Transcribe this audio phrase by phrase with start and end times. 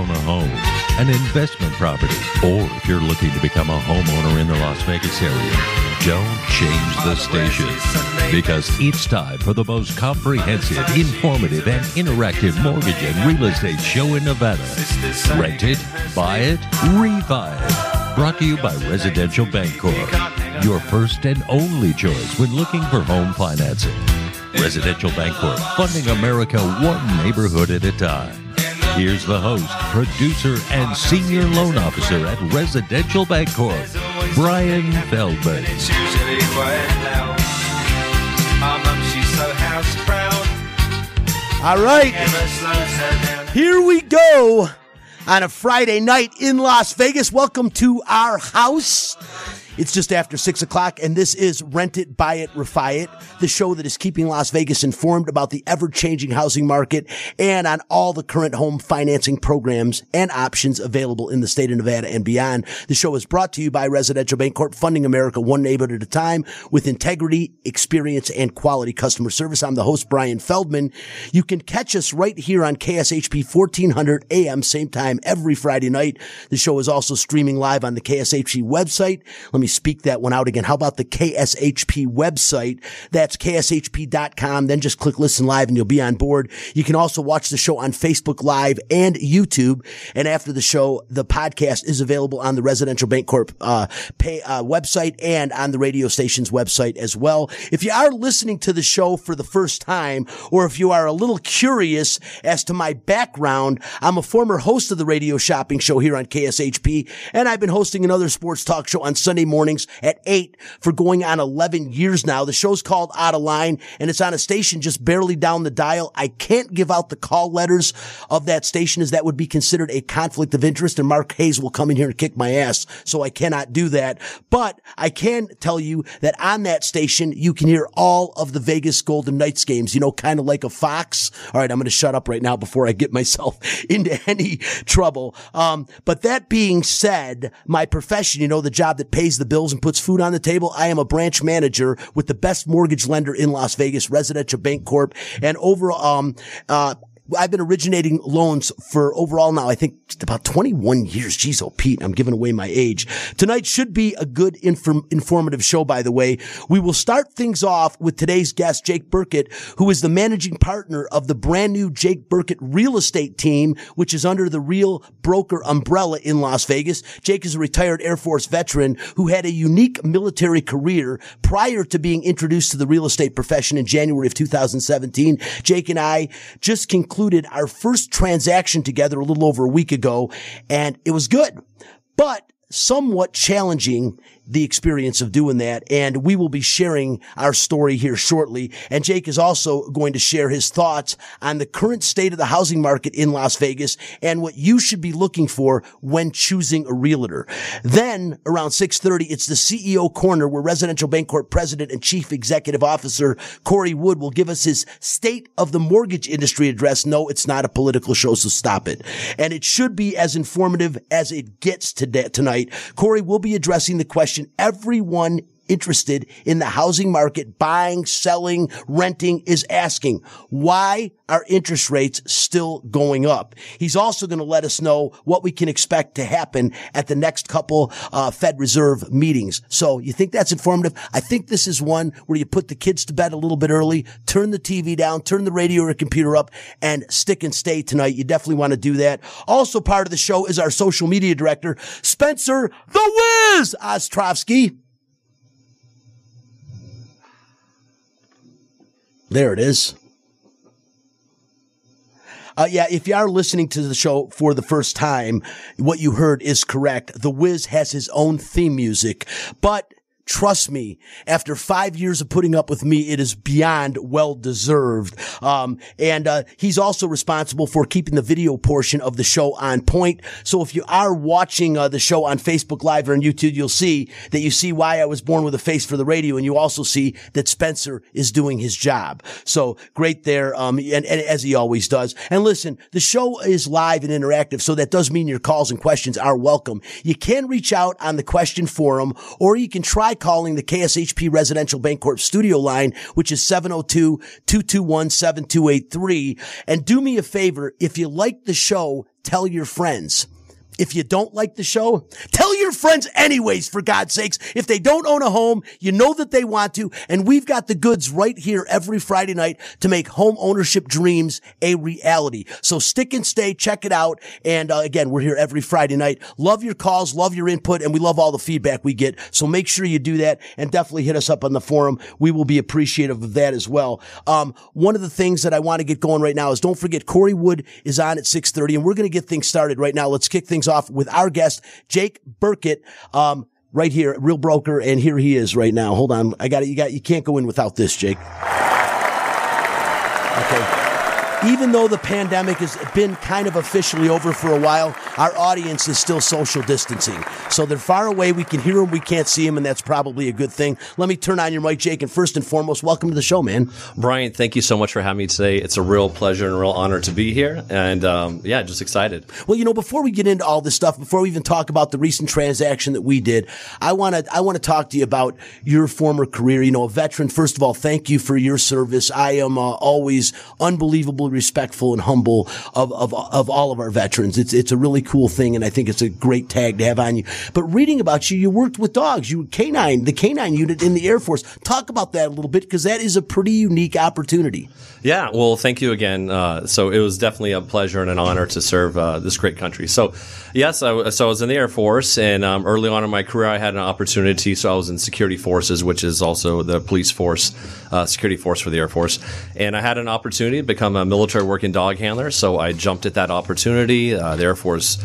[0.00, 0.50] Own a home,
[0.98, 5.20] an investment property, or if you're looking to become a homeowner in the Las Vegas
[5.20, 5.52] area,
[6.06, 7.68] don't change the station
[8.34, 14.14] because it's time for the most comprehensive, informative, and interactive mortgage and real estate show
[14.14, 14.62] in Nevada.
[15.38, 15.78] Rent it,
[16.14, 16.60] buy it,
[16.96, 18.16] refi it.
[18.16, 23.34] Brought to you by Residential Bancorp, your first and only choice when looking for home
[23.34, 23.92] financing.
[24.54, 28.49] Residential Bancorp, funding America one neighborhood at a time.
[28.96, 35.64] Here's the host, producer, and senior loan officer at Residential Bancorp, Brian Feldman.
[41.62, 42.12] All right,
[43.52, 44.68] here we go
[45.26, 47.32] on a Friday night in Las Vegas.
[47.32, 49.16] Welcome to our house.
[49.78, 53.48] It's just after six o'clock, and this is Rent It, Buy It, Refi It, the
[53.48, 57.06] show that is keeping Las Vegas informed about the ever changing housing market
[57.38, 61.78] and on all the current home financing programs and options available in the state of
[61.78, 62.66] Nevada and beyond.
[62.88, 66.10] The show is brought to you by Residential Bancorp, funding America one neighborhood at a
[66.10, 69.62] time with integrity, experience, and quality customer service.
[69.62, 70.92] I'm the host, Brian Feldman.
[71.32, 76.18] You can catch us right here on KSHP 1400 AM, same time every Friday night.
[76.50, 79.22] The show is also streaming live on the KSHP website.
[79.52, 80.64] Let me speak that one out again.
[80.64, 82.82] How about the KSHP website?
[83.10, 84.66] That's kshp.com.
[84.66, 86.50] Then just click listen live and you'll be on board.
[86.74, 89.86] You can also watch the show on Facebook Live and YouTube.
[90.14, 93.86] And after the show, the podcast is available on the Residential Bancorp uh,
[94.18, 97.50] pay, uh, website and on the radio station's website as well.
[97.72, 101.06] If you are listening to the show for the first time, or if you are
[101.06, 105.78] a little curious as to my background, I'm a former host of the radio shopping
[105.78, 109.86] show here on KSHP, and I've been hosting another sports talk show on Sunday mornings
[110.02, 112.44] at 8 for going on 11 years now.
[112.44, 115.70] The show's called Out of Line, and it's on a station just barely down the
[115.70, 116.12] dial.
[116.14, 117.92] I can't give out the call letters
[118.30, 121.60] of that station as that would be considered a conflict of interest, and Mark Hayes
[121.60, 124.20] will come in here and kick my ass, so I cannot do that.
[124.50, 128.60] But I can tell you that on that station, you can hear all of the
[128.60, 131.30] Vegas Golden Knights games, you know, kind of like a Fox.
[131.52, 134.56] All right, I'm going to shut up right now before I get myself into any
[134.56, 135.34] trouble.
[135.54, 139.72] Um, but that being said, my profession, you know, the job that pays the bills
[139.72, 143.08] and puts food on the table, I am a branch manager with the best mortgage
[143.08, 145.14] lender in Las Vegas, Residential Bancorp.
[145.42, 146.36] And over, um,
[146.68, 146.94] uh,
[147.38, 151.36] I've been originating loans for overall now, I think about 21 years.
[151.36, 153.06] Jeez, oh, Pete, I'm giving away my age.
[153.36, 156.38] Tonight should be a good inform- informative show, by the way.
[156.68, 161.04] We will start things off with today's guest, Jake Burkett, who is the managing partner
[161.12, 165.62] of the brand new Jake Burkett real estate team, which is under the real broker
[165.64, 167.02] umbrella in Las Vegas.
[167.20, 171.98] Jake is a retired Air Force veteran who had a unique military career prior to
[171.98, 175.38] being introduced to the real estate profession in January of 2017.
[175.62, 176.28] Jake and I
[176.60, 177.19] just concluded
[177.50, 180.30] our first transaction together a little over a week ago,
[180.68, 181.58] and it was good,
[182.16, 184.18] but somewhat challenging
[184.50, 185.84] the experience of doing that.
[185.90, 188.72] And we will be sharing our story here shortly.
[188.90, 192.46] And Jake is also going to share his thoughts on the current state of the
[192.46, 196.92] housing market in Las Vegas and what you should be looking for when choosing a
[196.92, 197.46] realtor.
[197.82, 203.36] Then around 630, it's the CEO corner where Residential Bancorp president and chief executive officer
[203.64, 207.06] Corey Wood will give us his state of the mortgage industry address.
[207.06, 209.02] No, it's not a political show, so stop it.
[209.38, 212.72] And it should be as informative as it gets today, tonight.
[212.96, 215.40] Corey will be addressing the question everyone
[215.70, 222.80] interested in the housing market, buying, selling, renting is asking, why are interest rates still
[222.90, 223.54] going up?
[223.78, 227.14] He's also going to let us know what we can expect to happen at the
[227.14, 229.62] next couple uh, Fed Reserve meetings.
[229.68, 230.92] So you think that's informative?
[231.12, 233.70] I think this is one where you put the kids to bed a little bit
[233.70, 236.50] early, turn the TV down, turn the radio or computer up,
[236.82, 238.16] and stick and stay tonight.
[238.16, 239.20] You definitely want to do that.
[239.46, 244.79] Also part of the show is our social media director, Spencer the Wiz Ostrovsky.
[249.30, 249.94] There it is.
[252.56, 255.42] Uh, yeah, if you are listening to the show for the first time,
[255.76, 257.22] what you heard is correct.
[257.22, 259.26] The Wiz has his own theme music,
[259.60, 259.94] but
[260.26, 265.18] Trust me, after five years of putting up with me, it is beyond well deserved.
[265.42, 269.82] Um, and uh, he's also responsible for keeping the video portion of the show on
[269.82, 270.20] point.
[270.44, 273.68] So if you are watching uh, the show on Facebook Live or on YouTube, you'll
[273.68, 276.44] see that you see why I was born with a face for the radio, and
[276.44, 279.22] you also see that Spencer is doing his job.
[279.44, 282.14] So great there, um, and, and as he always does.
[282.30, 285.80] And listen, the show is live and interactive, so that does mean your calls and
[285.80, 286.80] questions are welcome.
[287.02, 290.62] You can reach out on the question forum, or you can try by calling the
[290.64, 296.40] KSHP Residential Bancorp studio line, which is 702-221-7283.
[296.66, 300.26] And do me a favor, if you like the show, tell your friends.
[300.80, 304.38] If you don't like the show, tell your friends anyways, for God's sakes.
[304.56, 306.90] If they don't own a home, you know that they want to.
[307.06, 311.42] And we've got the goods right here every Friday night to make home ownership dreams
[311.60, 312.46] a reality.
[312.62, 314.22] So stick and stay, check it out.
[314.42, 316.22] And uh, again, we're here every Friday night.
[316.38, 319.18] Love your calls, love your input, and we love all the feedback we get.
[319.32, 321.98] So make sure you do that and definitely hit us up on the forum.
[322.18, 324.00] We will be appreciative of that as well.
[324.26, 326.78] Um, one of the things that I want to get going right now is don't
[326.78, 329.94] forget Corey Wood is on at 630 and we're going to get things started right
[329.94, 330.08] now.
[330.08, 332.82] Let's kick things off with our guest, Jake Burkett.
[333.12, 335.94] Um, right here, real broker, and here he is right now.
[335.94, 336.68] Hold on, I got it.
[336.68, 336.92] You got.
[336.92, 338.18] You can't go in without this, Jake.
[340.40, 340.79] Okay.
[341.46, 345.88] Even though the pandemic has been kind of officially over for a while, our audience
[345.88, 347.24] is still social distancing.
[347.48, 348.32] So they're far away.
[348.32, 350.76] We can hear them, we can't see them, and that's probably a good thing.
[350.98, 353.42] Let me turn on your mic, Jake, and first and foremost, welcome to the show,
[353.42, 353.70] man.
[353.96, 355.56] Brian, thank you so much for having me today.
[355.56, 357.64] It's a real pleasure and a real honor to be here.
[357.70, 359.24] And um, yeah, just excited.
[359.46, 361.90] Well, you know, before we get into all this stuff, before we even talk about
[361.90, 363.48] the recent transaction that we did,
[363.80, 366.62] I want to I want to talk to you about your former career.
[366.62, 367.30] You know, a veteran.
[367.30, 369.10] First of all, thank you for your service.
[369.10, 370.34] I am uh, always
[371.30, 374.38] respectful and humble of, of of all of our veterans.
[374.38, 376.98] It's it's a really cool thing, and I think it's a great tag to have
[376.98, 377.24] on you.
[377.54, 379.30] But reading about you, you worked with dogs.
[379.30, 381.42] You canine, the canine unit in the Air Force.
[381.64, 384.68] Talk about that a little bit because that is a pretty unique opportunity.
[385.02, 386.30] Yeah, well, thank you again.
[386.30, 389.56] Uh, so it was definitely a pleasure and an honor to serve uh, this great
[389.56, 389.86] country.
[389.86, 390.12] So,
[390.52, 393.22] yes, I, so I was in the Air Force, and um, early on in my
[393.22, 394.54] career, I had an opportunity.
[394.54, 397.54] So I was in security forces, which is also the police force,
[397.90, 399.20] uh, security force for the Air Force,
[399.56, 402.30] and I had an opportunity to become a military working dog handler.
[402.30, 404.14] So I jumped at that opportunity.
[404.14, 405.02] Uh, the Air Force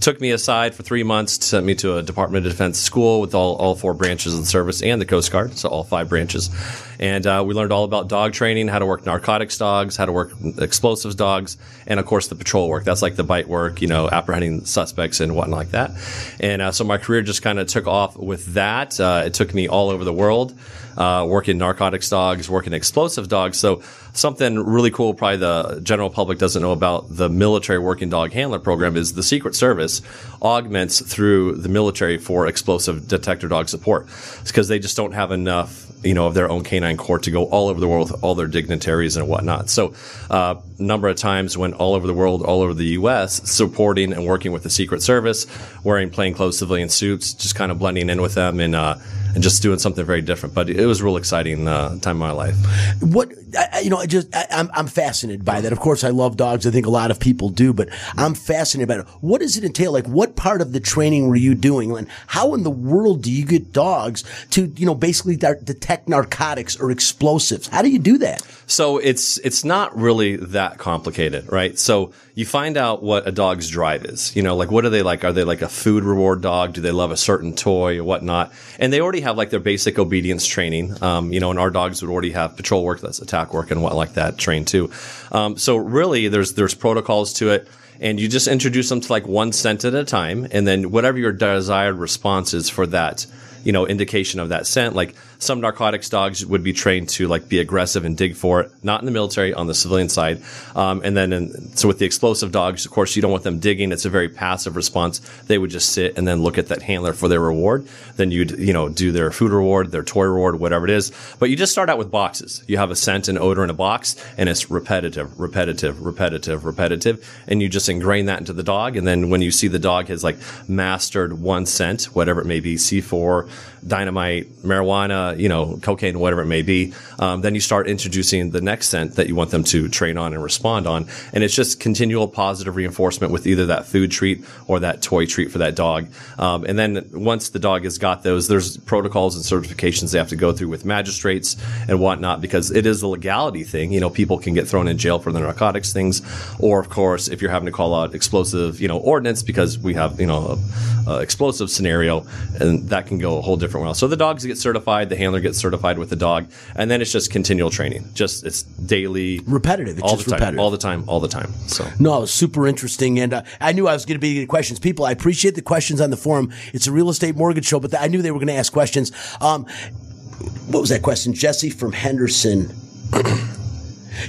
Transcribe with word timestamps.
took 0.00 0.20
me 0.20 0.30
aside 0.30 0.74
for 0.74 0.82
three 0.82 1.02
months, 1.02 1.44
sent 1.44 1.66
me 1.66 1.74
to 1.76 1.96
a 1.96 2.02
Department 2.02 2.46
of 2.46 2.52
Defense 2.52 2.78
school 2.78 3.20
with 3.20 3.34
all, 3.34 3.56
all 3.56 3.74
four 3.74 3.94
branches 3.94 4.34
of 4.34 4.40
the 4.40 4.46
service 4.46 4.82
and 4.82 5.00
the 5.00 5.06
Coast 5.06 5.32
Guard, 5.32 5.56
so 5.56 5.68
all 5.68 5.84
five 5.84 6.08
branches. 6.08 6.50
And 6.98 7.26
uh, 7.26 7.44
we 7.46 7.54
learned 7.54 7.72
all 7.72 7.84
about 7.84 8.08
dog 8.08 8.32
training, 8.32 8.68
how 8.68 8.78
to 8.78 8.86
work 8.86 9.06
narcotics 9.06 9.56
dogs, 9.58 9.96
how 9.96 10.06
to 10.06 10.12
work 10.12 10.32
explosives 10.58 11.14
dogs, 11.14 11.56
and 11.86 12.00
of 12.00 12.06
course 12.06 12.28
the 12.28 12.34
patrol 12.34 12.68
work. 12.68 12.84
That's 12.84 13.02
like 13.02 13.16
the 13.16 13.24
bite 13.24 13.48
work, 13.48 13.80
you 13.80 13.88
know, 13.88 14.08
apprehending 14.10 14.64
suspects 14.64 15.20
and 15.20 15.34
whatnot 15.34 15.58
like 15.58 15.70
that. 15.70 15.92
And 16.40 16.62
uh, 16.62 16.72
so 16.72 16.84
my 16.84 16.98
career 16.98 17.22
just 17.22 17.42
kind 17.42 17.58
of 17.58 17.66
took 17.68 17.86
off 17.86 18.16
with 18.16 18.54
that. 18.54 18.98
Uh, 18.98 19.22
it 19.26 19.34
took 19.34 19.54
me 19.54 19.68
all 19.68 19.90
over 19.90 20.04
the 20.04 20.12
world 20.12 20.54
uh, 20.98 21.24
working 21.24 21.58
narcotics 21.58 22.10
dogs, 22.10 22.50
working 22.50 22.72
explosive 22.72 23.28
dogs. 23.28 23.56
So 23.56 23.82
something 24.12 24.58
really 24.58 24.90
cool, 24.90 25.14
probably 25.14 25.36
the 25.38 25.80
general 25.82 26.10
public 26.10 26.38
doesn't 26.38 26.60
know 26.60 26.72
about 26.72 27.06
the 27.08 27.28
military 27.28 27.78
working 27.78 28.10
dog 28.10 28.32
handler 28.32 28.58
program 28.58 28.96
is 28.96 29.12
the 29.12 29.22
Secret 29.22 29.54
Service 29.54 30.02
augments 30.42 31.00
through 31.00 31.56
the 31.56 31.68
military 31.68 32.18
for 32.18 32.48
explosive 32.48 33.06
detector 33.06 33.46
dog 33.46 33.68
support. 33.68 34.06
It's 34.40 34.50
because 34.50 34.66
they 34.66 34.80
just 34.80 34.96
don't 34.96 35.12
have 35.12 35.30
enough 35.30 35.87
you 36.02 36.14
know, 36.14 36.26
of 36.26 36.34
their 36.34 36.48
own 36.50 36.62
canine 36.64 36.96
corps 36.96 37.18
to 37.20 37.30
go 37.30 37.44
all 37.46 37.68
over 37.68 37.80
the 37.80 37.88
world 37.88 38.10
with 38.10 38.22
all 38.22 38.34
their 38.34 38.46
dignitaries 38.46 39.16
and 39.16 39.28
whatnot. 39.28 39.68
So, 39.68 39.94
uh, 40.30 40.56
number 40.78 41.08
of 41.08 41.16
times 41.16 41.58
went 41.58 41.74
all 41.74 41.94
over 41.94 42.06
the 42.06 42.14
world, 42.14 42.42
all 42.42 42.62
over 42.62 42.74
the 42.74 42.86
U.S., 42.86 43.50
supporting 43.50 44.12
and 44.12 44.26
working 44.26 44.52
with 44.52 44.62
the 44.62 44.70
Secret 44.70 45.02
Service, 45.02 45.46
wearing 45.82 46.10
plainclothes 46.10 46.58
civilian 46.58 46.88
suits, 46.88 47.34
just 47.34 47.54
kind 47.54 47.72
of 47.72 47.78
blending 47.78 48.10
in 48.10 48.22
with 48.22 48.34
them 48.34 48.60
and 48.60 48.74
uh, 48.74 48.96
and 49.34 49.42
just 49.42 49.62
doing 49.62 49.78
something 49.78 50.04
very 50.04 50.22
different. 50.22 50.54
But 50.54 50.70
it 50.70 50.86
was 50.86 51.00
a 51.00 51.04
real 51.04 51.16
exciting 51.16 51.68
uh, 51.68 51.98
time 52.00 52.16
of 52.16 52.28
my 52.28 52.30
life. 52.30 52.56
What 53.00 53.32
I, 53.56 53.80
you 53.80 53.90
know, 53.90 53.98
I 53.98 54.06
just 54.06 54.34
I, 54.34 54.46
am 54.50 54.66
I'm, 54.66 54.70
I'm 54.74 54.86
fascinated 54.86 55.44
by 55.44 55.60
that. 55.60 55.72
Of 55.72 55.80
course, 55.80 56.04
I 56.04 56.10
love 56.10 56.36
dogs. 56.36 56.66
I 56.66 56.70
think 56.70 56.86
a 56.86 56.90
lot 56.90 57.10
of 57.10 57.20
people 57.20 57.48
do, 57.48 57.72
but 57.72 57.88
I'm 58.16 58.34
fascinated 58.34 58.88
by 58.88 59.00
it. 59.00 59.06
What 59.20 59.40
does 59.40 59.56
it 59.56 59.64
entail? 59.64 59.92
Like, 59.92 60.06
what 60.06 60.36
part 60.36 60.60
of 60.60 60.72
the 60.72 60.80
training 60.80 61.28
were 61.28 61.36
you 61.36 61.54
doing? 61.54 61.96
And 61.96 62.08
how 62.26 62.54
in 62.54 62.62
the 62.62 62.70
world 62.70 63.22
do 63.22 63.32
you 63.32 63.44
get 63.44 63.72
dogs 63.72 64.24
to 64.50 64.66
you 64.76 64.86
know 64.86 64.94
basically 64.94 65.36
detect 65.36 66.08
narcotics 66.08 66.76
or 66.76 66.90
explosives? 66.90 67.68
How 67.68 67.82
do 67.82 67.90
you 67.90 67.98
do 67.98 68.18
that? 68.18 68.42
So 68.66 68.98
it's 68.98 69.38
it's 69.38 69.64
not 69.64 69.96
really 69.96 70.36
that 70.36 70.78
complicated, 70.78 71.50
right? 71.50 71.78
So 71.78 72.12
you 72.38 72.46
find 72.46 72.76
out 72.76 73.02
what 73.02 73.26
a 73.26 73.32
dog's 73.32 73.68
drive 73.68 74.04
is. 74.04 74.36
You 74.36 74.44
know, 74.44 74.54
like 74.54 74.70
what 74.70 74.84
are 74.84 74.90
they 74.90 75.02
like? 75.02 75.24
Are 75.24 75.32
they 75.32 75.42
like 75.42 75.60
a 75.60 75.68
food 75.68 76.04
reward 76.04 76.40
dog? 76.40 76.72
Do 76.72 76.80
they 76.80 76.92
love 76.92 77.10
a 77.10 77.16
certain 77.16 77.52
toy 77.52 77.98
or 77.98 78.04
whatnot? 78.04 78.52
And 78.78 78.92
they 78.92 79.00
already 79.00 79.22
have 79.22 79.36
like 79.36 79.50
their 79.50 79.58
basic 79.58 79.98
obedience 79.98 80.46
training. 80.46 81.02
Um, 81.02 81.32
you 81.32 81.40
know, 81.40 81.50
and 81.50 81.58
our 81.58 81.70
dogs 81.70 82.00
would 82.00 82.12
already 82.12 82.30
have 82.30 82.56
patrol 82.56 82.84
work, 82.84 83.00
that's 83.00 83.18
attack 83.18 83.52
work, 83.52 83.72
and 83.72 83.82
what 83.82 83.96
like 83.96 84.12
that 84.12 84.38
trained 84.38 84.68
too. 84.68 84.92
Um, 85.32 85.56
so 85.56 85.78
really, 85.78 86.28
there's 86.28 86.52
there's 86.52 86.74
protocols 86.74 87.32
to 87.34 87.50
it 87.50 87.66
and 88.00 88.20
you 88.20 88.28
just 88.28 88.46
introduce 88.46 88.88
them 88.88 89.00
to 89.00 89.10
like 89.12 89.26
one 89.26 89.50
scent 89.50 89.84
at 89.84 89.92
a 89.92 90.04
time 90.04 90.46
and 90.52 90.64
then 90.64 90.92
whatever 90.92 91.18
your 91.18 91.32
desired 91.32 91.96
response 91.96 92.54
is 92.54 92.68
for 92.68 92.86
that 92.86 93.26
you 93.64 93.72
know 93.72 93.84
indication 93.84 94.38
of 94.38 94.50
that 94.50 94.64
scent 94.68 94.94
like 94.94 95.16
some 95.38 95.60
narcotics 95.60 96.08
dogs 96.08 96.44
would 96.44 96.62
be 96.62 96.72
trained 96.72 97.08
to 97.10 97.28
like 97.28 97.48
be 97.48 97.58
aggressive 97.58 98.04
and 98.04 98.16
dig 98.16 98.34
for 98.34 98.60
it, 98.60 98.72
not 98.82 99.00
in 99.00 99.06
the 99.06 99.12
military, 99.12 99.54
on 99.54 99.66
the 99.66 99.74
civilian 99.74 100.08
side. 100.08 100.42
Um, 100.74 101.00
and 101.04 101.16
then, 101.16 101.32
in, 101.32 101.76
so 101.76 101.88
with 101.88 101.98
the 101.98 102.06
explosive 102.06 102.52
dogs, 102.52 102.84
of 102.84 102.90
course, 102.90 103.14
you 103.14 103.22
don't 103.22 103.30
want 103.30 103.44
them 103.44 103.58
digging. 103.58 103.92
It's 103.92 104.04
a 104.04 104.10
very 104.10 104.28
passive 104.28 104.76
response. 104.76 105.20
They 105.46 105.58
would 105.58 105.70
just 105.70 105.90
sit 105.90 106.18
and 106.18 106.26
then 106.26 106.42
look 106.42 106.58
at 106.58 106.68
that 106.68 106.82
handler 106.82 107.12
for 107.12 107.28
their 107.28 107.40
reward. 107.40 107.86
Then 108.16 108.30
you'd, 108.30 108.50
you 108.58 108.72
know, 108.72 108.88
do 108.88 109.12
their 109.12 109.30
food 109.30 109.52
reward, 109.52 109.92
their 109.92 110.02
toy 110.02 110.24
reward, 110.24 110.58
whatever 110.58 110.84
it 110.84 110.90
is. 110.90 111.12
But 111.38 111.50
you 111.50 111.56
just 111.56 111.72
start 111.72 111.88
out 111.88 111.98
with 111.98 112.10
boxes. 112.10 112.64
You 112.66 112.78
have 112.78 112.90
a 112.90 112.96
scent 112.96 113.28
and 113.28 113.38
odor 113.38 113.62
in 113.62 113.70
a 113.70 113.74
box 113.74 114.16
and 114.36 114.48
it's 114.48 114.70
repetitive, 114.70 115.38
repetitive, 115.38 116.00
repetitive, 116.04 116.64
repetitive. 116.64 117.44
And 117.46 117.62
you 117.62 117.68
just 117.68 117.88
ingrain 117.88 118.26
that 118.26 118.40
into 118.40 118.52
the 118.52 118.62
dog. 118.62 118.96
And 118.96 119.06
then 119.06 119.30
when 119.30 119.42
you 119.42 119.50
see 119.50 119.68
the 119.68 119.78
dog 119.78 120.08
has 120.08 120.24
like 120.24 120.36
mastered 120.68 121.40
one 121.40 121.66
scent, 121.66 122.04
whatever 122.06 122.40
it 122.40 122.46
may 122.46 122.60
be, 122.60 122.74
C4, 122.74 123.48
dynamite, 123.86 124.48
marijuana, 124.62 125.38
you 125.38 125.48
know, 125.48 125.78
cocaine, 125.82 126.18
whatever 126.18 126.42
it 126.42 126.46
may 126.46 126.62
be, 126.62 126.92
um, 127.18 127.40
then 127.40 127.54
you 127.54 127.60
start 127.60 127.88
introducing 127.88 128.50
the 128.50 128.60
next 128.60 128.88
scent 128.88 129.14
that 129.16 129.28
you 129.28 129.34
want 129.34 129.50
them 129.50 129.64
to 129.64 129.88
train 129.88 130.16
on 130.16 130.34
and 130.34 130.42
respond 130.42 130.86
on. 130.86 131.06
And 131.32 131.44
it's 131.44 131.54
just 131.54 131.80
continual 131.80 132.28
positive 132.28 132.76
reinforcement 132.76 133.32
with 133.32 133.46
either 133.46 133.66
that 133.66 133.86
food 133.86 134.10
treat 134.10 134.44
or 134.66 134.80
that 134.80 135.02
toy 135.02 135.26
treat 135.26 135.50
for 135.50 135.58
that 135.58 135.74
dog. 135.74 136.08
Um, 136.38 136.64
and 136.64 136.78
then 136.78 137.08
once 137.12 137.50
the 137.50 137.58
dog 137.58 137.84
has 137.84 137.98
got 137.98 138.22
those, 138.22 138.48
there's 138.48 138.76
protocols 138.76 139.36
and 139.36 139.44
certifications 139.44 140.12
they 140.12 140.18
have 140.18 140.28
to 140.28 140.36
go 140.36 140.52
through 140.52 140.68
with 140.68 140.84
magistrates 140.84 141.56
and 141.88 142.00
whatnot 142.00 142.40
because 142.40 142.70
it 142.70 142.86
is 142.86 143.02
a 143.02 143.06
legality 143.08 143.64
thing. 143.64 143.92
You 143.92 144.00
know, 144.00 144.10
people 144.10 144.38
can 144.38 144.54
get 144.54 144.68
thrown 144.68 144.88
in 144.88 144.98
jail 144.98 145.18
for 145.18 145.32
the 145.32 145.40
narcotics 145.40 145.92
things, 145.92 146.22
or 146.58 146.80
of 146.80 146.88
course, 146.88 147.28
if 147.28 147.40
you're 147.40 147.50
having 147.50 147.66
to 147.66 147.72
call 147.72 147.94
out 147.94 148.14
explosive, 148.14 148.80
you 148.80 148.88
know, 148.88 148.98
ordinance 148.98 149.42
because 149.42 149.78
we 149.78 149.94
have, 149.94 150.20
you 150.20 150.26
know, 150.26 150.58
a, 151.06 151.10
a 151.10 151.18
explosive 151.20 151.70
scenario, 151.70 152.26
and 152.60 152.88
that 152.88 153.06
can 153.06 153.18
go 153.18 153.38
a 153.38 153.40
whole 153.40 153.56
different 153.56 153.67
different 153.68 153.96
So 153.96 154.08
the 154.08 154.16
dogs 154.16 154.44
get 154.44 154.58
certified, 154.58 155.08
the 155.08 155.16
handler 155.16 155.40
gets 155.40 155.58
certified 155.58 155.98
with 155.98 156.10
the 156.10 156.16
dog, 156.16 156.50
and 156.74 156.90
then 156.90 157.00
it's 157.00 157.12
just 157.12 157.30
continual 157.30 157.70
training. 157.70 158.04
Just 158.14 158.44
it's 158.44 158.62
daily, 158.62 159.40
repetitive. 159.46 159.98
It's 159.98 160.02
all 160.02 160.16
just 160.16 160.24
the 160.24 160.30
time, 160.32 160.40
repetitive. 160.40 160.60
all 160.60 160.70
the 160.70 160.78
time, 160.78 161.04
all 161.08 161.20
the 161.20 161.28
time. 161.28 161.52
So 161.66 161.88
no, 161.98 162.24
super 162.24 162.66
interesting, 162.66 163.18
and 163.18 163.34
uh, 163.34 163.42
I 163.60 163.72
knew 163.72 163.86
I 163.88 163.92
was 163.92 164.04
going 164.04 164.16
to 164.16 164.20
be 164.20 164.34
getting 164.34 164.48
questions. 164.48 164.78
People, 164.78 165.04
I 165.04 165.12
appreciate 165.12 165.54
the 165.54 165.62
questions 165.62 166.00
on 166.00 166.10
the 166.10 166.16
forum. 166.16 166.52
It's 166.72 166.86
a 166.86 166.92
real 166.92 167.10
estate 167.10 167.36
mortgage 167.36 167.66
show, 167.66 167.80
but 167.80 167.94
I 167.98 168.08
knew 168.08 168.22
they 168.22 168.30
were 168.30 168.38
going 168.38 168.48
to 168.48 168.54
ask 168.54 168.72
questions. 168.72 169.12
Um, 169.40 169.66
what 170.68 170.80
was 170.80 170.90
that 170.90 171.02
question, 171.02 171.34
Jesse 171.34 171.70
from 171.70 171.92
Henderson? 171.92 172.70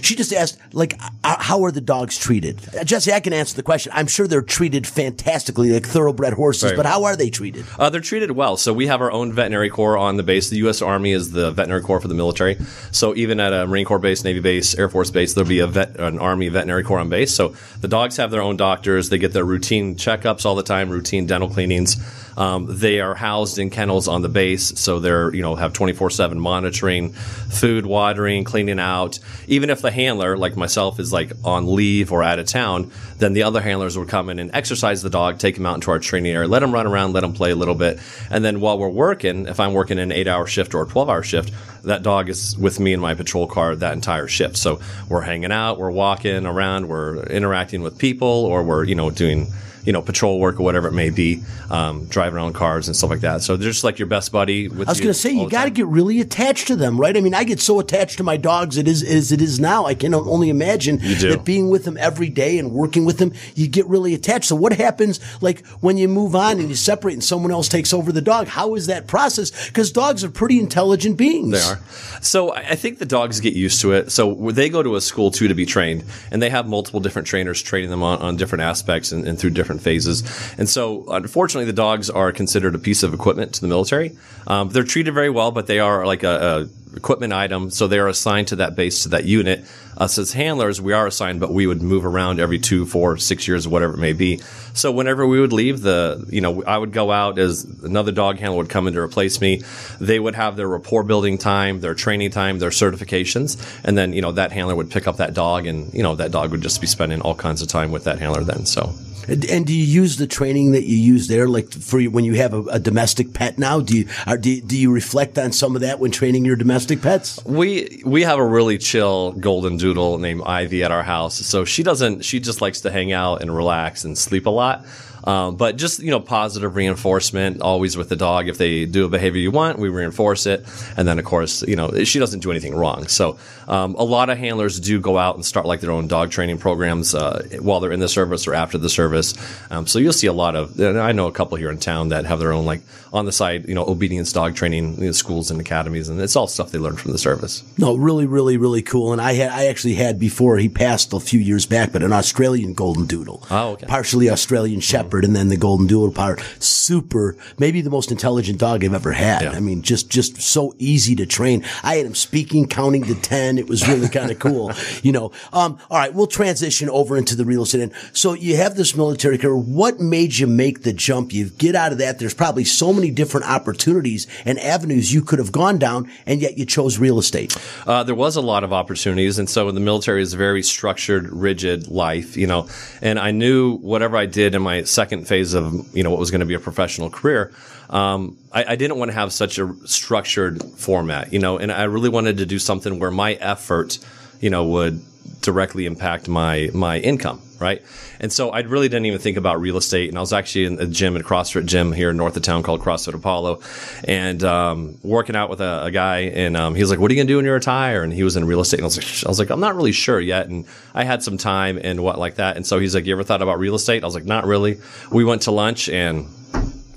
She 0.02 0.16
just 0.16 0.34
asked, 0.34 0.58
like, 0.74 1.00
uh, 1.24 1.36
how 1.40 1.64
are 1.64 1.72
the 1.72 1.82
dogs 1.82 2.18
treated? 2.18 2.60
Uh, 2.76 2.84
Jesse, 2.84 3.12
I 3.12 3.20
can 3.20 3.34
answer 3.34 3.56
the 3.56 3.64
question. 3.64 3.92
I'm 3.96 4.08
sure 4.08 4.28
they're 4.28 4.42
treated 4.42 4.86
fantastically, 4.88 5.72
like 5.72 5.86
thoroughbred 5.86 6.34
horses, 6.34 6.64
Very 6.64 6.78
but 6.78 6.86
how 6.86 7.06
are 7.06 7.16
they 7.16 7.30
treated? 7.30 7.66
Uh, 7.78 7.90
they're 7.90 8.02
treated 8.02 8.32
well. 8.32 8.58
So 8.58 8.74
we 8.74 8.88
have 8.88 9.02
our 9.02 9.12
own 9.12 9.34
veterinary 9.34 9.70
corps 9.70 9.98
on 9.98 10.18
the 10.18 10.24
base. 10.24 10.50
The 10.50 10.58
U.S. 10.58 10.82
Army 10.82 11.12
is 11.12 11.32
the 11.32 11.52
veterinary 11.52 11.82
corps 11.82 12.02
for 12.02 12.08
the 12.08 12.14
military. 12.14 12.58
So 12.92 13.16
even 13.16 13.40
at 13.40 13.54
a 13.54 13.68
Marine 13.68 13.86
Corps 13.86 14.00
base, 14.00 14.24
Navy 14.24 14.40
base, 14.40 14.76
Air 14.76 14.90
Force 14.90 15.12
base, 15.12 15.34
there'll 15.34 15.48
be 15.48 15.60
a 15.60 15.68
vet, 15.68 16.00
an 16.00 16.20
Army 16.20 16.50
veterinary 16.50 16.84
corps 16.84 17.00
on 17.00 17.10
base. 17.10 17.34
So 17.34 17.56
the 17.82 17.88
dogs 17.88 18.18
have 18.18 18.32
their 18.32 18.42
own 18.42 18.58
doctors. 18.58 19.10
They 19.10 19.18
get 19.18 19.34
their 19.34 19.46
routine 19.46 19.96
checkups 19.96 20.46
all 20.46 20.56
the 20.56 20.64
time, 20.64 20.90
routine 20.90 21.26
dental 21.26 21.50
cleanings. 21.50 21.98
Um, 22.40 22.68
they 22.70 23.02
are 23.02 23.16
housed 23.16 23.60
in 23.60 23.70
kennels 23.70 24.08
on 24.08 24.22
the 24.22 24.30
base, 24.30 24.80
so 24.80 25.02
they're 25.02 25.36
you 25.36 25.42
know 25.42 25.56
have 25.56 25.74
twenty 25.74 25.92
four 25.92 26.10
seven 26.10 26.40
monitoring, 26.40 27.12
food, 27.12 27.86
watering, 27.86 28.46
cleaning 28.46 28.80
out. 28.80 29.20
Even 29.48 29.70
if 29.70 29.82
the 29.82 29.92
handler, 29.92 30.38
like 30.38 30.56
myself, 30.56 31.02
is 31.02 31.12
like 31.12 31.34
on 31.44 31.76
leave 31.76 32.14
or 32.14 32.24
out 32.24 32.40
of 32.40 32.46
town, 32.46 32.92
then 33.18 33.34
the 33.34 33.44
other 33.44 33.60
handlers 33.60 33.98
would 33.98 34.08
come 34.08 34.30
in 34.30 34.40
and 34.40 34.52
exercise 34.54 35.02
the 35.02 35.10
dog, 35.10 35.38
take 35.38 35.58
him 35.58 35.66
out 35.66 35.76
into 35.76 35.92
our 35.92 36.00
training 36.00 36.34
area, 36.34 36.48
let 36.48 36.64
him 36.64 36.72
run 36.72 36.88
around, 36.88 37.12
let 37.12 37.26
him 37.26 37.34
play 37.34 37.52
a 37.52 37.56
little 37.58 37.76
bit, 37.76 38.00
and 38.32 38.44
then 38.46 38.62
while 38.62 38.80
we're 38.80 38.88
working, 38.88 39.46
if 39.46 39.60
I'm 39.60 39.74
working 39.74 40.00
an 40.00 40.14
eight 40.14 40.30
hour 40.30 40.48
shift 40.48 40.74
or 40.74 40.84
a 40.84 40.88
twelve 40.88 41.10
hour 41.10 41.24
shift, 41.24 41.52
that 41.84 42.04
dog 42.04 42.30
is 42.30 42.58
with 42.58 42.80
me 42.80 42.94
in 42.94 43.02
my 43.02 43.16
patrol 43.16 43.48
car 43.48 43.76
that 43.76 43.94
entire 43.94 44.30
shift. 44.30 44.56
So 44.56 44.80
we're 45.10 45.22
hanging 45.22 45.52
out, 45.52 45.78
we're 45.78 45.92
walking 45.92 46.46
around, 46.46 46.88
we're 46.88 47.22
interacting 47.24 47.82
with 47.82 47.98
people, 47.98 48.28
or 48.28 48.64
we're 48.64 48.86
you 48.86 48.96
know 48.96 49.10
doing 49.10 49.52
you 49.90 49.94
know, 49.94 50.04
patrol 50.04 50.40
work 50.40 50.60
or 50.60 50.64
whatever 50.64 50.88
it 50.88 50.94
may 50.94 51.10
be, 51.10 51.42
um, 51.72 52.06
driving 52.06 52.38
around 52.38 52.54
cars 52.54 52.86
and 52.86 52.96
stuff 52.96 53.10
like 53.10 53.22
that. 53.22 53.42
So 53.42 53.58
they're 53.58 53.72
just 53.72 53.84
like 53.84 53.98
your 53.98 54.08
best 54.08 54.32
buddy. 54.32 54.68
With 54.68 54.88
I 54.88 54.92
was 54.92 55.00
going 55.00 55.10
to 55.10 55.20
say, 55.20 55.32
you 55.32 55.50
got 55.50 55.64
to 55.66 55.72
get 55.72 55.88
really 55.88 56.22
attached 56.22 56.68
to 56.68 56.76
them, 56.76 57.00
right? 57.00 57.18
I 57.18 57.22
mean, 57.22 57.34
I 57.34 57.44
get 57.44 57.60
so 57.60 57.80
attached 57.80 58.18
to 58.18 58.24
my 58.24 58.38
dogs 58.38 58.78
it 58.78 58.88
is, 58.88 59.02
as 59.02 59.32
it 59.32 59.42
is 59.42 59.60
now. 59.60 59.88
I 59.88 59.96
can 59.96 60.14
only 60.14 60.52
imagine 60.52 61.00
that 61.00 61.42
being 61.44 61.72
with 61.72 61.86
them 61.86 61.98
every 61.98 62.30
day 62.30 62.60
and 62.60 62.72
working 62.72 63.04
with 63.04 63.18
them, 63.18 63.34
you 63.56 63.68
get 63.68 63.88
really 63.88 64.14
attached. 64.14 64.46
So 64.46 64.56
what 64.56 64.74
happens, 64.74 65.20
like, 65.42 65.66
when 65.82 65.98
you 65.98 66.08
move 66.08 66.36
on 66.36 66.60
and 66.60 66.70
you 66.70 66.76
separate 66.76 67.14
and 67.14 67.24
someone 67.24 67.52
else 67.52 67.68
takes 67.68 67.92
over 67.92 68.12
the 68.12 68.22
dog? 68.22 68.48
How 68.48 68.76
is 68.76 68.86
that 68.86 69.08
process? 69.08 69.70
Because 69.70 69.92
dogs 69.92 70.24
are 70.24 70.30
pretty 70.30 70.60
intelligent 70.60 71.18
beings. 71.18 71.52
They 71.52 71.74
are. 71.74 71.80
So 72.22 72.54
I 72.54 72.70
I 72.70 72.76
think 72.76 73.00
the 73.00 73.06
dogs 73.06 73.40
get 73.40 73.56
used 73.56 73.82
to 73.82 73.94
it. 73.94 74.12
So 74.12 74.36
they 74.52 74.70
go 74.70 74.84
to 74.84 74.96
a 74.96 75.02
school 75.02 75.32
too 75.32 75.48
to 75.48 75.56
be 75.56 75.66
trained, 75.66 76.04
and 76.32 76.42
they 76.42 76.52
have 76.52 76.68
multiple 76.68 77.00
different 77.00 77.28
trainers 77.28 77.62
training 77.64 77.90
them 77.90 78.04
on, 78.04 78.20
on 78.20 78.38
different 78.38 78.62
aspects 78.62 79.12
and, 79.12 79.28
and 79.28 79.40
through 79.40 79.50
different 79.50 79.79
phases. 79.80 80.24
And 80.58 80.68
so, 80.68 81.06
unfortunately, 81.10 81.66
the 81.66 81.74
dogs 81.74 82.10
are 82.10 82.32
considered 82.32 82.76
a 82.76 82.80
piece 82.80 83.04
of 83.04 83.14
equipment 83.14 83.54
to 83.54 83.62
the 83.62 83.68
military. 83.68 84.18
Um, 84.48 84.70
they're 84.70 84.84
treated 84.84 85.14
very 85.14 85.30
well, 85.30 85.52
but 85.52 85.68
they 85.68 85.80
are 85.80 86.06
like 86.06 86.24
a, 86.24 86.68
a 86.89 86.89
equipment 86.96 87.34
item, 87.34 87.70
so 87.70 87.88
they 87.88 88.00
are 88.00 88.08
assigned 88.08 88.48
to 88.50 88.58
that 88.58 88.76
base 88.76 89.04
to 89.04 89.10
that 89.10 89.26
unit. 89.26 89.66
Us 89.98 90.18
as 90.18 90.32
handlers, 90.34 90.82
we 90.82 90.94
are 90.94 91.08
assigned, 91.08 91.40
but 91.40 91.52
we 91.54 91.68
would 91.68 91.82
move 91.82 92.06
around 92.06 92.40
every 92.40 92.58
two, 92.58 92.86
four, 92.86 93.18
six 93.18 93.48
years, 93.48 93.68
whatever 93.68 93.94
it 93.94 93.98
may 93.98 94.14
be. 94.14 94.38
So 94.74 94.92
whenever 94.92 95.28
we 95.28 95.40
would 95.40 95.52
leave, 95.52 95.82
the 95.82 96.26
you 96.30 96.42
know 96.42 96.64
I 96.64 96.78
would 96.78 96.94
go 96.94 97.12
out 97.12 97.38
as 97.38 97.66
another 97.84 98.12
dog 98.12 98.40
handler 98.40 98.58
would 98.58 98.70
come 98.70 98.88
in 98.88 98.94
to 98.94 99.02
replace 99.02 99.42
me. 99.42 99.62
They 100.00 100.20
would 100.20 100.36
have 100.36 100.56
their 100.56 100.68
rapport 100.68 101.04
building 101.04 101.38
time, 101.38 101.82
their 101.82 101.96
training 101.96 102.32
time, 102.32 102.60
their 102.60 102.70
certifications, 102.70 103.58
and 103.84 103.98
then 103.98 104.14
you 104.14 104.22
know 104.22 104.32
that 104.32 104.52
handler 104.52 104.76
would 104.76 104.90
pick 104.90 105.08
up 105.08 105.18
that 105.18 105.34
dog, 105.34 105.68
and 105.68 105.94
you 105.94 106.04
know 106.04 106.16
that 106.16 106.32
dog 106.32 106.52
would 106.52 106.62
just 106.62 106.82
be 106.82 106.88
spending 106.88 107.22
all 107.22 107.36
kinds 107.36 107.62
of 107.62 107.68
time 107.68 107.92
with 107.92 108.06
that 108.06 108.20
handler 108.20 108.44
then. 108.44 108.66
So. 108.66 108.94
And, 109.30 109.66
do 109.66 109.76
you 109.76 109.84
use 109.84 110.18
the 110.18 110.26
training 110.26 110.72
that 110.72 110.86
you 110.86 110.98
use 110.98 111.28
there, 111.28 111.48
like 111.48 111.72
for 111.72 112.02
when 112.02 112.24
you 112.24 112.34
have 112.36 112.54
a, 112.54 112.62
a 112.64 112.80
domestic 112.80 113.32
pet 113.34 113.60
now? 113.60 113.80
Do 113.80 113.96
you, 113.96 114.08
do 114.40 114.50
you 114.50 114.62
do 114.62 114.78
you 114.78 114.92
reflect 114.92 115.38
on 115.38 115.52
some 115.52 115.76
of 115.76 115.82
that 115.82 116.00
when 116.00 116.10
training 116.10 116.46
your 116.46 116.56
domestic 116.56 116.79
pets? 116.86 117.44
We 117.46 118.02
we 118.06 118.24
have 118.24 118.40
a 118.40 118.46
really 118.46 118.78
chill 118.78 119.34
golden 119.34 119.78
doodle 119.78 120.18
named 120.18 120.42
Ivy 120.46 120.84
at 120.84 120.92
our 120.92 121.04
house. 121.04 121.36
So 121.36 121.66
she 121.66 121.84
doesn't. 121.84 122.26
She 122.26 122.40
just 122.40 122.62
likes 122.62 122.82
to 122.82 122.92
hang 122.92 123.12
out 123.12 123.42
and 123.42 123.56
relax 123.56 124.04
and 124.04 124.18
sleep 124.18 124.46
a 124.46 124.50
lot. 124.50 124.86
Um, 125.24 125.56
but 125.56 125.76
just 125.78 126.00
you 126.00 126.12
know, 126.12 126.20
positive 126.20 126.76
reinforcement 126.76 127.62
always 127.62 127.98
with 127.98 128.10
the 128.10 128.16
dog. 128.16 128.48
If 128.48 128.58
they 128.58 128.86
do 128.86 129.06
a 129.06 129.10
behavior 129.10 129.42
you 129.42 129.52
want, 129.52 129.80
we 129.80 129.90
reinforce 129.90 130.46
it. 130.46 130.66
And 130.98 131.08
then 131.08 131.20
of 131.20 131.26
course, 131.26 131.62
you 131.64 131.76
know, 131.76 132.04
she 132.04 132.20
doesn't 132.20 132.40
do 132.42 132.52
anything 132.52 132.76
wrong. 132.76 133.08
So 133.08 133.38
um, 133.68 133.96
a 133.96 134.04
lot 134.04 134.30
of 134.30 134.38
handlers 134.38 134.80
do 134.80 135.00
go 135.00 135.18
out 135.18 135.36
and 135.36 135.46
start 135.46 135.66
like 135.66 135.82
their 135.82 135.92
own 135.92 136.08
dog 136.08 136.32
training 136.32 136.58
programs 136.58 137.14
uh, 137.14 137.48
while 137.60 137.80
they're 137.80 137.92
in 137.92 138.00
the 138.00 138.10
service 138.10 138.48
or 138.48 138.54
after 138.54 138.78
the 138.78 138.90
service. 138.90 139.34
Um, 139.70 139.88
so 139.88 140.00
you'll 140.00 140.14
see 140.14 140.28
a 140.28 140.34
lot 140.34 140.56
of. 140.56 140.80
And 140.80 141.00
I 141.00 141.12
know 141.12 141.28
a 141.28 141.32
couple 141.32 141.58
here 141.58 141.70
in 141.70 141.80
town 141.80 142.10
that 142.10 142.26
have 142.26 142.40
their 142.40 142.54
own 142.54 142.66
like 142.66 142.82
on 143.12 143.26
the 143.26 143.32
side, 143.32 143.68
you 143.68 143.76
know, 143.76 143.86
obedience 143.86 144.32
dog 144.32 144.56
training 144.56 144.96
you 145.00 145.08
know, 145.08 145.12
schools 145.12 145.52
and 145.52 145.60
academies, 145.60 146.10
and 146.10 146.20
it's 146.22 146.36
all 146.36 146.48
stuff 146.48 146.72
they 146.72 146.80
learned 146.80 147.00
from 147.00 147.12
the 147.12 147.18
service. 147.18 147.64
No, 147.78 147.96
really, 147.96 148.26
really, 148.26 148.58
really 148.58 148.82
cool. 148.82 149.12
And 149.12 149.22
I 149.22 149.34
had, 149.34 149.52
I 149.52 149.66
actually 149.66 149.96
had 149.96 150.20
before 150.20 150.58
he 150.58 150.70
passed 150.70 151.12
a 151.14 151.20
few 151.20 151.40
years 151.40 151.66
back, 151.66 151.92
but 151.92 152.04
an 152.04 152.14
Australian 152.14 152.74
golden 152.74 153.08
doodle. 153.08 153.44
Oh, 153.50 153.72
okay. 153.72 153.88
Partially 153.88 154.30
Australian 154.30 154.80
shepherd 154.80 155.09
and 155.18 155.36
then 155.36 155.50
the 155.50 155.58
golden 155.58 155.88
doodle 155.88 156.12
part. 156.12 156.42
Super, 156.60 157.36
maybe 157.58 157.82
the 157.82 157.90
most 157.90 158.12
intelligent 158.12 158.60
dog 158.60 158.84
I've 158.84 158.94
ever 158.94 159.12
had. 159.12 159.42
Yeah. 159.42 159.52
I 159.52 159.60
mean, 159.60 159.82
just, 159.82 160.10
just 160.10 160.42
so 160.42 160.76
easy 160.78 161.16
to 161.16 161.26
train. 161.26 161.66
I 161.84 161.96
had 161.96 162.06
him 162.06 162.16
speaking, 162.16 162.68
counting 162.68 163.04
to 163.06 163.16
10. 163.16 163.58
It 163.58 163.68
was 163.68 163.88
really 163.88 164.10
kind 164.10 164.32
of 164.32 164.40
cool, 164.46 164.72
you 165.02 165.12
know. 165.12 165.32
Um, 165.52 165.80
all 165.90 165.98
right, 165.98 166.14
we'll 166.14 166.28
transition 166.28 166.90
over 166.90 167.18
into 167.18 167.36
the 167.36 167.46
real 167.46 167.64
estate. 167.64 167.82
end. 167.82 167.94
So 168.14 168.34
you 168.34 168.56
have 168.58 168.76
this 168.76 168.96
military 168.96 169.38
career. 169.38 169.56
What 169.56 170.00
made 170.00 170.38
you 170.38 170.48
make 170.48 170.84
the 170.84 170.94
jump? 170.94 171.34
You 171.34 171.50
get 171.50 171.76
out 171.76 171.92
of 171.92 171.98
that. 171.98 172.20
There's 172.20 172.34
probably 172.34 172.66
so 172.66 172.94
many 172.94 173.12
different 173.12 173.48
opportunities 173.48 174.28
and 174.46 174.60
avenues 174.60 175.14
you 175.14 175.22
could 175.22 175.40
have 175.40 175.52
gone 175.52 175.78
down, 175.78 176.12
and 176.26 176.42
yet 176.42 176.58
you 176.58 176.66
chose 176.66 176.98
real 177.00 177.20
estate. 177.20 177.56
Uh, 177.86 178.04
there 178.04 178.16
was 178.16 178.36
a 178.36 178.42
lot 178.42 178.64
of 178.64 178.74
opportunities, 178.74 179.40
and 179.40 179.50
so 179.50 179.72
the 179.72 179.80
military 179.80 180.22
is 180.22 180.34
a 180.34 180.38
very 180.38 180.64
structured, 180.64 181.30
rigid 181.30 181.88
life, 181.88 182.38
you 182.38 182.48
know. 182.48 182.68
And 183.02 183.20
I 183.20 183.32
knew 183.32 183.78
whatever 183.78 184.18
I 184.18 184.26
did 184.26 184.56
in 184.56 184.62
my 184.62 184.84
second 185.00 185.28
phase 185.30 185.54
of, 185.54 185.66
you 185.96 186.04
know, 186.04 186.10
what 186.10 186.20
was 186.20 186.30
going 186.30 186.42
to 186.42 186.46
be 186.54 186.56
a 186.56 186.60
professional 186.60 187.10
career, 187.10 187.54
um, 187.90 188.38
I, 188.52 188.74
I 188.74 188.76
didn't 188.76 188.98
want 188.98 189.12
to 189.12 189.16
have 189.16 189.32
such 189.32 189.58
a 189.58 189.74
structured 189.86 190.62
format, 190.76 191.32
you 191.32 191.40
know. 191.40 191.58
And 191.58 191.72
I 191.72 191.84
really 191.84 192.10
wanted 192.10 192.38
to 192.40 192.46
do 192.46 192.60
something 192.60 193.00
where 193.00 193.12
my 193.12 193.32
effort, 193.36 193.98
you 194.42 194.50
know, 194.50 194.66
would 194.66 195.02
directly 195.42 195.86
impact 195.86 196.28
my 196.28 196.70
my 196.74 197.00
income, 197.00 197.40
right? 197.60 197.82
And 198.20 198.32
so 198.32 198.50
I 198.50 198.62
really 198.62 198.90
didn't 198.90 199.06
even 199.06 199.20
think 199.20 199.38
about 199.38 199.60
real 199.60 199.78
estate. 199.78 200.10
And 200.10 200.18
I 200.18 200.22
was 200.22 200.34
actually 200.34 200.66
in 200.66 200.80
a 200.80 200.88
gym, 200.88 201.16
a 201.16 201.20
CrossFit 201.20 201.66
gym 201.66 201.92
here 201.92 202.12
north 202.14 202.36
of 202.36 202.44
town 202.44 202.64
called 202.64 202.82
CrossFit 202.82 203.14
Apollo, 203.14 203.62
and 204.04 204.44
um, 204.44 204.98
working 205.04 205.36
out 205.36 205.50
with 205.50 205.62
a, 205.62 205.86
a 205.86 205.92
guy. 205.92 206.20
And 206.20 206.56
um, 206.58 206.76
he 206.76 206.82
was 206.82 206.90
like, 206.90 207.00
"What 207.00 207.12
are 207.12 207.14
you 207.14 207.20
gonna 207.20 207.28
do 207.28 207.38
when 207.38 207.46
you 207.46 207.52
retire?" 207.52 208.04
And 208.04 208.14
he 208.14 208.24
was 208.24 208.36
in 208.36 208.46
real 208.46 208.62
estate. 208.62 208.78
And 208.78 208.86
I 208.86 208.88
was 208.88 208.98
like, 208.98 209.26
"I 209.26 209.30
was 209.30 209.40
like, 209.40 209.50
I'm 209.50 209.60
not 209.60 209.76
really 209.76 209.92
sure 209.92 210.20
yet." 210.20 210.48
And 210.48 210.66
I 210.94 211.04
had 211.04 211.24
some 211.24 211.38
time 211.38 211.80
and 211.82 212.04
what 212.04 212.18
like 212.18 212.36
that. 212.36 212.56
And 212.56 212.66
so 212.66 212.80
he's 212.80 212.96
like, 212.96 213.06
"You 213.06 213.14
ever 213.14 213.24
thought 213.24 213.42
about 213.42 213.60
real 213.60 213.76
estate?" 213.76 214.04
I 214.04 214.06
was 214.06 214.16
like, 214.16 214.26
"Not 214.26 214.46
really." 214.46 214.80
We 215.12 215.24
went 215.24 215.44
to 215.44 215.52
lunch, 215.52 215.90
and 215.90 216.28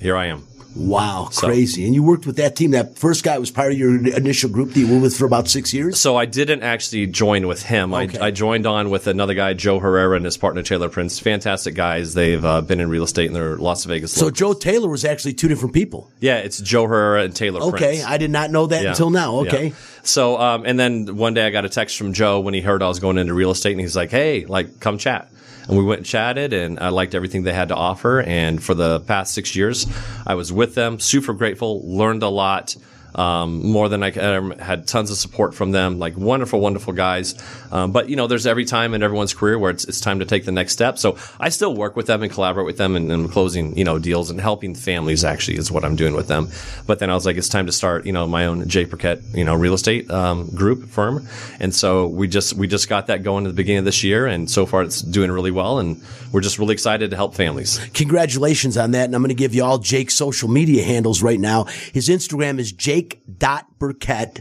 here 0.00 0.16
I 0.16 0.26
am. 0.26 0.51
Wow, 0.74 1.28
crazy. 1.34 1.84
And 1.84 1.94
you 1.94 2.02
worked 2.02 2.26
with 2.26 2.36
that 2.36 2.56
team. 2.56 2.70
That 2.70 2.96
first 2.96 3.24
guy 3.24 3.38
was 3.38 3.50
part 3.50 3.72
of 3.72 3.78
your 3.78 3.94
initial 4.16 4.48
group 4.48 4.70
that 4.72 4.80
you 4.80 4.88
were 4.88 4.98
with 5.00 5.16
for 5.16 5.26
about 5.26 5.48
six 5.48 5.74
years? 5.74 6.00
So 6.00 6.16
I 6.16 6.24
didn't 6.24 6.62
actually 6.62 7.06
join 7.08 7.46
with 7.46 7.62
him. 7.62 7.92
Okay. 7.92 8.18
I, 8.18 8.26
I 8.26 8.30
joined 8.30 8.66
on 8.66 8.88
with 8.90 9.06
another 9.06 9.34
guy, 9.34 9.52
Joe 9.52 9.78
Herrera, 9.78 10.16
and 10.16 10.24
his 10.24 10.36
partner 10.36 10.62
Taylor 10.62 10.88
Prince. 10.88 11.18
Fantastic 11.18 11.74
guys. 11.74 12.14
They've 12.14 12.42
uh, 12.44 12.62
been 12.62 12.80
in 12.80 12.88
real 12.88 13.04
estate 13.04 13.26
in 13.26 13.32
their 13.34 13.56
Las 13.56 13.84
Vegas. 13.84 14.12
So 14.12 14.26
locals. 14.26 14.38
Joe 14.38 14.52
Taylor 14.54 14.88
was 14.88 15.04
actually 15.04 15.34
two 15.34 15.48
different 15.48 15.74
people. 15.74 16.10
yeah, 16.20 16.38
it's 16.38 16.58
Joe 16.60 16.86
Herrera 16.86 17.24
and 17.24 17.36
Taylor 17.36 17.60
Okay, 17.62 17.78
Prince. 17.96 18.04
I 18.04 18.16
did 18.16 18.30
not 18.30 18.50
know 18.50 18.66
that 18.66 18.82
Yeah. 18.82 18.90
until 18.90 19.10
now. 19.10 19.36
Okay. 19.40 19.66
Yeah. 19.68 19.74
So, 20.04 20.38
um, 20.40 20.64
and 20.66 20.80
then 20.80 21.16
one 21.16 21.34
day 21.34 21.46
I 21.46 21.50
got 21.50 21.64
a 21.64 21.68
text 21.68 21.96
from 21.98 22.12
Joe 22.12 22.40
when 22.40 22.54
he 22.54 22.60
heard 22.60 22.82
I 22.82 22.88
was 22.88 22.98
going 22.98 23.18
into 23.18 23.34
real 23.34 23.50
estate, 23.50 23.72
and 23.72 23.80
he's 23.80 23.94
like, 23.94 24.10
"Hey, 24.10 24.46
like, 24.46 24.80
come 24.80 24.98
chat." 24.98 25.28
And 25.68 25.78
we 25.78 25.84
went 25.84 26.00
and 26.00 26.06
chatted, 26.06 26.52
and 26.52 26.78
I 26.80 26.88
liked 26.88 27.14
everything 27.14 27.42
they 27.42 27.52
had 27.52 27.68
to 27.68 27.76
offer. 27.76 28.20
And 28.20 28.62
for 28.62 28.74
the 28.74 29.00
past 29.00 29.34
six 29.34 29.54
years, 29.54 29.86
I 30.26 30.34
was 30.34 30.52
with 30.52 30.74
them, 30.74 30.98
super 30.98 31.32
grateful, 31.32 31.82
learned 31.84 32.22
a 32.22 32.28
lot. 32.28 32.76
Um, 33.14 33.66
more 33.66 33.88
than 33.88 34.02
I 34.02 34.10
um, 34.12 34.52
had 34.58 34.86
tons 34.86 35.10
of 35.10 35.16
support 35.16 35.54
from 35.54 35.72
them, 35.72 35.98
like 35.98 36.16
wonderful, 36.16 36.60
wonderful 36.60 36.92
guys. 36.92 37.34
Um, 37.70 37.92
but 37.92 38.08
you 38.08 38.16
know, 38.16 38.26
there's 38.26 38.46
every 38.46 38.64
time 38.64 38.94
in 38.94 39.02
everyone's 39.02 39.34
career 39.34 39.58
where 39.58 39.70
it's, 39.70 39.84
it's 39.84 40.00
time 40.00 40.18
to 40.20 40.24
take 40.24 40.44
the 40.44 40.52
next 40.52 40.72
step. 40.72 40.98
So 40.98 41.18
I 41.38 41.50
still 41.50 41.74
work 41.74 41.96
with 41.96 42.06
them 42.06 42.22
and 42.22 42.32
collaborate 42.32 42.66
with 42.66 42.78
them 42.78 42.96
and, 42.96 43.12
and 43.12 43.30
closing, 43.30 43.76
you 43.76 43.84
know, 43.84 43.98
deals 43.98 44.30
and 44.30 44.40
helping 44.40 44.74
families 44.74 45.24
actually 45.24 45.58
is 45.58 45.70
what 45.70 45.84
I'm 45.84 45.96
doing 45.96 46.14
with 46.14 46.28
them. 46.28 46.48
But 46.86 46.98
then 46.98 47.10
I 47.10 47.14
was 47.14 47.26
like, 47.26 47.36
it's 47.36 47.48
time 47.48 47.66
to 47.66 47.72
start, 47.72 48.06
you 48.06 48.12
know, 48.12 48.26
my 48.26 48.46
own 48.46 48.68
Jay 48.68 48.84
Burkett, 48.84 49.22
you 49.34 49.44
know, 49.44 49.54
real 49.54 49.74
estate, 49.74 50.10
um, 50.10 50.48
group 50.54 50.88
firm. 50.88 51.26
And 51.60 51.74
so 51.74 52.06
we 52.06 52.28
just, 52.28 52.54
we 52.54 52.66
just 52.66 52.88
got 52.88 53.08
that 53.08 53.22
going 53.22 53.44
at 53.44 53.48
the 53.48 53.54
beginning 53.54 53.80
of 53.80 53.84
this 53.84 54.02
year. 54.02 54.26
And 54.26 54.50
so 54.50 54.66
far 54.66 54.82
it's 54.82 55.02
doing 55.02 55.30
really 55.30 55.50
well. 55.50 55.78
And 55.78 56.02
we're 56.32 56.40
just 56.40 56.58
really 56.58 56.72
excited 56.72 57.10
to 57.10 57.16
help 57.16 57.34
families. 57.34 57.78
Congratulations 57.92 58.76
on 58.76 58.92
that. 58.92 59.04
And 59.04 59.14
I'm 59.14 59.22
going 59.22 59.28
to 59.28 59.34
give 59.34 59.54
you 59.54 59.64
all 59.64 59.78
Jake's 59.78 60.14
social 60.14 60.48
media 60.48 60.82
handles 60.82 61.22
right 61.22 61.38
now. 61.38 61.64
His 61.92 62.08
Instagram 62.08 62.58
is 62.58 62.72
jake.burkett. 63.02 64.40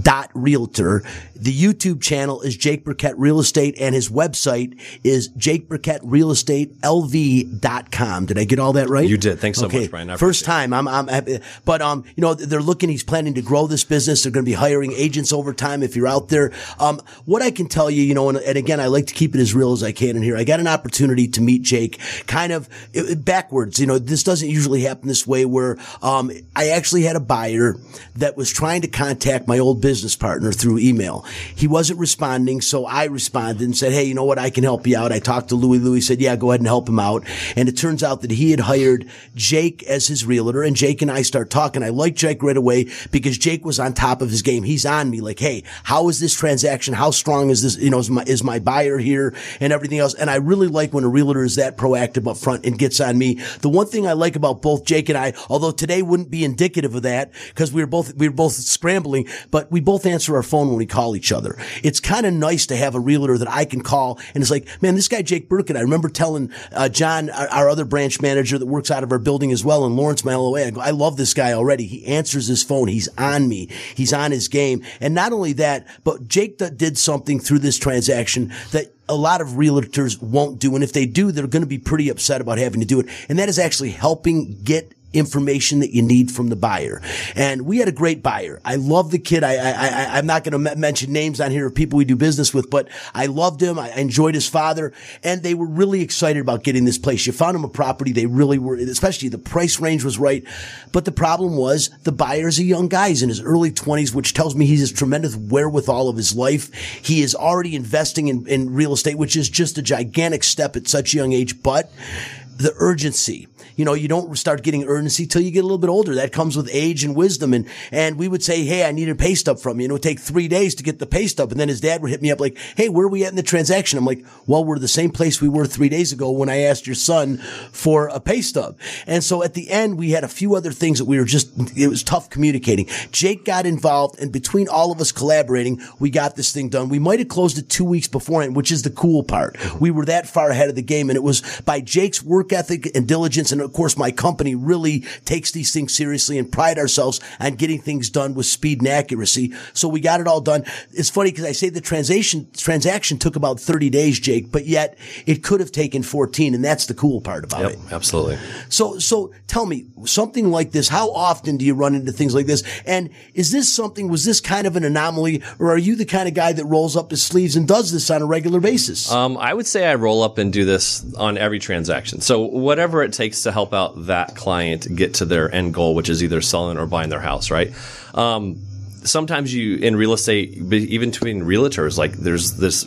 dot 0.00 0.30
realtor. 0.34 1.02
The 1.40 1.56
YouTube 1.56 2.00
channel 2.02 2.40
is 2.42 2.56
Jake 2.56 2.84
Burkett 2.84 3.16
Real 3.16 3.38
Estate 3.38 3.76
and 3.78 3.94
his 3.94 4.08
website 4.08 4.80
is 5.04 5.28
Jake 5.28 5.68
Burkett 5.68 6.00
Real 6.02 6.32
Estate 6.32 6.80
LV.com. 6.80 8.26
Did 8.26 8.38
I 8.38 8.44
get 8.44 8.58
all 8.58 8.72
that 8.72 8.88
right? 8.88 9.08
You 9.08 9.16
did. 9.16 9.38
Thanks 9.38 9.58
so 9.58 9.68
much, 9.68 9.90
Brian. 9.90 10.10
I 10.10 10.16
First 10.16 10.44
time. 10.44 10.72
I'm, 10.72 10.88
I'm 10.88 11.06
happy. 11.06 11.38
But, 11.64 11.80
um, 11.80 12.04
you 12.16 12.22
know, 12.22 12.34
they're 12.34 12.60
looking, 12.60 12.88
he's 12.88 13.04
planning 13.04 13.34
to 13.34 13.42
grow 13.42 13.68
this 13.68 13.84
business. 13.84 14.22
They're 14.24 14.32
going 14.32 14.44
to 14.44 14.50
be 14.50 14.54
hiring 14.54 14.92
agents 14.92 15.32
over 15.32 15.52
time 15.52 15.84
if 15.84 15.94
you're 15.94 16.08
out 16.08 16.28
there. 16.28 16.52
Um, 16.80 17.00
what 17.24 17.40
I 17.40 17.52
can 17.52 17.68
tell 17.68 17.88
you, 17.88 18.02
you 18.02 18.14
know, 18.14 18.28
and, 18.28 18.38
and 18.38 18.58
again, 18.58 18.80
I 18.80 18.86
like 18.86 19.06
to 19.06 19.14
keep 19.14 19.36
it 19.36 19.40
as 19.40 19.54
real 19.54 19.72
as 19.72 19.84
I 19.84 19.92
can 19.92 20.16
in 20.16 20.22
here. 20.22 20.36
I 20.36 20.42
got 20.42 20.58
an 20.58 20.66
opportunity 20.66 21.28
to 21.28 21.40
meet 21.40 21.62
Jake 21.62 22.00
kind 22.26 22.52
of 22.52 22.68
uh, 22.96 23.14
backwards. 23.14 23.78
You 23.78 23.86
know, 23.86 23.98
this 23.98 24.24
doesn't 24.24 24.48
usually 24.48 24.82
happen 24.82 25.06
this 25.06 25.24
way 25.26 25.44
where, 25.44 25.78
um, 26.02 26.32
I 26.56 26.70
actually 26.70 27.02
had 27.02 27.14
a 27.14 27.20
buyer 27.20 27.76
that 28.16 28.36
was 28.36 28.52
trying 28.52 28.82
to 28.82 28.88
contact 28.88 29.46
my 29.46 29.60
old 29.60 29.77
business 29.78 30.16
partner 30.16 30.52
through 30.52 30.78
email. 30.78 31.24
He 31.54 31.66
wasn't 31.66 31.98
responding. 31.98 32.60
So 32.60 32.86
I 32.86 33.04
responded 33.04 33.64
and 33.64 33.76
said, 33.76 33.92
Hey, 33.92 34.04
you 34.04 34.14
know 34.14 34.24
what? 34.24 34.38
I 34.38 34.50
can 34.50 34.64
help 34.64 34.86
you 34.86 34.96
out. 34.96 35.12
I 35.12 35.18
talked 35.18 35.48
to 35.48 35.54
Louis. 35.54 35.78
Louis 35.78 36.00
said, 36.00 36.20
yeah, 36.20 36.36
go 36.36 36.50
ahead 36.50 36.60
and 36.60 36.66
help 36.66 36.88
him 36.88 36.98
out. 36.98 37.24
And 37.56 37.68
it 37.68 37.76
turns 37.76 38.02
out 38.02 38.22
that 38.22 38.30
he 38.30 38.50
had 38.50 38.60
hired 38.60 39.08
Jake 39.34 39.82
as 39.84 40.06
his 40.06 40.24
realtor 40.24 40.62
and 40.62 40.76
Jake 40.76 41.02
and 41.02 41.10
I 41.10 41.22
start 41.22 41.50
talking. 41.50 41.82
I 41.82 41.88
like 41.90 42.14
Jake 42.14 42.42
right 42.42 42.56
away 42.56 42.88
because 43.10 43.38
Jake 43.38 43.64
was 43.64 43.78
on 43.78 43.94
top 43.94 44.22
of 44.22 44.30
his 44.30 44.42
game. 44.42 44.62
He's 44.62 44.86
on 44.86 45.10
me 45.10 45.20
like, 45.20 45.38
Hey, 45.38 45.64
how 45.84 46.08
is 46.08 46.20
this 46.20 46.34
transaction? 46.34 46.94
How 46.94 47.10
strong 47.10 47.50
is 47.50 47.62
this? 47.62 47.76
You 47.76 47.90
know, 47.90 47.98
is 47.98 48.10
my, 48.10 48.22
is 48.24 48.44
my 48.44 48.58
buyer 48.58 48.98
here 48.98 49.34
and 49.60 49.72
everything 49.72 49.98
else? 49.98 50.14
And 50.14 50.30
I 50.30 50.36
really 50.36 50.68
like 50.68 50.92
when 50.92 51.04
a 51.04 51.08
realtor 51.08 51.44
is 51.44 51.56
that 51.56 51.76
proactive 51.76 52.28
up 52.28 52.36
front 52.36 52.64
and 52.64 52.78
gets 52.78 53.00
on 53.00 53.18
me. 53.18 53.34
The 53.60 53.68
one 53.68 53.86
thing 53.86 54.06
I 54.06 54.12
like 54.12 54.36
about 54.36 54.62
both 54.62 54.84
Jake 54.84 55.08
and 55.08 55.18
I, 55.18 55.34
although 55.48 55.70
today 55.70 56.02
wouldn't 56.02 56.30
be 56.30 56.44
indicative 56.44 56.94
of 56.94 57.02
that 57.02 57.32
because 57.48 57.72
we 57.72 57.82
were 57.82 57.86
both, 57.86 58.14
we 58.14 58.28
were 58.28 58.34
both 58.34 58.52
scrambling, 58.52 59.28
but 59.50 59.67
we 59.70 59.80
both 59.80 60.06
answer 60.06 60.36
our 60.36 60.42
phone 60.42 60.68
when 60.68 60.76
we 60.76 60.86
call 60.86 61.16
each 61.16 61.32
other. 61.32 61.56
It's 61.82 62.00
kind 62.00 62.26
of 62.26 62.34
nice 62.34 62.66
to 62.66 62.76
have 62.76 62.94
a 62.94 63.00
realtor 63.00 63.38
that 63.38 63.48
I 63.48 63.64
can 63.64 63.82
call 63.82 64.18
and 64.34 64.42
it's 64.42 64.50
like, 64.50 64.66
man, 64.82 64.94
this 64.94 65.08
guy 65.08 65.22
Jake 65.22 65.48
Burkett, 65.48 65.76
I 65.76 65.80
remember 65.80 66.08
telling 66.08 66.52
uh, 66.72 66.88
John, 66.88 67.30
our, 67.30 67.48
our, 67.48 67.68
other 67.68 67.84
branch 67.84 68.20
manager 68.20 68.58
that 68.58 68.66
works 68.66 68.90
out 68.90 69.02
of 69.02 69.12
our 69.12 69.18
building 69.18 69.52
as 69.52 69.64
well 69.64 69.84
in 69.84 69.96
Lawrence, 69.96 70.24
my 70.24 70.34
LOA, 70.34 70.66
I 70.66 70.70
go, 70.70 70.80
I 70.80 70.90
love 70.90 71.16
this 71.16 71.34
guy 71.34 71.52
already. 71.52 71.86
He 71.86 72.06
answers 72.06 72.46
his 72.46 72.62
phone. 72.62 72.88
He's 72.88 73.08
on 73.18 73.48
me. 73.48 73.68
He's 73.94 74.12
on 74.12 74.30
his 74.30 74.48
game. 74.48 74.82
And 75.00 75.14
not 75.14 75.32
only 75.32 75.52
that, 75.54 75.86
but 76.04 76.28
Jake 76.28 76.58
did 76.58 76.96
something 76.96 77.40
through 77.40 77.60
this 77.60 77.78
transaction 77.78 78.52
that 78.72 78.92
a 79.08 79.14
lot 79.14 79.40
of 79.40 79.48
realtors 79.48 80.20
won't 80.20 80.58
do. 80.58 80.74
And 80.74 80.84
if 80.84 80.92
they 80.92 81.06
do, 81.06 81.32
they're 81.32 81.46
going 81.46 81.62
to 81.62 81.68
be 81.68 81.78
pretty 81.78 82.08
upset 82.08 82.40
about 82.40 82.58
having 82.58 82.80
to 82.80 82.86
do 82.86 83.00
it. 83.00 83.06
And 83.28 83.38
that 83.38 83.48
is 83.48 83.58
actually 83.58 83.90
helping 83.90 84.62
get 84.62 84.92
information 85.12 85.80
that 85.80 85.94
you 85.94 86.02
need 86.02 86.30
from 86.30 86.48
the 86.48 86.56
buyer. 86.56 87.00
And 87.34 87.62
we 87.62 87.78
had 87.78 87.88
a 87.88 87.92
great 87.92 88.22
buyer. 88.22 88.60
I 88.64 88.76
love 88.76 89.10
the 89.10 89.18
kid. 89.18 89.42
I, 89.42 89.54
I, 89.54 90.18
I'm 90.18 90.26
not 90.26 90.44
going 90.44 90.62
to 90.62 90.70
m- 90.70 90.80
mention 90.80 91.12
names 91.12 91.40
on 91.40 91.50
here 91.50 91.66
of 91.66 91.74
people 91.74 91.96
we 91.96 92.04
do 92.04 92.16
business 92.16 92.52
with, 92.52 92.68
but 92.68 92.88
I 93.14 93.26
loved 93.26 93.62
him. 93.62 93.78
I 93.78 93.90
enjoyed 93.92 94.34
his 94.34 94.48
father 94.48 94.92
and 95.24 95.42
they 95.42 95.54
were 95.54 95.66
really 95.66 96.02
excited 96.02 96.40
about 96.40 96.62
getting 96.62 96.84
this 96.84 96.98
place. 96.98 97.26
You 97.26 97.32
found 97.32 97.56
him 97.56 97.64
a 97.64 97.68
property. 97.68 98.12
They 98.12 98.26
really 98.26 98.58
were, 98.58 98.76
especially 98.76 99.28
the 99.30 99.38
price 99.38 99.80
range 99.80 100.04
was 100.04 100.18
right. 100.18 100.44
But 100.92 101.04
the 101.04 101.12
problem 101.12 101.56
was 101.56 101.90
the 102.02 102.12
buyer's 102.12 102.58
a 102.58 102.64
young 102.64 102.88
guy. 102.88 103.08
He's 103.08 103.22
in 103.22 103.28
his 103.28 103.40
early 103.40 103.70
twenties, 103.70 104.14
which 104.14 104.34
tells 104.34 104.54
me 104.54 104.66
he's 104.66 104.90
a 104.90 104.94
tremendous 104.94 105.36
wherewithal 105.36 106.08
of 106.08 106.16
his 106.16 106.36
life. 106.36 106.72
He 106.74 107.22
is 107.22 107.34
already 107.34 107.74
investing 107.74 108.28
in, 108.28 108.46
in 108.46 108.74
real 108.74 108.92
estate, 108.92 109.16
which 109.16 109.36
is 109.36 109.48
just 109.48 109.78
a 109.78 109.82
gigantic 109.82 110.44
step 110.44 110.76
at 110.76 110.86
such 110.88 111.14
a 111.14 111.16
young 111.16 111.32
age, 111.32 111.62
but 111.62 111.90
the 112.58 112.74
urgency 112.78 113.48
you 113.78 113.84
know, 113.84 113.94
you 113.94 114.08
don't 114.08 114.36
start 114.36 114.64
getting 114.64 114.84
urgency 114.84 115.24
till 115.24 115.40
you 115.40 115.52
get 115.52 115.60
a 115.60 115.62
little 115.62 115.78
bit 115.78 115.88
older. 115.88 116.16
That 116.16 116.32
comes 116.32 116.56
with 116.56 116.68
age 116.72 117.04
and 117.04 117.14
wisdom. 117.14 117.54
And, 117.54 117.64
and 117.92 118.18
we 118.18 118.26
would 118.26 118.42
say, 118.42 118.64
Hey, 118.64 118.84
I 118.84 118.90
need 118.90 119.08
a 119.08 119.14
pay 119.14 119.36
stub 119.36 119.60
from 119.60 119.78
you. 119.78 119.84
And 119.84 119.90
it 119.90 119.92
would 119.92 120.02
take 120.02 120.18
three 120.18 120.48
days 120.48 120.74
to 120.74 120.82
get 120.82 120.98
the 120.98 121.06
pay 121.06 121.28
stub. 121.28 121.52
And 121.52 121.60
then 121.60 121.68
his 121.68 121.80
dad 121.80 122.02
would 122.02 122.10
hit 122.10 122.20
me 122.20 122.32
up 122.32 122.40
like, 122.40 122.58
Hey, 122.76 122.88
where 122.88 123.06
are 123.06 123.08
we 123.08 123.24
at 123.24 123.30
in 123.30 123.36
the 123.36 123.42
transaction? 123.44 123.96
I'm 123.96 124.04
like, 124.04 124.24
well, 124.48 124.64
we're 124.64 124.80
the 124.80 124.88
same 124.88 125.10
place 125.10 125.40
we 125.40 125.48
were 125.48 125.64
three 125.64 125.88
days 125.88 126.12
ago 126.12 126.32
when 126.32 126.48
I 126.48 126.62
asked 126.62 126.88
your 126.88 126.96
son 126.96 127.38
for 127.70 128.08
a 128.08 128.18
pay 128.18 128.42
stub. 128.42 128.76
And 129.06 129.22
so 129.22 129.44
at 129.44 129.54
the 129.54 129.70
end, 129.70 129.96
we 129.96 130.10
had 130.10 130.24
a 130.24 130.28
few 130.28 130.56
other 130.56 130.72
things 130.72 130.98
that 130.98 131.04
we 131.04 131.16
were 131.16 131.24
just, 131.24 131.52
it 131.76 131.86
was 131.86 132.02
tough 132.02 132.30
communicating. 132.30 132.86
Jake 133.12 133.44
got 133.44 133.64
involved 133.64 134.18
and 134.18 134.32
between 134.32 134.68
all 134.68 134.90
of 134.90 135.00
us 135.00 135.12
collaborating, 135.12 135.80
we 136.00 136.10
got 136.10 136.34
this 136.34 136.52
thing 136.52 136.68
done. 136.68 136.88
We 136.88 136.98
might 136.98 137.20
have 137.20 137.28
closed 137.28 137.58
it 137.58 137.68
two 137.68 137.84
weeks 137.84 138.08
beforehand, 138.08 138.56
which 138.56 138.72
is 138.72 138.82
the 138.82 138.90
cool 138.90 139.22
part. 139.22 139.56
We 139.80 139.92
were 139.92 140.06
that 140.06 140.26
far 140.26 140.50
ahead 140.50 140.68
of 140.68 140.74
the 140.74 140.82
game 140.82 141.10
and 141.10 141.16
it 141.16 141.22
was 141.22 141.60
by 141.64 141.80
Jake's 141.80 142.24
work 142.24 142.47
ethic 142.52 142.90
and 142.94 143.06
diligence. 143.06 143.52
And 143.52 143.60
of 143.60 143.72
course, 143.72 143.96
my 143.96 144.10
company 144.10 144.54
really 144.54 145.00
takes 145.24 145.50
these 145.50 145.72
things 145.72 145.94
seriously 145.94 146.38
and 146.38 146.50
pride 146.50 146.78
ourselves 146.78 147.20
on 147.40 147.54
getting 147.54 147.80
things 147.80 148.10
done 148.10 148.34
with 148.34 148.46
speed 148.46 148.80
and 148.80 148.88
accuracy. 148.88 149.52
So 149.72 149.88
we 149.88 150.00
got 150.00 150.20
it 150.20 150.26
all 150.26 150.40
done. 150.40 150.64
It's 150.92 151.10
funny 151.10 151.30
because 151.30 151.44
I 151.44 151.52
say 151.52 151.68
the 151.68 151.80
transaction 151.80 152.48
transaction 152.56 153.18
took 153.18 153.36
about 153.36 153.60
30 153.60 153.90
days, 153.90 154.18
Jake, 154.20 154.50
but 154.50 154.66
yet 154.66 154.98
it 155.26 155.42
could 155.42 155.60
have 155.60 155.72
taken 155.72 156.02
14. 156.02 156.54
And 156.54 156.64
that's 156.64 156.86
the 156.86 156.94
cool 156.94 157.20
part 157.20 157.44
about 157.44 157.62
yep, 157.62 157.72
it. 157.72 157.78
Absolutely. 157.90 158.38
So, 158.68 158.98
so 158.98 159.32
tell 159.46 159.66
me 159.66 159.86
something 160.04 160.50
like 160.50 160.72
this. 160.72 160.88
How 160.88 161.10
often 161.10 161.56
do 161.56 161.64
you 161.64 161.74
run 161.74 161.94
into 161.94 162.12
things 162.12 162.34
like 162.34 162.46
this? 162.46 162.62
And 162.86 163.10
is 163.34 163.50
this 163.52 163.72
something, 163.74 164.08
was 164.08 164.24
this 164.24 164.40
kind 164.40 164.66
of 164.66 164.76
an 164.76 164.84
anomaly 164.84 165.42
or 165.58 165.72
are 165.72 165.78
you 165.78 165.96
the 165.96 166.04
kind 166.04 166.28
of 166.28 166.34
guy 166.34 166.52
that 166.52 166.64
rolls 166.64 166.96
up 166.96 167.10
his 167.10 167.22
sleeves 167.22 167.56
and 167.56 167.66
does 167.66 167.92
this 167.92 168.10
on 168.10 168.22
a 168.22 168.26
regular 168.26 168.60
basis? 168.60 169.10
Um, 169.10 169.36
I 169.38 169.54
would 169.54 169.66
say 169.66 169.86
I 169.86 169.94
roll 169.94 170.22
up 170.22 170.38
and 170.38 170.52
do 170.52 170.64
this 170.64 171.04
on 171.14 171.38
every 171.38 171.58
transaction. 171.58 172.20
So 172.20 172.37
whatever 172.40 173.02
it 173.02 173.12
takes 173.12 173.42
to 173.42 173.52
help 173.52 173.72
out 173.72 174.06
that 174.06 174.34
client 174.34 174.86
get 174.94 175.14
to 175.14 175.24
their 175.24 175.52
end 175.52 175.74
goal, 175.74 175.94
which 175.94 176.08
is 176.08 176.22
either 176.22 176.40
selling 176.40 176.78
or 176.78 176.86
buying 176.86 177.10
their 177.10 177.20
house, 177.20 177.50
right? 177.50 177.72
Um, 178.14 178.60
sometimes 179.04 179.52
you 179.52 179.76
in 179.76 179.96
real 179.96 180.12
estate, 180.12 180.52
even 180.72 181.10
between 181.10 181.42
realtors, 181.42 181.98
like 181.98 182.12
there's 182.12 182.54
this 182.54 182.84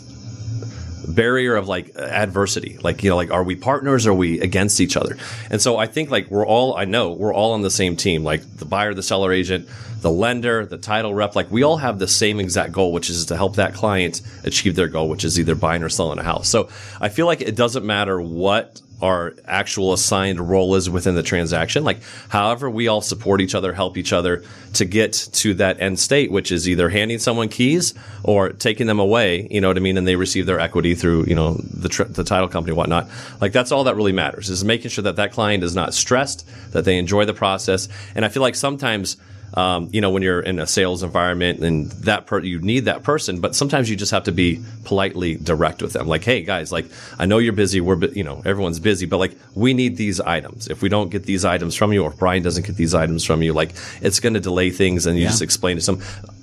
barrier 1.08 1.56
of 1.56 1.68
like 1.68 1.96
adversity. 1.96 2.78
Like, 2.82 3.04
you 3.04 3.10
know, 3.10 3.16
like, 3.16 3.32
are 3.32 3.44
we 3.44 3.56
partners? 3.56 4.08
Or 4.08 4.12
are 4.12 4.14
we 4.14 4.40
against 4.40 4.80
each 4.80 4.96
other? 4.96 5.18
And 5.50 5.62
so 5.62 5.78
I 5.78 5.88
think 5.88 6.10
like 6.10 6.30
we're 6.30 6.46
all, 6.46 6.76
I 6.76 6.86
know 6.86 7.12
we're 7.12 7.34
all 7.34 7.54
on 7.54 7.62
the 7.62 7.72
same 7.72 7.96
team, 7.96 8.24
like 8.24 8.42
the 8.58 8.66
buyer, 8.66 8.94
the 8.94 9.04
seller 9.04 9.32
agent, 9.32 9.68
the 10.02 10.12
lender, 10.12 10.66
the 10.66 10.78
title 10.78 11.14
rep, 11.14 11.36
like 11.36 11.52
we 11.52 11.64
all 11.64 11.78
have 11.78 12.00
the 12.00 12.08
same 12.08 12.40
exact 12.40 12.72
goal, 12.72 12.92
which 12.92 13.10
is 13.10 13.26
to 13.28 13.36
help 13.36 13.58
that 13.58 13.74
client 13.74 14.22
achieve 14.44 14.76
their 14.76 14.88
goal, 14.88 15.10
which 15.10 15.24
is 15.24 15.40
either 15.40 15.56
buying 15.56 15.84
or 15.84 15.90
selling 15.90 16.18
a 16.18 16.24
house. 16.24 16.48
So 16.48 16.70
I 17.00 17.10
feel 17.10 17.28
like 17.28 17.42
it 17.42 17.56
doesn't 17.56 17.86
matter 17.86 18.20
what 18.20 18.82
our 19.02 19.34
actual 19.46 19.94
assigned 19.94 20.40
role 20.40 20.76
is 20.76 20.90
within 20.90 21.16
the 21.16 21.24
transaction. 21.24 21.84
Like, 21.84 22.00
however, 22.30 22.70
we 22.70 22.88
all 22.88 23.02
support 23.02 23.42
each 23.42 23.56
other, 23.56 23.74
help 23.74 23.98
each 23.98 24.14
other 24.14 24.44
to 24.74 24.86
get 24.86 25.14
to 25.34 25.54
that 25.56 25.82
end 25.82 26.00
state, 26.00 26.32
which 26.32 26.52
is 26.52 26.70
either 26.70 26.90
handing 26.90 27.20
someone 27.20 27.50
keys 27.50 27.94
or 28.24 28.50
taking 28.50 28.88
them 28.88 29.00
away. 29.00 29.48
You 29.50 29.62
know 29.62 29.68
what 29.68 29.78
I 29.78 29.82
mean? 29.82 29.98
And 29.98 30.08
they 30.08 30.16
receive 30.16 30.46
their 30.46 30.60
equity 30.60 30.96
through 30.96 31.26
you 31.26 31.36
know 31.36 31.54
the 31.56 31.90
tr- 31.90 32.04
the 32.04 32.24
title 32.24 32.48
company, 32.48 32.76
whatnot. 32.76 33.10
Like 33.40 33.52
that's 33.52 33.72
all 33.72 33.84
that 33.86 33.96
really 33.96 34.14
matters 34.14 34.50
is 34.50 34.64
making 34.64 34.92
sure 34.92 35.04
that 35.04 35.16
that 35.16 35.32
client 35.32 35.64
is 35.64 35.76
not 35.76 35.94
stressed, 35.94 36.48
that 36.72 36.86
they 36.86 36.98
enjoy 36.98 37.26
the 37.26 37.34
process. 37.34 37.90
And 38.16 38.24
I 38.24 38.30
feel 38.30 38.42
like 38.42 38.56
sometimes 38.56 39.18
um, 39.54 39.90
you 39.92 40.02
know, 40.02 40.10
when 40.10 40.24
you're 40.24 40.40
in 40.40 40.60
a 40.60 40.68
sales 40.68 41.04
environment 41.04 41.60
and 41.60 41.92
that 42.04 42.26
per- 42.26 42.40
you 42.40 42.60
need 42.60 42.86
that 42.86 43.04
person, 43.04 43.42
but 43.42 43.56
sometimes 43.56 43.90
you 43.90 43.96
just 43.96 44.12
have 44.12 44.24
to 44.24 44.32
be 44.32 44.62
politely 44.86 45.36
direct 45.36 45.82
with 45.82 45.94
them. 45.94 46.08
Like, 46.08 46.24
hey 46.24 46.42
guys, 46.42 46.72
like 46.72 46.86
I 47.20 47.26
know 47.26 47.38
you're 47.38 47.54
busy. 47.54 47.82
We're, 47.82 47.98
bu- 47.98 48.14
you 48.16 48.24
know, 48.24 48.42
everyone's 48.46 48.80
busy, 48.80 49.06
but 49.06 49.18
like 49.18 49.38
we 49.56 49.74
need 49.74 49.98
these 49.98 50.20
items. 50.22 50.68
If 50.68 50.82
we 50.82 50.90
don't 50.90 51.10
get 51.10 51.24
these 51.24 51.44
items 51.44 51.76
from 51.76 51.92
you, 51.94 52.04
or 52.04 52.12
if 52.12 52.18
Brian 52.18 52.44
doesn't 52.44 52.66
get 52.66 52.76
these 52.76 52.94
items 52.94 53.26
from 53.26 53.42
you, 53.42 53.54
like 53.54 53.74
it's 54.02 54.20
going 54.20 54.34
to 54.34 54.40
delay 54.40 54.70
things. 54.70 55.06
And 55.06 55.18
you 55.18 55.24
yeah. 55.24 55.30
just 55.30 55.42
explain 55.42 55.78
to 55.78 55.82
some 55.82 56.02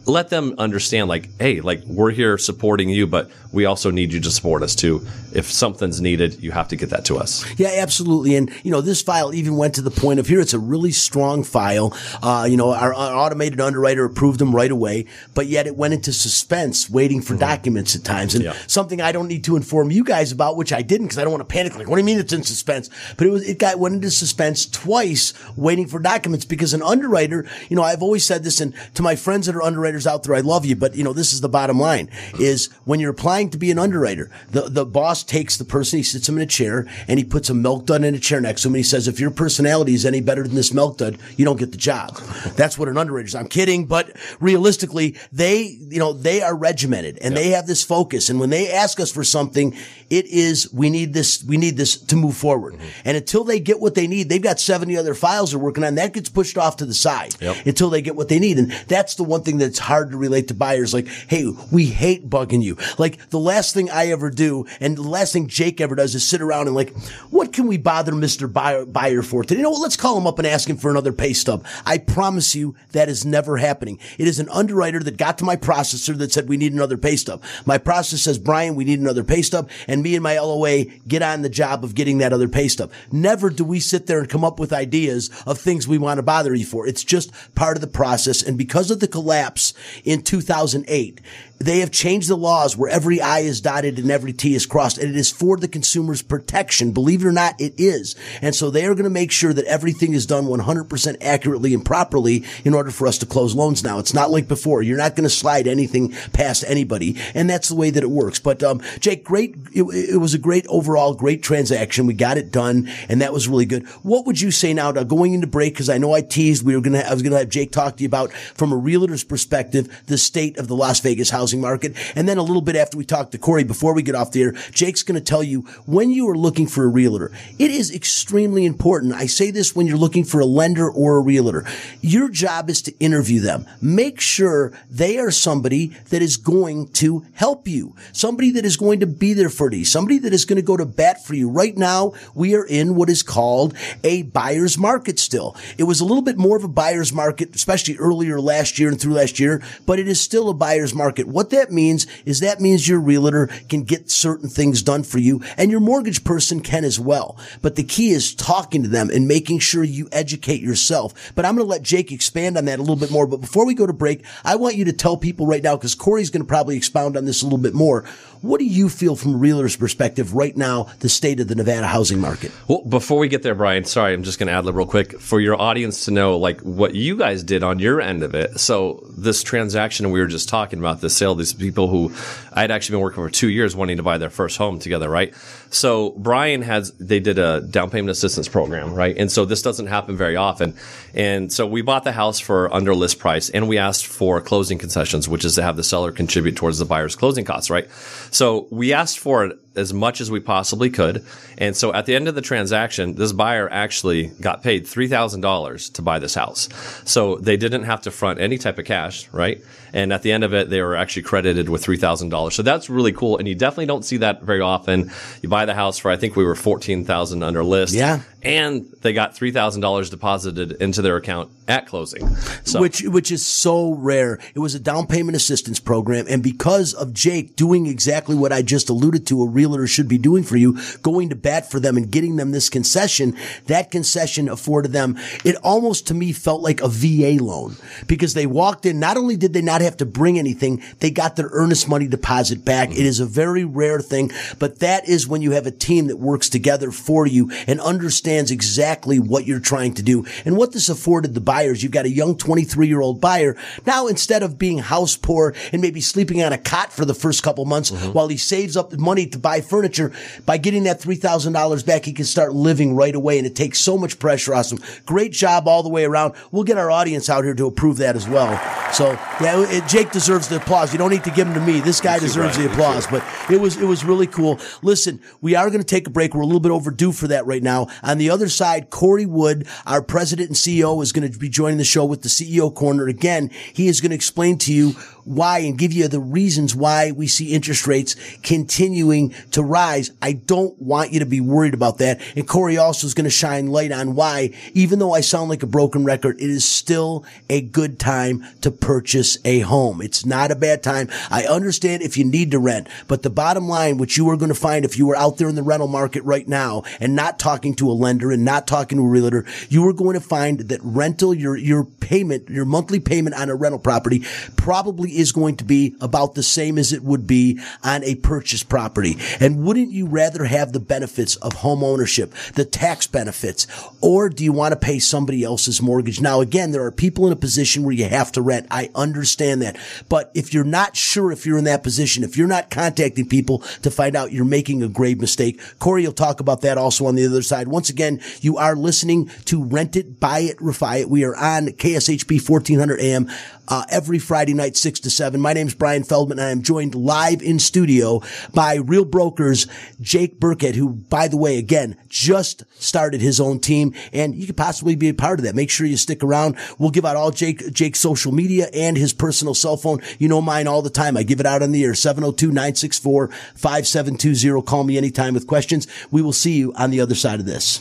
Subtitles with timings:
[0.09, 4.21] let them understand like hey like we're here supporting you but we also need you
[4.21, 5.07] to support us too.
[5.35, 7.44] If something's needed you have to get that to us.
[7.59, 8.35] Yeah absolutely.
[8.35, 10.92] And you know this file even went to the point of here it's a really
[10.92, 11.97] strong file.
[12.23, 15.92] Uh, you know our, our, automated underwriter approved them right away but yet it went
[15.92, 17.40] into suspense waiting for mm-hmm.
[17.40, 18.35] documents at times.
[18.35, 18.55] And yeah.
[18.66, 21.33] something i don't need to inform you guys about which i didn't because i don't
[21.33, 22.88] want to panic like what do you mean it's in suspense?
[23.16, 27.47] But it was it got went into suspense twice waiting for documents because an underwriter
[27.68, 30.34] you know i've always said this and to my friends that are underwriters out there,
[30.34, 33.50] I love you, but you know, this is the bottom line is when you're applying
[33.50, 36.46] to be an underwriter, the, the boss takes the person, he sits him in a
[36.46, 38.82] chair and he puts a milk dud in a chair next to him and he
[38.82, 41.78] says, if your personality is any better than this milk dud, you don't get the
[41.78, 42.16] job.
[42.56, 43.34] That's what an underwriter is.
[43.34, 47.42] I'm kidding, but realistically, they, you know, they are regimented and yep.
[47.42, 48.30] they have this focus.
[48.30, 49.74] And when they ask us for something,
[50.11, 52.74] it is, we need this, we need this to move forward.
[52.74, 52.87] Mm-hmm.
[53.04, 55.96] And until they get what they need, they've got 70 other files they're working on.
[55.96, 57.66] That gets pushed off to the side yep.
[57.66, 58.58] until they get what they need.
[58.58, 60.92] And that's the one thing that's hard to relate to buyers.
[60.92, 62.77] Like, hey, we hate bugging you.
[62.98, 66.27] Like the last thing I ever do, and the last thing Jake ever does is
[66.27, 66.94] sit around and like,
[67.31, 68.53] what can we bother Mr.
[68.53, 69.57] Buyer, buyer for today?
[69.57, 69.81] You know what?
[69.81, 71.64] Let's call him up and ask him for another pay stub.
[71.87, 73.98] I promise you that is never happening.
[74.18, 77.16] It is an underwriter that got to my processor that said we need another pay
[77.16, 77.42] stub.
[77.64, 79.70] My processor says, Brian, we need another pay stub.
[79.87, 82.92] And me and my LOA get on the job of getting that other pay stub.
[83.11, 86.22] Never do we sit there and come up with ideas of things we want to
[86.22, 86.87] bother you for.
[86.87, 88.42] It's just part of the process.
[88.42, 89.67] And because of the collapse
[90.04, 91.20] in 2008,
[91.61, 94.98] they have changed the laws where every I is dotted and every T is crossed,
[94.98, 96.92] and it is for the consumer's protection.
[96.92, 98.14] Believe it or not, it is.
[98.40, 101.85] And so they are going to make sure that everything is done 100% accurately and
[101.85, 103.98] properly in order for us to close loans now.
[103.98, 104.83] It's not like before.
[104.83, 108.38] You're not going to slide anything past anybody, and that's the way that it works.
[108.38, 109.57] But, um, Jake, great.
[109.74, 112.07] It, it was a great overall, great transaction.
[112.07, 113.87] We got it done, and that was really good.
[114.02, 115.74] What would you say now, now going into break?
[115.74, 117.72] Because I know I teased we were going to, I was going to have Jake
[117.72, 121.49] talk to you about, from a realtor's perspective, the state of the Las Vegas housing
[121.49, 121.97] housing market.
[122.16, 124.42] And then a little bit after we talk to Corey, before we get off the
[124.42, 127.94] air, Jake's going to tell you when you are looking for a realtor, it is
[127.94, 129.14] extremely important.
[129.14, 131.64] I say this when you're looking for a lender or a realtor.
[132.01, 133.66] Your job is to interview them.
[133.81, 139.01] Make sure they are somebody that is going to help you, somebody that is going
[139.01, 141.49] to be there for you, somebody that is going to go to bat for you.
[141.49, 145.57] Right now, we are in what is called a buyer's market still.
[145.79, 149.01] It was a little bit more of a buyer's market, especially earlier last year and
[149.01, 149.47] through last year,
[149.87, 151.26] but it is still a buyer's market.
[151.26, 155.42] What that means is that means your realtor can get certain things done for you
[155.56, 157.38] and your mortgage person can as well.
[157.62, 161.32] But the key is talking to them and making sure you educate yourself.
[161.34, 163.26] But I'm going to let Jake expand on that a little bit more.
[163.26, 165.94] But before we go to break, I want you to tell people right now, because
[165.94, 168.04] Corey's going to probably expound on this a little bit more.
[168.40, 171.87] What do you feel from a realtor's perspective right now, the state of the Nevada
[171.87, 172.53] housing market?
[172.68, 174.87] Well, before we get there, Brian, sorry, I'm just going to add a little real
[174.87, 178.35] quick for your audience to know like what you guys did on your end of
[178.35, 178.61] it.
[178.61, 182.12] So this transaction we were just talking about, the sale, these people who
[182.53, 185.09] I had actually been working for two years wanting to buy their first home together,
[185.09, 185.35] right?
[185.70, 189.16] So Brian has, they did a down payment assistance program, right?
[189.16, 190.74] And so this doesn't happen very often.
[191.14, 194.79] And so we bought the house for under list price and we asked for closing
[194.79, 197.88] concessions, which is to have the seller contribute towards the buyer's closing costs, right?
[198.31, 201.24] So we asked for as much as we possibly could.
[201.57, 206.02] And so at the end of the transaction, this buyer actually got paid $3,000 to
[206.02, 206.68] buy this house.
[207.04, 209.62] So they didn't have to front any type of cash, right?
[209.92, 212.52] And at the end of it, they were actually credited with $3,000.
[212.52, 213.38] So that's really cool.
[213.38, 215.11] And you definitely don't see that very often.
[215.42, 217.94] You buy the house for, I think we were 14,000 under list.
[217.94, 218.20] Yeah.
[218.42, 222.28] And they got $3,000 deposited into their account at closing.
[222.64, 222.81] So.
[222.81, 224.38] Which, which is so rare.
[224.54, 226.26] It was a down payment assistance program.
[226.28, 229.48] And because of Jake doing exactly what I just alluded to, a
[229.87, 233.37] should be doing for you, going to bat for them and getting them this concession,
[233.66, 237.76] that concession afforded them, it almost to me felt like a VA loan
[238.07, 239.00] because they walked in.
[239.00, 242.64] Not only did they not have to bring anything, they got their earnest money deposit
[242.64, 242.90] back.
[242.90, 246.18] It is a very rare thing, but that is when you have a team that
[246.18, 250.88] works together for you and understands exactly what you're trying to do and what this
[250.88, 251.83] afforded the buyers.
[251.83, 253.57] You've got a young 23 year old buyer.
[253.87, 257.42] Now, instead of being house poor and maybe sleeping on a cot for the first
[257.42, 258.12] couple months mm-hmm.
[258.12, 260.12] while he saves up money to buy furniture,
[260.46, 263.38] by getting that $3,000 back, he can start living right away.
[263.38, 264.78] And it takes so much pressure off him.
[265.06, 266.34] Great job all the way around.
[266.50, 268.48] We'll get our audience out here to approve that as well.
[268.92, 270.92] So yeah, it, Jake deserves the applause.
[270.92, 271.80] You don't need to give him to me.
[271.80, 274.58] This guy deserves the applause, but it was, it was really cool.
[274.82, 276.34] Listen, we are going to take a break.
[276.34, 277.88] We're a little bit overdue for that right now.
[278.02, 281.78] On the other side, Corey Wood, our president and CEO is going to be joining
[281.78, 283.08] the show with the CEO corner.
[283.08, 284.94] Again, he is going to explain to you
[285.28, 290.10] why and give you the reasons why we see interest rates continuing to rise.
[290.22, 292.20] I don't want you to be worried about that.
[292.34, 295.62] And Corey also is going to shine light on why, even though I sound like
[295.62, 300.00] a broken record, it is still a good time to purchase a home.
[300.00, 301.08] It's not a bad time.
[301.30, 304.48] I understand if you need to rent, but the bottom line, which you are going
[304.48, 307.38] to find if you are out there in the rental market right now and not
[307.38, 310.60] talking to a lender and not talking to a realtor, you are going to find
[310.60, 314.24] that rental, your, your payment, your monthly payment on a rental property
[314.56, 318.62] probably is going to be about the same as it would be on a purchase
[318.62, 319.16] property.
[319.40, 323.66] And wouldn't you rather have the benefits of home ownership, the tax benefits,
[324.00, 326.20] or do you want to pay somebody else's mortgage?
[326.20, 328.66] Now, again, there are people in a position where you have to rent.
[328.70, 329.76] I understand that.
[330.09, 333.59] But if you're not sure if you're in that position, if you're not contacting people
[333.83, 337.16] to find out you're making a grave mistake, Corey will talk about that also on
[337.16, 337.68] the other side.
[337.68, 341.11] Once again, you are listening to Rent It, Buy It, Refi It.
[341.11, 343.28] We are on KSHP 1400 AM
[343.68, 345.38] uh, every Friday night, 6 to 7.
[345.40, 349.66] My name is Brian Feldman, and I'm joined live in studio by Real Brokers
[350.00, 354.57] Jake Burkett, who, by the way, again, just started his own team, and you could
[354.57, 355.54] possibly be a part of that.
[355.54, 356.57] Make sure you stick around.
[356.78, 360.00] We'll give out all Jake Jake's social media and his personal cell phone.
[360.18, 361.16] You know mine all the time.
[361.16, 364.64] I give it out on the air, 702-964-5720.
[364.64, 365.87] Call me anytime with questions.
[366.11, 367.81] We will see you on the other side of this.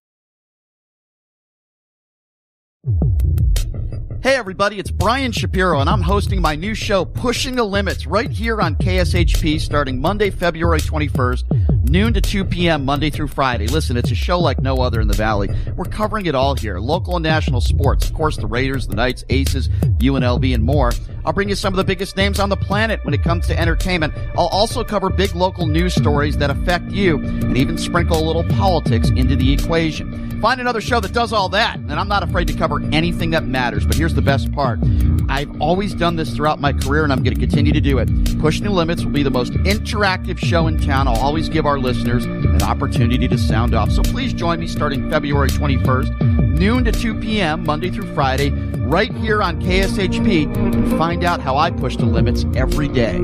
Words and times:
Hey 4.23 4.35
everybody, 4.35 4.77
it's 4.77 4.91
Brian 4.91 5.31
Shapiro 5.31 5.79
and 5.79 5.89
I'm 5.89 6.03
hosting 6.03 6.43
my 6.43 6.55
new 6.55 6.75
show 6.75 7.05
Pushing 7.05 7.55
the 7.55 7.63
Limits 7.63 8.05
right 8.05 8.29
here 8.29 8.61
on 8.61 8.75
KSHP 8.75 9.59
starting 9.59 9.99
Monday, 9.99 10.29
February 10.29 10.79
21st, 10.79 11.89
noon 11.89 12.13
to 12.13 12.21
2 12.21 12.45
p.m. 12.45 12.85
Monday 12.85 13.09
through 13.09 13.29
Friday. 13.29 13.65
Listen, 13.65 13.97
it's 13.97 14.11
a 14.11 14.15
show 14.15 14.39
like 14.39 14.59
no 14.59 14.79
other 14.79 15.01
in 15.01 15.07
the 15.07 15.15
Valley. 15.15 15.49
We're 15.75 15.85
covering 15.85 16.27
it 16.27 16.35
all 16.35 16.53
here. 16.53 16.79
Local 16.79 17.15
and 17.15 17.23
national 17.23 17.61
sports, 17.61 18.07
of 18.07 18.13
course, 18.13 18.37
the 18.37 18.45
Raiders, 18.45 18.85
the 18.85 18.95
Knights, 18.95 19.25
Aces, 19.29 19.69
UNLV, 19.69 20.53
and 20.53 20.63
more. 20.63 20.91
I'll 21.25 21.33
bring 21.33 21.49
you 21.49 21.55
some 21.55 21.73
of 21.73 21.77
the 21.77 21.83
biggest 21.83 22.15
names 22.15 22.39
on 22.39 22.49
the 22.49 22.57
planet 22.57 23.03
when 23.03 23.15
it 23.15 23.23
comes 23.23 23.47
to 23.47 23.59
entertainment. 23.59 24.13
I'll 24.37 24.47
also 24.47 24.83
cover 24.83 25.09
big 25.09 25.35
local 25.35 25.65
news 25.65 25.95
stories 25.95 26.37
that 26.37 26.49
affect 26.49 26.91
you 26.91 27.17
and 27.17 27.57
even 27.57 27.77
sprinkle 27.77 28.23
a 28.23 28.25
little 28.25 28.43
politics 28.43 29.09
into 29.09 29.35
the 29.35 29.51
equation. 29.51 30.39
Find 30.41 30.59
another 30.59 30.81
show 30.81 30.99
that 30.99 31.13
does 31.13 31.31
all 31.33 31.49
that, 31.49 31.77
and 31.77 31.93
I'm 31.93 32.07
not 32.07 32.23
afraid 32.23 32.47
to 32.47 32.53
cover 32.55 32.81
anything 32.91 33.29
that 33.31 33.45
matters. 33.45 33.85
But 33.85 33.95
here's 33.95 34.10
the 34.13 34.21
best 34.21 34.51
part. 34.51 34.79
I've 35.29 35.61
always 35.61 35.93
done 35.93 36.15
this 36.15 36.35
throughout 36.35 36.59
my 36.59 36.73
career, 36.73 37.03
and 37.03 37.11
I'm 37.11 37.23
going 37.23 37.33
to 37.33 37.39
continue 37.39 37.71
to 37.71 37.81
do 37.81 37.97
it. 37.99 38.09
Pushing 38.39 38.65
the 38.65 38.71
Limits 38.71 39.03
will 39.03 39.11
be 39.11 39.23
the 39.23 39.29
most 39.29 39.53
interactive 39.53 40.37
show 40.37 40.67
in 40.67 40.77
town. 40.77 41.07
I'll 41.07 41.17
always 41.17 41.49
give 41.49 41.65
our 41.65 41.79
listeners 41.79 42.25
an 42.25 42.61
opportunity 42.61 43.27
to 43.27 43.37
sound 43.37 43.73
off. 43.73 43.91
So 43.91 44.01
please 44.01 44.33
join 44.33 44.59
me 44.59 44.67
starting 44.67 45.09
February 45.09 45.49
21st, 45.49 46.59
noon 46.59 46.83
to 46.85 46.91
2 46.91 47.19
p.m., 47.19 47.63
Monday 47.63 47.89
through 47.89 48.13
Friday, 48.13 48.49
right 48.79 49.13
here 49.15 49.41
on 49.41 49.61
KSHP, 49.61 50.55
and 50.55 50.97
find 50.97 51.23
out 51.23 51.39
how 51.39 51.57
I 51.57 51.71
push 51.71 51.95
the 51.95 52.05
limits 52.05 52.45
every 52.55 52.87
day. 52.87 53.19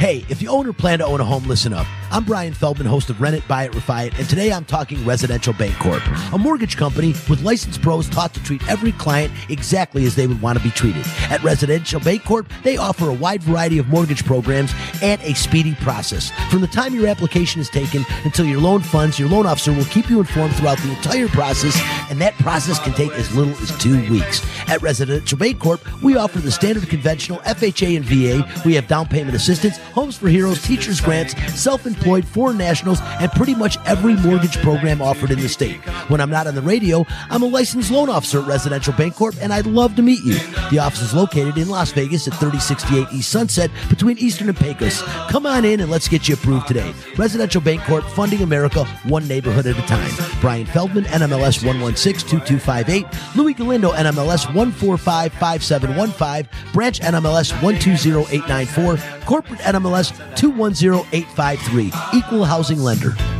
Hey, 0.00 0.24
if 0.30 0.40
you 0.40 0.48
own 0.48 0.66
or 0.66 0.72
plan 0.72 1.00
to 1.00 1.04
own 1.04 1.20
a 1.20 1.24
home, 1.24 1.44
listen 1.44 1.74
up. 1.74 1.86
I'm 2.10 2.24
Brian 2.24 2.54
Feldman, 2.54 2.86
host 2.86 3.10
of 3.10 3.20
Rent 3.20 3.36
It, 3.36 3.46
Buy 3.46 3.64
It, 3.64 3.72
Refi 3.72 4.06
It, 4.06 4.18
and 4.18 4.26
today 4.26 4.50
I'm 4.50 4.64
talking 4.64 5.04
Residential 5.04 5.52
Bancorp, 5.52 6.00
a 6.32 6.38
mortgage 6.38 6.78
company 6.78 7.08
with 7.28 7.42
licensed 7.42 7.82
pros 7.82 8.08
taught 8.08 8.32
to 8.32 8.42
treat 8.42 8.66
every 8.66 8.92
client 8.92 9.30
exactly 9.50 10.06
as 10.06 10.16
they 10.16 10.26
would 10.26 10.40
want 10.40 10.56
to 10.56 10.64
be 10.64 10.70
treated. 10.70 11.04
At 11.28 11.42
Residential 11.42 12.00
Bancorp, 12.00 12.50
they 12.62 12.78
offer 12.78 13.10
a 13.10 13.12
wide 13.12 13.42
variety 13.42 13.76
of 13.76 13.88
mortgage 13.88 14.24
programs 14.24 14.72
and 15.02 15.20
a 15.20 15.34
speedy 15.34 15.74
process. 15.74 16.30
From 16.50 16.62
the 16.62 16.66
time 16.66 16.94
your 16.94 17.06
application 17.06 17.60
is 17.60 17.68
taken 17.68 18.06
until 18.24 18.46
your 18.46 18.60
loan 18.60 18.80
funds, 18.80 19.18
your 19.18 19.28
loan 19.28 19.44
officer 19.44 19.70
will 19.70 19.84
keep 19.84 20.08
you 20.08 20.18
informed 20.18 20.56
throughout 20.56 20.78
the 20.78 20.90
entire 20.90 21.28
process, 21.28 21.78
and 22.10 22.18
that 22.22 22.34
process 22.38 22.80
can 22.80 22.94
take 22.94 23.12
as 23.12 23.36
little 23.36 23.52
as 23.62 23.76
two 23.78 24.10
weeks. 24.10 24.40
At 24.66 24.80
Residential 24.80 25.36
Bancorp, 25.36 26.02
we 26.02 26.16
offer 26.16 26.38
the 26.38 26.50
standard 26.50 26.88
conventional 26.88 27.38
FHA 27.40 27.96
and 27.98 28.04
VA. 28.06 28.62
We 28.64 28.74
have 28.76 28.88
down 28.88 29.06
payment 29.06 29.36
assistance, 29.36 29.78
homes 29.92 30.16
for 30.16 30.28
heroes, 30.28 30.62
teachers 30.62 31.00
grants, 31.00 31.34
self-employed, 31.60 32.24
foreign 32.24 32.58
nationals, 32.58 33.00
and 33.20 33.30
pretty 33.32 33.54
much 33.54 33.76
every 33.86 34.14
mortgage 34.16 34.56
program 34.58 35.02
offered 35.02 35.30
in 35.30 35.40
the 35.40 35.48
state. 35.48 35.76
When 36.08 36.20
I'm 36.20 36.30
not 36.30 36.46
on 36.46 36.54
the 36.54 36.62
radio, 36.62 37.04
I'm 37.28 37.42
a 37.42 37.46
licensed 37.46 37.90
loan 37.90 38.08
officer 38.08 38.40
at 38.40 38.46
Residential 38.46 38.92
Bancorp, 38.92 39.36
and 39.40 39.52
I'd 39.52 39.66
love 39.66 39.96
to 39.96 40.02
meet 40.02 40.24
you. 40.24 40.38
The 40.70 40.78
office 40.78 41.02
is 41.02 41.14
located 41.14 41.58
in 41.58 41.68
Las 41.68 41.92
Vegas 41.92 42.28
at 42.28 42.34
3068 42.34 43.08
East 43.12 43.30
Sunset 43.30 43.70
between 43.88 44.18
Eastern 44.18 44.48
and 44.48 44.56
Pecos. 44.56 45.02
Come 45.28 45.46
on 45.46 45.64
in 45.64 45.80
and 45.80 45.90
let's 45.90 46.08
get 46.08 46.28
you 46.28 46.34
approved 46.34 46.68
today. 46.68 46.92
Residential 47.16 47.60
Bancorp, 47.60 48.08
funding 48.12 48.42
America 48.42 48.84
one 49.04 49.26
neighborhood 49.26 49.66
at 49.66 49.78
a 49.78 49.82
time. 49.82 50.10
Brian 50.40 50.66
Feldman, 50.66 51.04
NMLS 51.04 51.62
1162258, 51.62 53.36
Louis 53.36 53.54
Galindo, 53.54 53.92
NMLS 53.92 54.46
1455715, 54.46 56.72
Branch 56.72 57.00
NMLS 57.00 57.62
120894, 57.62 59.26
Corporate 59.26 59.60
NMLS 59.60 59.79
210853, 59.82 61.92
Equal 62.14 62.44
Housing 62.44 62.78
Lender. 62.78 63.39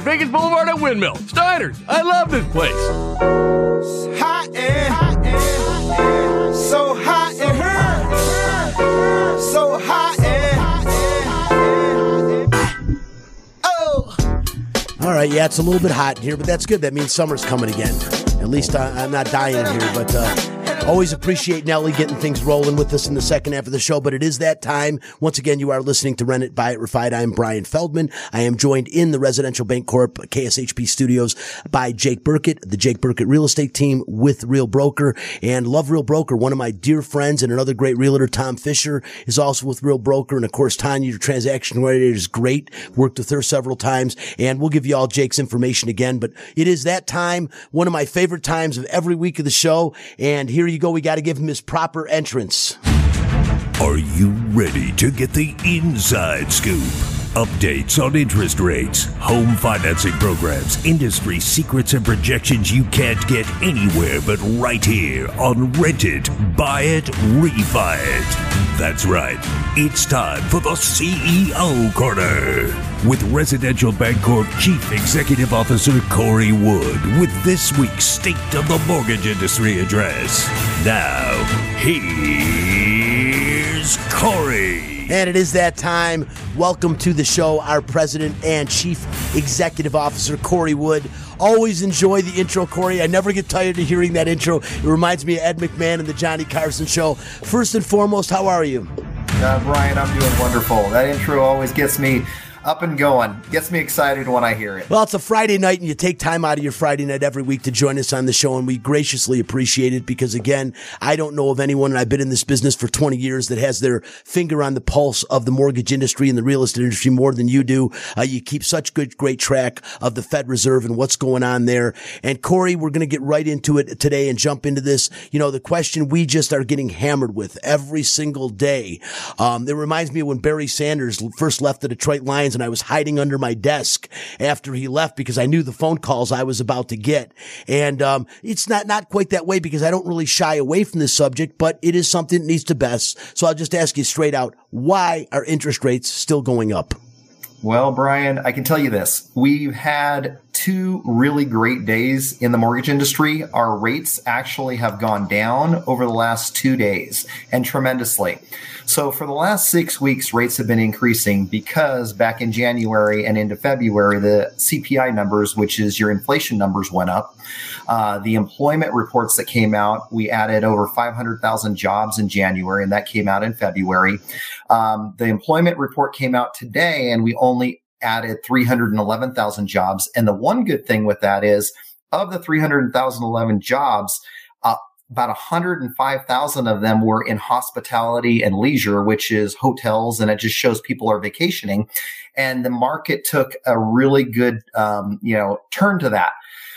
Vegas 0.01 0.29
Boulevard 0.29 0.67
at 0.67 0.79
Windmill. 0.79 1.15
Steiner's, 1.15 1.79
I 1.87 2.01
love 2.01 2.31
this 2.31 2.45
place. 2.51 2.71
Hot 4.19 4.47
and, 4.55 4.93
hot 4.93 5.25
and 5.25 6.55
so 6.55 6.95
hot 6.95 7.33
and 7.35 7.57
her, 7.57 9.39
so 9.39 9.77
hot 9.79 10.19
and 10.19 10.57
oh. 13.63 14.15
All 15.01 15.11
right, 15.11 15.29
yeah, 15.29 15.45
it's 15.45 15.59
a 15.59 15.63
little 15.63 15.79
bit 15.79 15.91
hot 15.91 16.17
in 16.17 16.23
here, 16.23 16.35
but 16.35 16.47
that's 16.47 16.65
good. 16.65 16.81
That 16.81 16.93
means 16.93 17.11
summer's 17.11 17.45
coming 17.45 17.69
again. 17.71 17.93
At 18.41 18.49
least 18.49 18.75
I, 18.75 19.03
I'm 19.03 19.11
not 19.11 19.27
dying 19.27 19.55
in 19.55 19.65
here, 19.67 19.91
but 19.93 20.15
uh, 20.15 20.35
always 20.87 21.13
appreciate 21.13 21.65
Nelly 21.65 21.91
getting 21.91 22.15
things 22.17 22.43
rolling 22.43 22.75
with 22.75 22.93
us 22.93 23.07
in 23.07 23.13
the 23.13 23.21
second 23.21 23.53
half 23.53 23.65
of 23.65 23.71
the 23.71 23.79
show. 23.79 24.01
But 24.01 24.13
it 24.13 24.23
is 24.23 24.39
that 24.39 24.61
time. 24.61 24.99
Once 25.19 25.37
again, 25.37 25.59
you 25.59 25.69
are 25.69 25.81
listening 25.81 26.15
to 26.15 26.25
Rent 26.25 26.43
It, 26.43 26.55
Buy 26.55 26.71
It, 26.71 26.79
Refi 26.79 27.13
I'm 27.13 27.31
Brian 27.31 27.65
Feldman. 27.65 28.09
I 28.33 28.41
am 28.41 28.57
joined 28.57 28.87
in 28.87 29.11
the 29.11 29.19
Residential 29.19 29.65
Bancorp 29.65 30.13
KSHP 30.29 30.87
studios 30.87 31.35
by 31.69 31.91
Jake 31.91 32.23
Burkett, 32.23 32.59
the 32.67 32.77
Jake 32.77 32.99
Burkett 32.99 33.27
real 33.27 33.45
estate 33.45 33.73
team 33.73 34.03
with 34.07 34.43
Real 34.45 34.65
Broker 34.65 35.15
and 35.41 35.67
Love 35.67 35.91
Real 35.91 36.03
Broker. 36.03 36.35
One 36.35 36.51
of 36.51 36.57
my 36.57 36.71
dear 36.71 37.01
friends 37.01 37.43
and 37.43 37.53
another 37.53 37.73
great 37.73 37.97
realtor, 37.97 38.27
Tom 38.27 38.55
Fisher, 38.55 39.03
is 39.27 39.37
also 39.37 39.67
with 39.67 39.83
Real 39.83 39.99
Broker. 39.99 40.35
And 40.35 40.45
of 40.45 40.51
course, 40.51 40.75
Tanya, 40.75 41.09
your 41.09 41.19
transaction 41.19 41.77
coordinator 41.77 42.15
is 42.15 42.27
great. 42.27 42.71
Worked 42.95 43.19
with 43.19 43.29
her 43.29 43.41
several 43.41 43.75
times 43.75 44.15
and 44.39 44.59
we'll 44.59 44.69
give 44.69 44.85
you 44.85 44.95
all 44.95 45.07
Jake's 45.07 45.39
information 45.39 45.89
again. 45.89 46.17
But 46.17 46.31
it 46.55 46.67
is 46.67 46.83
that 46.83 47.07
time, 47.07 47.49
one 47.69 47.87
of 47.87 47.93
my 47.93 48.05
favorite 48.05 48.43
times 48.43 48.77
of 48.77 48.85
every 48.85 49.15
week 49.15 49.37
of 49.37 49.45
the 49.45 49.51
show. 49.51 49.93
And 50.17 50.49
here 50.49 50.67
you 50.71 50.79
go. 50.79 50.91
We 50.91 51.01
got 51.01 51.15
to 51.15 51.21
give 51.21 51.37
him 51.37 51.47
his 51.47 51.61
proper 51.61 52.07
entrance. 52.07 52.77
Are 53.81 53.97
you 53.97 54.29
ready 54.49 54.91
to 54.93 55.11
get 55.11 55.33
the 55.33 55.55
inside 55.65 56.51
scoop? 56.51 57.20
Updates 57.35 57.97
on 58.03 58.17
interest 58.17 58.59
rates, 58.59 59.05
home 59.19 59.55
financing 59.55 60.11
programs, 60.13 60.83
industry 60.85 61.39
secrets, 61.39 61.93
and 61.93 62.03
projections 62.03 62.69
you 62.69 62.83
can't 62.85 63.25
get 63.25 63.49
anywhere 63.61 64.19
but 64.25 64.37
right 64.59 64.83
here 64.83 65.29
on 65.39 65.71
Rent 65.71 66.03
It, 66.03 66.27
Buy 66.57 66.81
It, 66.81 67.05
Refi 67.39 67.97
It. 68.01 68.77
That's 68.77 69.05
right. 69.05 69.37
It's 69.77 70.05
time 70.05 70.41
for 70.49 70.59
the 70.59 70.71
CEO 70.71 71.93
Corner 71.95 72.65
with 73.07 73.23
Residential 73.31 73.93
Bancorp 73.93 74.49
Chief 74.59 74.91
Executive 74.91 75.53
Officer 75.53 76.01
Corey 76.09 76.51
Wood 76.51 77.01
with 77.17 77.31
this 77.45 77.71
week's 77.77 78.03
State 78.03 78.35
of 78.55 78.67
the 78.67 78.83
Mortgage 78.89 79.25
Industry 79.25 79.79
address. 79.79 80.49
Now, 80.83 81.31
here's 81.77 81.95
Corey. 84.11 84.90
And 85.11 85.29
it 85.29 85.35
is 85.35 85.51
that 85.51 85.75
time. 85.75 86.25
Welcome 86.55 86.97
to 86.99 87.11
the 87.11 87.25
show, 87.25 87.59
our 87.59 87.81
president 87.81 88.33
and 88.45 88.69
chief 88.69 89.05
Executive 89.35 89.93
Officer 89.93 90.37
Corey 90.37 90.73
Wood. 90.73 91.03
Always 91.37 91.81
enjoy 91.81 92.21
the 92.21 92.39
intro, 92.39 92.65
Corey. 92.65 93.01
I 93.01 93.07
never 93.07 93.33
get 93.33 93.49
tired 93.49 93.77
of 93.77 93.85
hearing 93.85 94.13
that 94.13 94.29
intro. 94.29 94.61
It 94.61 94.83
reminds 94.83 95.25
me 95.25 95.35
of 95.35 95.41
Ed 95.43 95.57
McMahon 95.57 95.99
and 95.99 96.07
the 96.07 96.13
Johnny 96.13 96.45
Carson 96.45 96.85
Show. 96.85 97.15
First 97.15 97.75
and 97.75 97.85
foremost, 97.85 98.29
how 98.29 98.47
are 98.47 98.63
you? 98.63 98.87
Uh, 98.97 99.61
Brian, 99.65 99.97
I'm 99.97 100.17
doing 100.17 100.31
wonderful. 100.39 100.89
That 100.91 101.13
intro 101.13 101.41
always 101.41 101.73
gets 101.73 101.99
me 101.99 102.23
up 102.63 102.81
and 102.83 102.97
going. 102.97 103.35
Gets 103.51 103.71
me 103.71 103.79
excited 103.79 104.27
when 104.27 104.43
I 104.43 104.53
hear 104.53 104.77
it. 104.77 104.89
Well, 104.89 105.03
it's 105.03 105.13
a 105.13 105.19
Friday 105.19 105.57
night, 105.57 105.79
and 105.79 105.87
you 105.87 105.95
take 105.95 106.19
time 106.19 106.45
out 106.45 106.57
of 106.57 106.63
your 106.63 106.71
Friday 106.71 107.05
night 107.05 107.23
every 107.23 107.41
week 107.41 107.63
to 107.63 107.71
join 107.71 107.97
us 107.97 108.13
on 108.13 108.25
the 108.25 108.33
show, 108.33 108.57
and 108.57 108.67
we 108.67 108.77
graciously 108.77 109.39
appreciate 109.39 109.93
it 109.93 110.05
because, 110.05 110.35
again, 110.35 110.73
I 111.01 111.15
don't 111.15 111.35
know 111.35 111.49
of 111.49 111.59
anyone, 111.59 111.91
and 111.91 111.99
I've 111.99 112.09
been 112.09 112.21
in 112.21 112.29
this 112.29 112.43
business 112.43 112.75
for 112.75 112.87
20 112.87 113.17
years, 113.17 113.47
that 113.47 113.57
has 113.57 113.79
their 113.79 114.01
finger 114.01 114.61
on 114.61 114.75
the 114.75 114.81
pulse 114.81 115.23
of 115.23 115.45
the 115.45 115.51
mortgage 115.51 115.91
industry 115.91 116.29
and 116.29 116.37
the 116.37 116.43
real 116.43 116.63
estate 116.63 116.83
industry 116.83 117.11
more 117.11 117.33
than 117.33 117.47
you 117.47 117.63
do. 117.63 117.89
Uh, 118.17 118.21
you 118.21 118.41
keep 118.41 118.63
such 118.63 118.93
good, 118.93 119.17
great 119.17 119.39
track 119.39 119.81
of 119.99 120.15
the 120.15 120.21
Fed 120.21 120.47
Reserve 120.47 120.85
and 120.85 120.95
what's 120.95 121.15
going 121.15 121.43
on 121.43 121.65
there. 121.65 121.93
And 122.23 122.41
Corey, 122.41 122.75
we're 122.75 122.89
going 122.89 123.01
to 123.01 123.07
get 123.07 123.21
right 123.21 123.47
into 123.47 123.77
it 123.77 123.99
today 123.99 124.29
and 124.29 124.37
jump 124.37 124.65
into 124.65 124.81
this. 124.81 125.09
You 125.31 125.39
know, 125.39 125.51
the 125.51 125.59
question 125.59 126.09
we 126.09 126.25
just 126.25 126.53
are 126.53 126.63
getting 126.63 126.89
hammered 126.89 127.35
with 127.35 127.57
every 127.63 128.03
single 128.03 128.49
day. 128.49 128.99
Um, 129.39 129.67
it 129.67 129.73
reminds 129.73 130.11
me 130.11 130.21
of 130.21 130.27
when 130.27 130.37
Barry 130.37 130.67
Sanders 130.67 131.21
first 131.37 131.61
left 131.61 131.81
the 131.81 131.87
Detroit 131.87 132.21
Lions 132.21 132.50
and 132.55 132.63
I 132.63 132.69
was 132.69 132.81
hiding 132.81 133.19
under 133.19 133.37
my 133.37 133.53
desk 133.53 134.07
after 134.39 134.73
he 134.73 134.87
left 134.87 135.15
because 135.15 135.37
I 135.37 135.45
knew 135.45 135.63
the 135.63 135.71
phone 135.71 135.97
calls 135.97 136.31
I 136.31 136.43
was 136.43 136.59
about 136.59 136.89
to 136.89 136.97
get. 136.97 137.33
And, 137.67 138.01
um, 138.01 138.27
it's 138.43 138.67
not, 138.67 138.87
not 138.87 139.09
quite 139.09 139.29
that 139.31 139.47
way 139.47 139.59
because 139.59 139.83
I 139.83 139.91
don't 139.91 140.07
really 140.07 140.25
shy 140.25 140.55
away 140.55 140.83
from 140.83 140.99
this 140.99 141.13
subject, 141.13 141.57
but 141.57 141.79
it 141.81 141.95
is 141.95 142.09
something 142.09 142.39
that 142.39 142.47
needs 142.47 142.63
to 142.65 142.75
best. 142.75 143.37
So 143.37 143.47
I'll 143.47 143.53
just 143.53 143.75
ask 143.75 143.97
you 143.97 144.03
straight 144.03 144.33
out, 144.33 144.55
why 144.69 145.27
are 145.31 145.43
interest 145.45 145.83
rates 145.83 146.09
still 146.09 146.41
going 146.41 146.73
up? 146.73 146.93
Well, 147.63 147.91
Brian, 147.91 148.39
I 148.39 148.51
can 148.51 148.63
tell 148.63 148.79
you 148.79 148.89
this. 148.89 149.29
We've 149.35 149.73
had 149.73 150.39
two 150.61 151.01
really 151.05 151.43
great 151.43 151.85
days 151.85 152.39
in 152.39 152.51
the 152.51 152.57
mortgage 152.57 152.87
industry. 152.87 153.43
Our 153.51 153.75
rates 153.75 154.19
actually 154.27 154.75
have 154.75 154.99
gone 154.99 155.27
down 155.27 155.83
over 155.87 156.05
the 156.05 156.11
last 156.11 156.55
two 156.55 156.77
days 156.77 157.25
and 157.51 157.65
tremendously. 157.65 158.37
So 158.85 159.11
for 159.11 159.25
the 159.25 159.33
last 159.33 159.69
six 159.69 159.99
weeks, 159.99 160.35
rates 160.35 160.57
have 160.57 160.67
been 160.67 160.77
increasing 160.77 161.47
because 161.47 162.13
back 162.13 162.41
in 162.41 162.51
January 162.51 163.25
and 163.25 163.39
into 163.39 163.55
February, 163.55 164.19
the 164.19 164.51
CPI 164.57 165.15
numbers, 165.15 165.55
which 165.55 165.79
is 165.79 165.99
your 165.99 166.11
inflation 166.11 166.59
numbers, 166.59 166.91
went 166.91 167.09
up. 167.09 167.35
Uh, 167.87 168.19
the 168.19 168.35
employment 168.35 168.93
reports 168.93 169.37
that 169.37 169.47
came 169.47 169.73
out, 169.73 170.13
we 170.13 170.29
added 170.29 170.63
over 170.63 170.87
500,000 170.87 171.75
jobs 171.75 172.19
in 172.19 172.29
January, 172.29 172.83
and 172.83 172.91
that 172.91 173.07
came 173.07 173.27
out 173.27 173.41
in 173.41 173.53
February. 173.55 174.19
Um, 174.69 175.15
the 175.17 175.25
employment 175.25 175.79
report 175.79 176.13
came 176.13 176.35
out 176.35 176.53
today, 176.53 177.11
and 177.11 177.23
we 177.23 177.33
only 177.35 177.81
added 178.01 178.43
311,000 178.43 179.67
jobs. 179.67 180.09
And 180.15 180.27
the 180.27 180.33
one 180.33 180.63
good 180.63 180.85
thing 180.85 181.05
with 181.05 181.21
that 181.21 181.43
is, 181.43 181.73
of 182.11 182.31
the 182.31 182.39
300,011 182.39 183.61
jobs, 183.61 184.19
uh, 184.63 184.75
about 185.09 185.29
105,000 185.29 186.67
of 186.67 186.81
them 186.81 187.01
were 187.01 187.21
in 187.21 187.37
hospitality 187.37 188.41
and 188.41 188.57
leisure, 188.57 189.03
which 189.03 189.31
is 189.31 189.55
hotels, 189.55 190.19
and 190.19 190.31
it 190.31 190.39
just 190.39 190.55
shows 190.55 190.79
people 190.81 191.09
are 191.09 191.19
vacationing. 191.19 191.89
And 192.35 192.65
the 192.65 192.69
market 192.69 193.25
took 193.25 193.55
a 193.65 193.77
really 193.77 194.23
good, 194.23 194.61
um, 194.73 195.19
you 195.21 195.35
know, 195.35 195.59
turn 195.71 195.99
to 195.99 196.09
that. 196.09 196.31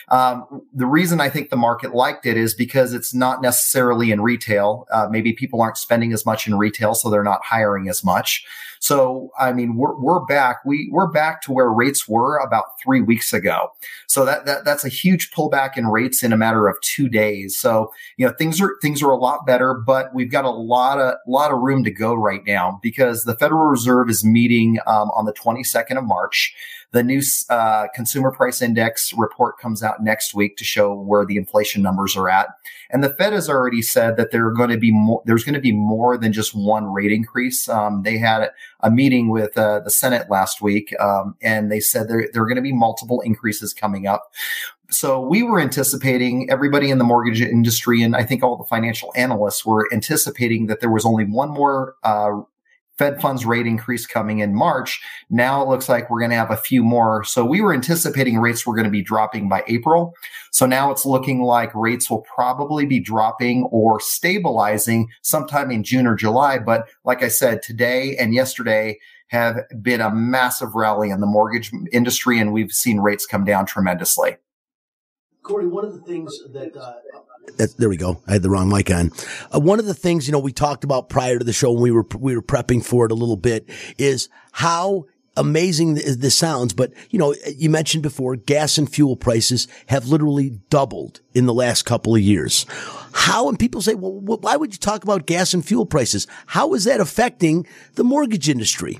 Um, 0.08 0.62
the 0.74 0.86
reason 0.86 1.20
I 1.20 1.30
think 1.30 1.50
the 1.50 1.56
market 1.56 1.94
liked 1.94 2.26
it 2.26 2.36
is 2.36 2.54
because 2.54 2.92
it's 2.92 3.14
not 3.14 3.40
necessarily 3.40 4.10
in 4.10 4.20
retail. 4.20 4.86
Uh, 4.92 5.08
maybe 5.10 5.32
people 5.32 5.62
aren't 5.62 5.78
spending 5.78 6.12
as 6.12 6.26
much 6.26 6.46
in 6.46 6.56
retail, 6.56 6.94
so 6.94 7.08
they're 7.08 7.22
not 7.22 7.44
hiring 7.44 7.88
as 7.88 8.04
much. 8.04 8.44
So, 8.84 9.30
I 9.40 9.54
mean, 9.54 9.76
we're, 9.76 9.98
we're 9.98 10.26
back. 10.26 10.62
We, 10.66 10.90
we're 10.92 11.06
back 11.06 11.40
to 11.44 11.52
where 11.52 11.70
rates 11.70 12.06
were 12.06 12.36
about 12.36 12.64
three 12.82 13.00
weeks 13.00 13.32
ago. 13.32 13.72
So 14.08 14.26
that, 14.26 14.44
that, 14.44 14.66
that's 14.66 14.84
a 14.84 14.90
huge 14.90 15.30
pullback 15.30 15.78
in 15.78 15.86
rates 15.86 16.22
in 16.22 16.34
a 16.34 16.36
matter 16.36 16.68
of 16.68 16.78
two 16.82 17.08
days. 17.08 17.56
So, 17.56 17.94
you 18.18 18.26
know, 18.26 18.34
things 18.36 18.60
are, 18.60 18.76
things 18.82 19.02
are 19.02 19.10
a 19.10 19.16
lot 19.16 19.46
better, 19.46 19.72
but 19.72 20.14
we've 20.14 20.30
got 20.30 20.44
a 20.44 20.50
lot 20.50 21.00
of, 21.00 21.14
lot 21.26 21.50
of 21.50 21.60
room 21.60 21.82
to 21.84 21.90
go 21.90 22.12
right 22.12 22.44
now 22.46 22.78
because 22.82 23.24
the 23.24 23.34
Federal 23.34 23.68
Reserve 23.68 24.10
is 24.10 24.22
meeting, 24.22 24.78
um, 24.86 25.10
on 25.12 25.24
the 25.24 25.32
22nd 25.32 25.96
of 25.96 26.04
March. 26.04 26.54
The 26.94 27.02
new 27.02 27.22
uh, 27.50 27.88
consumer 27.92 28.30
price 28.30 28.62
index 28.62 29.12
report 29.14 29.58
comes 29.58 29.82
out 29.82 30.00
next 30.00 30.32
week 30.32 30.56
to 30.58 30.64
show 30.64 30.94
where 30.94 31.26
the 31.26 31.36
inflation 31.36 31.82
numbers 31.82 32.16
are 32.16 32.28
at. 32.28 32.50
And 32.90 33.02
the 33.02 33.08
Fed 33.08 33.32
has 33.32 33.48
already 33.50 33.82
said 33.82 34.16
that 34.16 34.30
there 34.30 34.46
are 34.46 34.52
going 34.52 34.70
to 34.70 34.78
be 34.78 34.92
more, 34.92 35.20
there's 35.26 35.42
going 35.42 35.56
to 35.56 35.60
be 35.60 35.72
more 35.72 36.16
than 36.16 36.32
just 36.32 36.54
one 36.54 36.86
rate 36.86 37.10
increase. 37.10 37.68
Um, 37.68 38.04
they 38.04 38.16
had 38.16 38.48
a 38.84 38.90
meeting 38.90 39.30
with 39.30 39.56
uh, 39.58 39.80
the 39.80 39.90
Senate 39.90 40.30
last 40.30 40.62
week, 40.62 40.94
um, 41.00 41.34
and 41.42 41.72
they 41.72 41.80
said 41.80 42.06
there, 42.06 42.28
there 42.32 42.42
are 42.42 42.46
going 42.46 42.56
to 42.56 42.62
be 42.62 42.72
multiple 42.72 43.20
increases 43.22 43.72
coming 43.72 44.06
up. 44.06 44.30
So 44.90 45.20
we 45.20 45.42
were 45.42 45.58
anticipating 45.58 46.48
everybody 46.50 46.90
in 46.90 46.98
the 46.98 47.04
mortgage 47.04 47.40
industry, 47.40 48.02
and 48.02 48.14
I 48.14 48.22
think 48.22 48.42
all 48.42 48.56
the 48.56 48.64
financial 48.64 49.12
analysts 49.16 49.64
were 49.64 49.88
anticipating 49.92 50.66
that 50.66 50.80
there 50.80 50.90
was 50.90 51.04
only 51.04 51.24
one 51.24 51.50
more 51.50 51.96
uh, 52.04 52.42
Fed 52.98 53.20
funds 53.20 53.44
rate 53.44 53.66
increase 53.66 54.06
coming 54.06 54.38
in 54.38 54.54
March. 54.54 55.00
Now 55.28 55.62
it 55.62 55.68
looks 55.68 55.88
like 55.88 56.08
we're 56.08 56.20
going 56.20 56.30
to 56.30 56.36
have 56.36 56.50
a 56.50 56.56
few 56.56 56.84
more. 56.84 57.24
So 57.24 57.44
we 57.44 57.60
were 57.60 57.74
anticipating 57.74 58.38
rates 58.38 58.66
were 58.66 58.74
going 58.74 58.84
to 58.84 58.90
be 58.90 59.02
dropping 59.02 59.48
by 59.48 59.64
April. 59.66 60.14
So 60.52 60.66
now 60.66 60.90
it's 60.90 61.04
looking 61.04 61.42
like 61.42 61.74
rates 61.74 62.08
will 62.08 62.22
probably 62.22 62.86
be 62.86 63.00
dropping 63.00 63.64
or 63.64 64.00
stabilizing 64.00 65.08
sometime 65.22 65.70
in 65.70 65.82
June 65.82 66.06
or 66.06 66.14
July. 66.14 66.58
But 66.58 66.88
like 67.04 67.22
I 67.22 67.28
said, 67.28 67.62
today 67.62 68.16
and 68.16 68.32
yesterday 68.32 68.98
have 69.28 69.56
been 69.82 70.00
a 70.00 70.14
massive 70.14 70.74
rally 70.74 71.10
in 71.10 71.20
the 71.20 71.26
mortgage 71.26 71.72
industry 71.90 72.38
and 72.38 72.52
we've 72.52 72.72
seen 72.72 73.00
rates 73.00 73.26
come 73.26 73.44
down 73.44 73.66
tremendously. 73.66 74.36
Corey, 75.44 75.66
one 75.66 75.84
of 75.84 75.92
the 75.92 76.00
things 76.00 76.40
that 76.54 76.74
uh, 76.74 77.66
there 77.76 77.90
we 77.90 77.98
go. 77.98 78.22
I 78.26 78.32
had 78.32 78.42
the 78.42 78.48
wrong 78.48 78.70
mic 78.70 78.90
on. 78.90 79.12
Uh, 79.54 79.60
one 79.60 79.78
of 79.78 79.84
the 79.84 79.92
things, 79.92 80.26
you 80.26 80.32
know, 80.32 80.38
we 80.38 80.52
talked 80.52 80.84
about 80.84 81.10
prior 81.10 81.38
to 81.38 81.44
the 81.44 81.52
show 81.52 81.70
when 81.70 81.82
we 81.82 81.90
were, 81.90 82.06
we 82.18 82.34
were 82.34 82.42
prepping 82.42 82.82
for 82.82 83.04
it 83.04 83.12
a 83.12 83.14
little 83.14 83.36
bit 83.36 83.68
is 83.98 84.30
how 84.52 85.04
amazing 85.36 85.94
this 85.96 86.34
sounds, 86.34 86.72
but 86.72 86.92
you 87.10 87.18
know, 87.18 87.34
you 87.56 87.68
mentioned 87.68 88.02
before 88.02 88.36
gas 88.36 88.78
and 88.78 88.90
fuel 88.90 89.16
prices 89.16 89.68
have 89.86 90.06
literally 90.06 90.50
doubled 90.70 91.20
in 91.34 91.44
the 91.44 91.54
last 91.54 91.82
couple 91.82 92.14
of 92.14 92.22
years. 92.22 92.64
How, 93.12 93.48
and 93.50 93.58
people 93.58 93.82
say, 93.82 93.94
well, 93.94 94.12
why 94.12 94.56
would 94.56 94.72
you 94.72 94.78
talk 94.78 95.04
about 95.04 95.26
gas 95.26 95.52
and 95.52 95.64
fuel 95.64 95.84
prices? 95.84 96.26
How 96.46 96.72
is 96.72 96.84
that 96.84 97.00
affecting 97.00 97.66
the 97.96 98.04
mortgage 98.04 98.48
industry? 98.48 98.98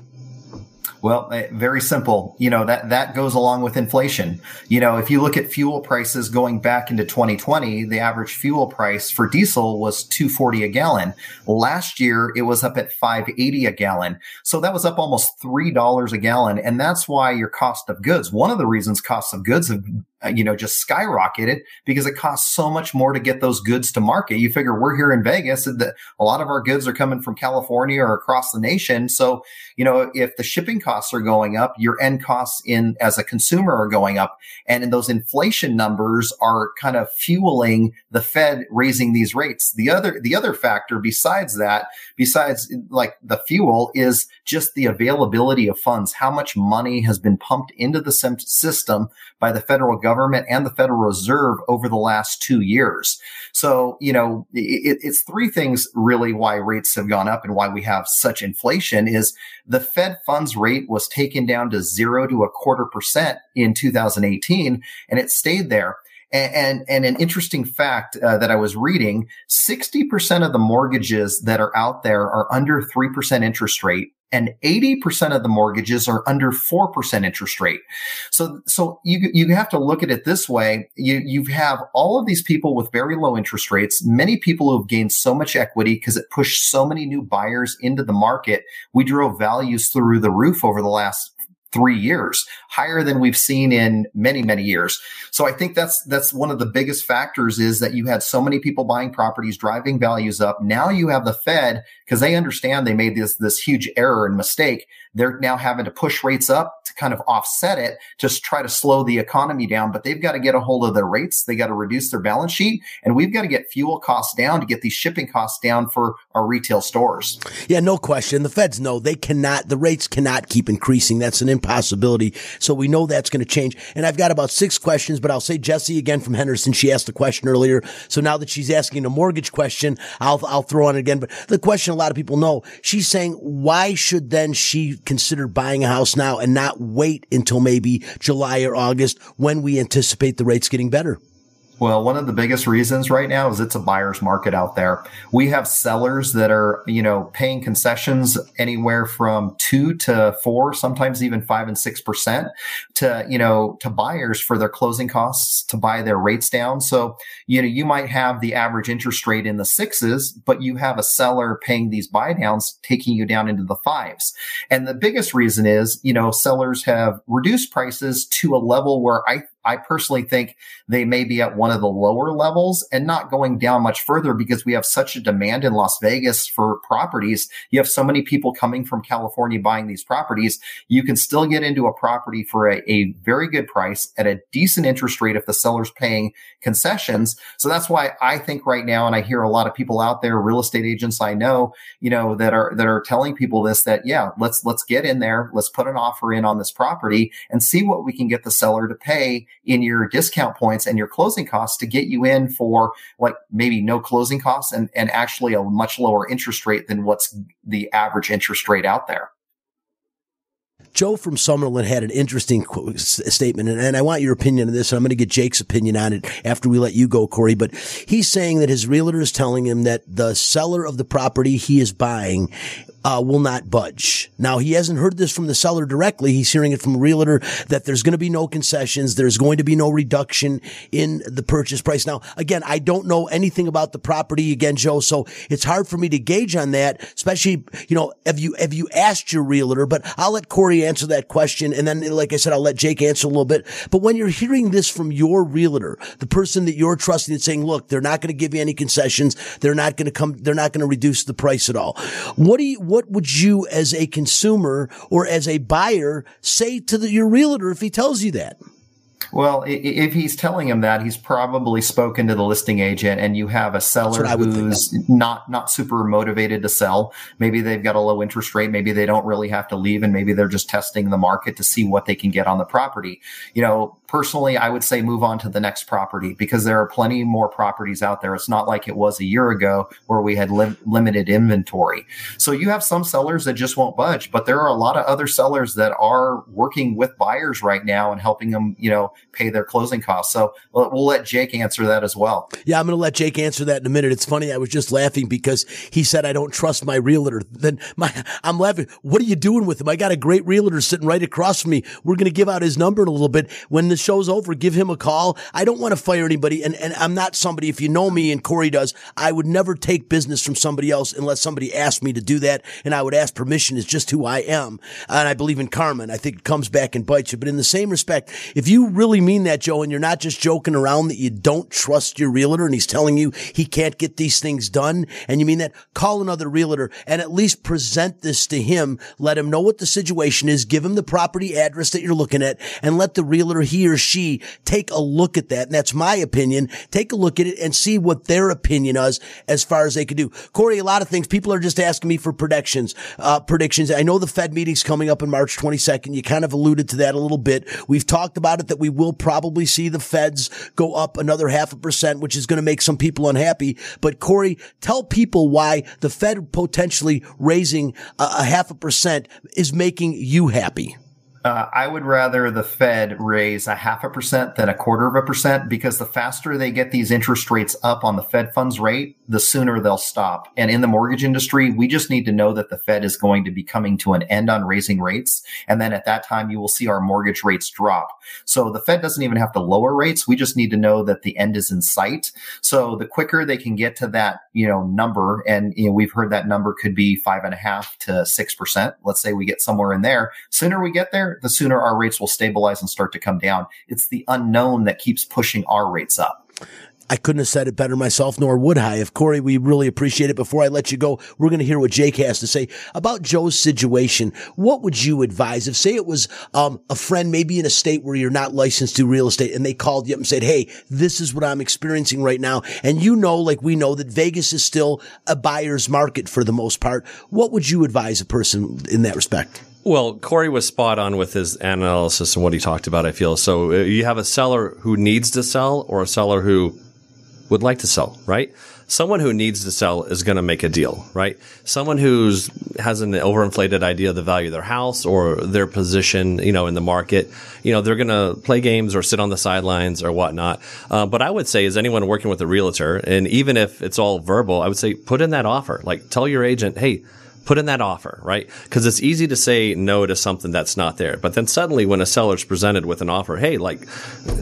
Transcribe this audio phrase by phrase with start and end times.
[1.05, 2.35] Well, eh, very simple.
[2.39, 4.41] You know, that, that goes along with inflation.
[4.69, 8.65] You know, if you look at fuel prices going back into 2020, the average fuel
[8.65, 11.13] price for diesel was 240 a gallon.
[11.45, 14.19] Last year, it was up at 580 a gallon.
[14.41, 16.57] So that was up almost $3 a gallon.
[16.57, 19.83] And that's why your cost of goods, one of the reasons costs of goods have
[20.25, 23.91] Uh, you know, just skyrocketed because it costs so much more to get those goods
[23.91, 24.37] to market.
[24.37, 27.21] You figure we're here in Vegas and that a lot of our goods are coming
[27.21, 29.07] from California or across the nation.
[29.07, 29.43] So,
[29.75, 33.23] you know, if the shipping costs are going up, your end costs in as a
[33.23, 34.39] consumer are going up.
[34.65, 39.73] And in those inflation numbers are kind of fueling the Fed raising these rates.
[39.73, 45.67] The other, the other factor besides that, besides like the fuel is just the availability
[45.67, 46.13] of funds.
[46.13, 50.71] How much money has been pumped into the system by the federal government and the
[50.71, 53.19] Federal Reserve over the last two years.
[53.53, 57.67] So, you know, it, it's three things really why rates have gone up and why
[57.67, 62.43] we have such inflation is the Fed funds rate was taken down to zero to
[62.43, 65.97] a quarter percent in 2018 and it stayed there.
[66.31, 71.61] And, and, an interesting fact uh, that I was reading, 60% of the mortgages that
[71.61, 76.51] are out there are under 3% interest rate and 80% of the mortgages are under
[76.51, 77.79] 4% interest rate.
[78.31, 80.89] So, so you, you have to look at it this way.
[80.95, 84.79] You, you have all of these people with very low interest rates, many people who
[84.79, 88.63] have gained so much equity because it pushed so many new buyers into the market.
[88.93, 91.31] We drove values through the roof over the last
[91.75, 95.01] three years, higher than we've seen in many, many years.
[95.31, 98.41] So I think that's, that's one of the biggest factors is that you had so
[98.41, 100.61] many people buying properties, driving values up.
[100.61, 104.37] Now you have the Fed because they understand they made this, this huge error and
[104.37, 104.87] mistake.
[105.15, 108.67] They're now having to push rates up to kind of offset it, just try to
[108.67, 109.91] slow the economy down.
[109.91, 111.45] But they've got to get a hold of their rates.
[111.45, 114.59] They got to reduce their balance sheet and we've got to get fuel costs down
[114.59, 117.39] to get these shipping costs down for our retail stores.
[117.67, 118.43] Yeah, no question.
[118.43, 121.17] The feds know they cannot, the rates cannot keep increasing.
[121.17, 122.33] That's an impossibility.
[122.59, 123.77] So we know that's going to change.
[123.95, 126.73] And I've got about six questions, but I'll say Jesse again from Henderson.
[126.73, 127.81] She asked a question earlier.
[128.09, 131.19] So now that she's asking a mortgage question, I'll, I'll throw on it again.
[131.19, 135.47] But the question a lot of people know, she's saying, why should then she consider
[135.47, 140.37] buying a house now and not wait until maybe July or August when we anticipate
[140.37, 141.19] the rates getting better?
[141.77, 145.03] Well, one of the biggest reasons right now is it's a buyer's market out there.
[145.33, 151.21] We have sellers that are, you know, paying concessions anywhere from two to four, sometimes
[151.21, 152.47] even five and six percent
[152.93, 156.79] to, you know, to buyers for their closing costs to buy their rates down.
[156.79, 160.77] So, you know, you might have the average interest rate in the sixes, but you
[160.77, 164.33] have a seller paying these buy downs, taking you down into the fives.
[164.69, 169.27] And the biggest reason is, you know, sellers have reduced prices to a level where
[169.27, 170.55] I I personally think
[170.87, 174.33] they may be at one of the lower levels and not going down much further
[174.33, 177.49] because we have such a demand in Las Vegas for properties.
[177.71, 180.59] You have so many people coming from California buying these properties.
[180.87, 184.39] You can still get into a property for a, a very good price at a
[184.51, 187.35] decent interest rate if the seller's paying concessions.
[187.57, 190.21] So that's why I think right now, and I hear a lot of people out
[190.21, 193.83] there, real estate agents I know, you know, that are, that are telling people this,
[193.83, 195.49] that yeah, let's, let's get in there.
[195.53, 198.51] Let's put an offer in on this property and see what we can get the
[198.51, 202.49] seller to pay in your discount points and your closing costs to get you in
[202.49, 207.03] for like maybe no closing costs and, and actually a much lower interest rate than
[207.03, 209.31] what's the average interest rate out there.
[210.95, 214.91] Joe from Summerlin had an interesting statement, and, I want your opinion on this.
[214.91, 217.53] And I'm going to get Jake's opinion on it after we let you go, Corey.
[217.53, 221.57] But he's saying that his realtor is telling him that the seller of the property
[221.57, 222.49] he is buying
[223.05, 224.31] uh, will not budge.
[224.39, 226.33] Now, he hasn't heard this from the seller directly.
[226.33, 229.13] He's hearing it from a realtor that there's going to be no concessions.
[229.13, 230.59] There's going to be no reduction
[230.91, 232.07] in the purchase price.
[232.07, 235.01] Now, again, I don't know anything about the property again, Joe.
[235.01, 238.73] So it's hard for me to gauge on that, especially, you know, have you, have
[238.73, 241.73] you asked your realtor, but I'll let Corey answer that question.
[241.73, 243.67] And then, like I said, I'll let Jake answer a little bit.
[243.91, 247.63] But when you're hearing this from your realtor, the person that you're trusting and saying,
[247.63, 249.35] look, they're not going to give you any concessions.
[249.59, 251.93] They're not going to come, they're not going to reduce the price at all.
[252.35, 257.11] What do you, would you as a consumer or as a buyer say to the,
[257.11, 258.57] your realtor if he tells you that?
[259.31, 263.47] Well, if he's telling him that, he's probably spoken to the listing agent, and you
[263.47, 267.13] have a seller who's not not super motivated to sell.
[267.39, 268.71] Maybe they've got a low interest rate.
[268.71, 271.63] Maybe they don't really have to leave, and maybe they're just testing the market to
[271.63, 273.21] see what they can get on the property.
[273.53, 276.87] You know, personally, I would say move on to the next property because there are
[276.87, 278.33] plenty more properties out there.
[278.33, 282.07] It's not like it was a year ago where we had li- limited inventory.
[282.37, 285.03] So you have some sellers that just won't budge, but there are a lot of
[285.03, 289.49] other sellers that are working with buyers right now and helping them, you know, pay
[289.49, 290.31] their closing costs.
[290.31, 292.49] So we'll, we'll let Jake answer that as well.
[292.63, 294.13] Yeah, I'm going to let Jake answer that in a minute.
[294.13, 294.53] It's funny.
[294.53, 297.41] I was just laughing because he said, I don't trust my realtor.
[297.51, 298.13] Then my,
[298.45, 298.87] I'm laughing.
[299.01, 299.89] What are you doing with him?
[299.89, 301.83] I got a great realtor sitting right across from me.
[302.05, 303.51] We're going to give out his number in a little bit.
[303.67, 305.37] When the show's over, give him a call.
[305.53, 306.63] I don't want to fire anybody.
[306.63, 309.75] And, and I'm not somebody, if you know me and Corey does, I would never
[309.75, 312.63] take business from somebody else unless somebody asked me to do that.
[312.85, 314.79] And I would ask permission is just who I am.
[315.09, 316.03] And I believe in karma.
[316.03, 317.37] And I think it comes back and bites you.
[317.37, 320.39] But in the same respect, if you really mean that, Joe, and you're not just
[320.39, 324.17] joking around that you don't trust your realtor and he's telling you he can't get
[324.17, 328.47] these things done, and you mean that, call another realtor and at least present this
[328.47, 328.99] to him.
[329.17, 330.65] Let him know what the situation is.
[330.65, 333.97] Give him the property address that you're looking at and let the realtor, he or
[333.97, 335.67] she, take a look at that.
[335.67, 336.69] And that's my opinion.
[336.91, 340.05] Take a look at it and see what their opinion is as far as they
[340.05, 340.29] can do.
[340.53, 343.91] Corey, a lot of things, people are just asking me for predictions, uh, predictions.
[343.91, 346.13] I know the Fed meeting's coming up in March 22nd.
[346.13, 347.69] You kind of alluded to that a little bit.
[347.87, 351.73] We've talked about it that we will probably see the feds go up another half
[351.73, 353.77] a percent, which is going to make some people unhappy.
[354.01, 359.73] But Corey, tell people why the Fed potentially raising a, a half a percent is
[359.73, 360.97] making you happy.
[361.45, 365.13] Uh, I would rather the Fed raise a half a percent than a quarter of
[365.13, 368.79] a percent because the faster they get these interest rates up on the Fed funds
[368.79, 370.51] rate, the sooner they'll stop.
[370.55, 373.43] And in the mortgage industry, we just need to know that the Fed is going
[373.45, 375.43] to be coming to an end on raising rates.
[375.67, 378.09] And then at that time, you will see our mortgage rates drop.
[378.45, 380.27] So the Fed doesn't even have to lower rates.
[380.27, 382.31] We just need to know that the end is in sight.
[382.61, 386.11] So the quicker they can get to that, you know, number, and you know, we've
[386.11, 388.95] heard that number could be five and a half to six percent.
[389.03, 390.31] Let's say we get somewhere in there.
[390.49, 393.65] Sooner we get there, the sooner our rates will stabilize and start to come down.
[393.87, 396.41] It's the unknown that keeps pushing our rates up.
[397.09, 398.95] I couldn't have said it better myself, nor would I.
[398.95, 400.35] If Corey, we really appreciate it.
[400.35, 403.21] Before I let you go, we're going to hear what Jake has to say about
[403.21, 404.33] Joe's situation.
[404.55, 408.03] What would you advise if, say, it was um, a friend, maybe in a state
[408.03, 410.69] where you're not licensed to real estate, and they called you up and said, "Hey,
[410.89, 414.53] this is what I'm experiencing right now," and you know, like we know, that Vegas
[414.53, 417.05] is still a buyer's market for the most part.
[417.29, 419.61] What would you advise a person in that respect?
[419.83, 423.37] Well, Corey was spot on with his analysis and what he talked about, I feel.
[423.37, 426.79] So uh, you have a seller who needs to sell or a seller who
[427.49, 428.53] would like to sell, right?
[428.87, 431.39] Someone who needs to sell is going to make a deal, right?
[431.63, 436.37] Someone who's has an overinflated idea of the value of their house or their position,
[436.39, 437.31] you know, in the market,
[437.63, 440.61] you know, they're going to play games or sit on the sidelines or whatnot.
[440.91, 443.97] Uh, but I would say, is anyone working with a realtor, and even if it's
[443.97, 445.81] all verbal, I would say put in that offer.
[445.83, 447.03] Like tell your agent, hey,
[447.45, 448.49] put in that offer, right?
[448.63, 451.17] Because it's easy to say no to something that's not there.
[451.17, 453.81] But then suddenly when a seller's presented with an offer, hey, like,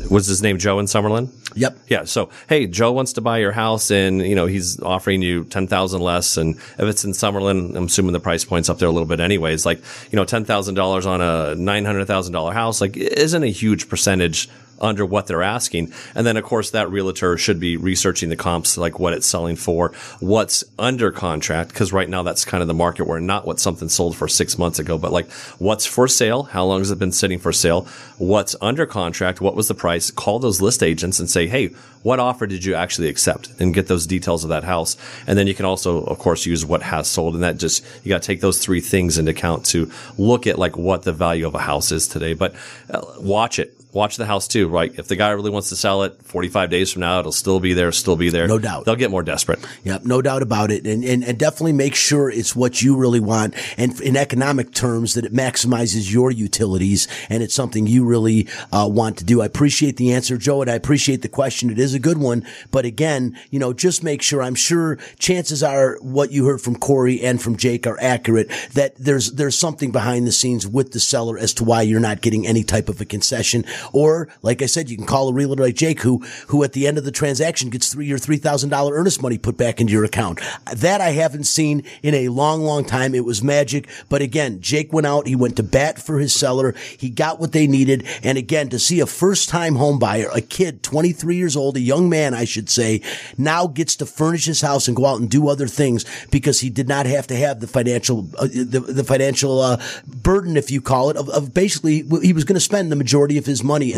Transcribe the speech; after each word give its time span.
was 0.10 0.26
his 0.26 0.42
name 0.42 0.58
Joe 0.58 0.80
in 0.80 0.86
Summerlin? 0.86 1.30
Yep. 1.56 1.78
Yeah. 1.88 2.06
So, 2.06 2.30
hey, 2.48 2.66
Joe 2.66 2.92
wants 2.94 3.14
to 3.14 3.22
buy 3.22 3.38
your 3.40 3.52
house 3.52 3.92
and, 3.92 4.22
you 4.22 4.36
know, 4.36 4.46
he's 4.46 4.82
offering 4.82 5.22
you 5.22 5.44
10,000 5.44 6.02
less. 6.02 6.38
And 6.38 6.56
if 6.56 6.82
it's 6.82 7.04
in 7.04 7.12
Summerlin, 7.12 7.76
I'm 7.76 7.86
assuming 7.86 8.14
the 8.14 8.20
price 8.20 8.46
point's 8.46 8.70
up 8.70 8.80
there 8.80 8.88
a 8.88 8.92
little 8.92 9.08
bit 9.08 9.20
anyways. 9.20 9.66
Like, 9.66 9.80
you 10.12 10.16
know, 10.16 10.26
$10,000 10.26 11.06
on 11.06 11.22
a 11.22 11.56
$900,000 11.56 12.54
house, 12.54 12.82
like, 12.82 12.98
isn't 12.98 13.44
a 13.44 13.48
huge 13.48 13.90
percentage 13.90 14.50
under 14.84 15.06
what 15.06 15.26
they're 15.26 15.42
asking. 15.42 15.92
And 16.14 16.28
then, 16.28 16.38
of 16.38 16.44
course, 16.44 16.72
that 16.72 16.92
realtor 16.92 17.38
should 17.38 17.60
be 17.60 17.78
researching 17.78 18.30
the 18.30 18.36
comps, 18.36 18.78
like 18.78 19.00
what 19.00 19.14
it's 19.14 19.26
selling 19.26 19.56
for, 19.56 19.94
what's 20.20 20.64
under 20.78 21.12
contract, 21.12 21.70
because 21.70 21.94
right 21.94 22.10
now 22.10 22.22
that's 22.22 22.46
kind 22.46 22.62
of 22.62 22.68
the 22.68 22.74
market 22.74 23.08
where 23.08 23.20
not 23.20 23.48
what 23.48 23.60
something 23.60 23.90
sold 23.90 24.16
for 24.16 24.28
six 24.28 24.58
months 24.58 24.80
ago, 24.80 24.98
but 24.98 25.12
like 25.12 25.32
what's 25.58 25.86
for 25.86 26.08
sale, 26.08 26.44
how 26.44 26.66
long 26.66 26.82
has 26.82 26.92
it 26.92 27.00
been 27.00 27.12
sitting 27.14 27.40
for 27.40 27.54
sale, 27.54 27.88
what's 28.18 28.56
under 28.62 28.86
contract, 28.86 29.42
what 29.42 29.56
was 29.56 29.70
the 29.70 29.74
price. 29.74 30.12
Call 30.12 30.40
those 30.40 30.62
list 30.62 30.84
agents 30.84 31.20
and 31.20 31.30
say, 31.30 31.48
hey, 31.48 31.70
what 32.04 32.20
offer 32.20 32.46
did 32.46 32.66
you 32.66 32.76
actually 32.76 33.08
accept 33.08 33.50
and 33.60 33.74
get 33.74 33.88
those 33.88 34.06
details 34.06 34.44
of 34.44 34.50
that 34.50 34.66
house. 34.66 34.98
And 35.26 35.38
then 35.38 35.48
you 35.48 35.54
can 35.54 35.66
also, 35.66 36.04
of 36.04 36.20
course, 36.20 36.46
use 36.46 36.66
what 36.66 36.82
has 36.82 37.08
sold. 37.08 37.34
And 37.34 37.44
that 37.44 37.58
just, 37.58 37.86
you 38.04 38.10
got 38.10 38.22
to 38.22 38.28
take 38.28 38.42
those 38.42 38.60
three 38.60 38.82
things 38.82 39.18
into 39.18 39.32
account 39.32 39.66
to 39.68 39.90
look 40.18 40.46
at 40.46 40.60
like 40.60 40.78
what 40.78 41.04
the 41.04 41.14
value 41.14 41.48
of 41.48 41.56
a 41.56 41.60
house 41.60 41.92
is 41.94 42.08
today. 42.08 42.34
But 42.34 42.56
uh, 42.90 43.02
watch 43.20 43.58
it 43.58 43.78
watch 43.94 44.18
the 44.18 44.26
house 44.26 44.48
too, 44.48 44.68
right? 44.74 44.94
If 44.98 45.08
the 45.08 45.16
guy 45.16 45.30
really 45.30 45.52
wants 45.52 45.70
to 45.70 45.76
sell 45.76 46.04
it 46.04 46.22
45 46.24 46.70
days 46.70 46.92
from 46.92 47.02
now, 47.02 47.20
it'll 47.20 47.32
still 47.32 47.60
be 47.60 47.74
there, 47.74 47.92
still 47.92 48.16
be 48.16 48.30
there. 48.30 48.48
No 48.48 48.60
doubt. 48.60 48.86
They'll 48.86 48.96
get 48.96 49.12
more 49.12 49.24
desperate. 49.24 49.60
Yep, 49.84 50.04
no 50.04 50.22
doubt 50.22 50.42
about 50.42 50.72
it. 50.72 50.86
And, 50.86 51.04
and, 51.04 51.24
and 51.24 51.38
definitely 51.38 51.74
make 51.74 51.96
sure 51.96 52.30
it's 52.30 52.56
what 52.56 52.82
you 52.82 52.98
really 52.98 53.20
want. 53.20 53.54
And 53.78 54.00
in 54.02 54.18
economic 54.18 54.74
terms, 54.74 55.14
that 55.14 55.26
it 55.26 55.34
maximizes 55.34 56.12
your 56.12 56.32
utilities 56.32 57.08
and 57.30 57.44
it's 57.44 57.54
something 57.54 57.88
you 57.88 58.04
really 58.04 58.48
uh, 58.72 58.90
want 58.92 59.18
to 59.20 59.24
do. 59.24 59.42
I 59.42 59.46
appreciate 59.46 59.98
the 59.98 60.14
answer, 60.14 60.38
Joe, 60.38 60.62
and 60.62 60.70
I 60.70 60.76
appreciate 60.76 61.22
the 61.22 61.30
question. 61.30 61.70
It 61.70 61.80
is 61.80 61.94
a 61.94 62.00
good 62.00 62.18
one. 62.18 62.46
But 62.72 62.86
again, 62.86 63.38
you 63.52 63.60
know, 63.60 63.74
just 63.74 64.04
make 64.04 64.22
sure, 64.22 64.42
I'm 64.42 64.56
sure 64.56 64.98
chances 65.20 65.62
are 65.62 65.98
what 66.02 66.32
you 66.32 66.46
heard 66.46 66.62
from 66.62 66.76
Corey 66.76 67.22
and 67.22 67.42
from 67.42 67.58
Jake 67.58 67.86
are 67.86 68.00
accurate, 68.02 68.50
that 68.74 68.96
there's, 68.96 69.34
there's 69.34 69.58
something 69.58 69.92
behind 69.92 70.26
the 70.26 70.32
scenes 70.32 70.68
with 70.68 70.92
the 70.92 71.00
seller 71.00 71.38
as 71.38 71.54
to 71.56 71.64
why 71.64 71.84
you're 71.84 72.00
not 72.00 72.22
getting 72.22 72.48
any 72.48 72.64
type 72.64 72.90
of 72.90 73.00
a 73.00 73.06
concession 73.06 73.66
or, 73.92 74.30
like 74.42 74.53
I 74.62 74.66
said, 74.66 74.90
you 74.90 74.98
can 74.98 75.06
call 75.06 75.30
a 75.30 75.34
realtor 75.34 75.64
like 75.64 75.76
Jake 75.76 76.02
who, 76.02 76.20
who 76.48 76.64
at 76.64 76.74
the 76.74 76.88
end 76.88 76.98
of 76.98 77.06
the 77.06 77.12
transaction 77.12 77.70
gets 77.70 77.92
three 77.92 78.12
or 78.12 78.18
$3,000 78.18 78.92
earnest 78.92 79.22
money 79.22 79.38
put 79.38 79.58
back 79.58 79.80
into 79.80 79.94
your 79.94 80.04
account. 80.04 80.40
That 80.74 81.02
I 81.02 81.10
haven't 81.10 81.46
seen 81.46 81.84
in 82.02 82.14
a 82.14 82.30
long, 82.30 82.64
long 82.64 82.86
time. 82.86 83.14
It 83.14 83.26
was 83.26 83.44
magic. 83.44 83.90
But 84.10 84.22
again, 84.22 84.62
Jake 84.62 84.94
went 84.94 85.08
out. 85.08 85.28
He 85.28 85.36
went 85.36 85.58
to 85.58 85.64
bat 85.64 86.00
for 86.00 86.20
his 86.20 86.34
seller. 86.34 86.74
He 86.98 87.10
got 87.10 87.40
what 87.40 87.52
they 87.52 87.68
needed. 87.68 88.06
And 88.24 88.38
again, 88.38 88.70
to 88.70 88.80
see 88.80 89.00
a 89.00 89.06
first 89.06 89.50
time 89.50 89.76
home 89.76 90.00
buyer, 90.00 90.30
a 90.34 90.42
kid, 90.42 90.84
23 90.84 91.36
years 91.36 91.56
old, 91.56 91.78
a 91.78 91.82
young 91.82 92.10
man, 92.10 92.34
I 92.34 92.46
should 92.46 92.70
say, 92.70 93.02
now 93.38 93.68
gets 93.68 93.96
to 93.98 94.06
furnish 94.06 94.46
his 94.46 94.62
house 94.62 94.88
and 94.88 94.96
go 94.96 95.06
out 95.06 95.20
and 95.20 95.30
do 95.30 95.50
other 95.50 95.68
things 95.68 96.06
because 96.32 96.62
he 96.62 96.70
did 96.70 96.88
not 96.88 97.06
have 97.06 97.28
to 97.28 97.36
have 97.36 97.60
the 97.60 97.68
financial, 97.68 98.28
uh, 98.38 98.48
the, 98.48 98.80
the 98.80 99.04
financial, 99.04 99.60
uh, 99.60 99.82
burden, 100.08 100.58
if 100.58 100.72
you 100.72 100.82
call 100.82 101.10
it, 101.10 101.18
of, 101.18 101.30
of 101.30 101.54
basically 101.54 102.04
he 102.22 102.34
was 102.34 102.44
going 102.44 102.56
to 102.56 102.60
spend 102.60 102.92
the 102.92 102.96
majority 102.96 103.38
of 103.38 103.46
his 103.46 103.64
money 103.64 103.84
money 103.84 103.94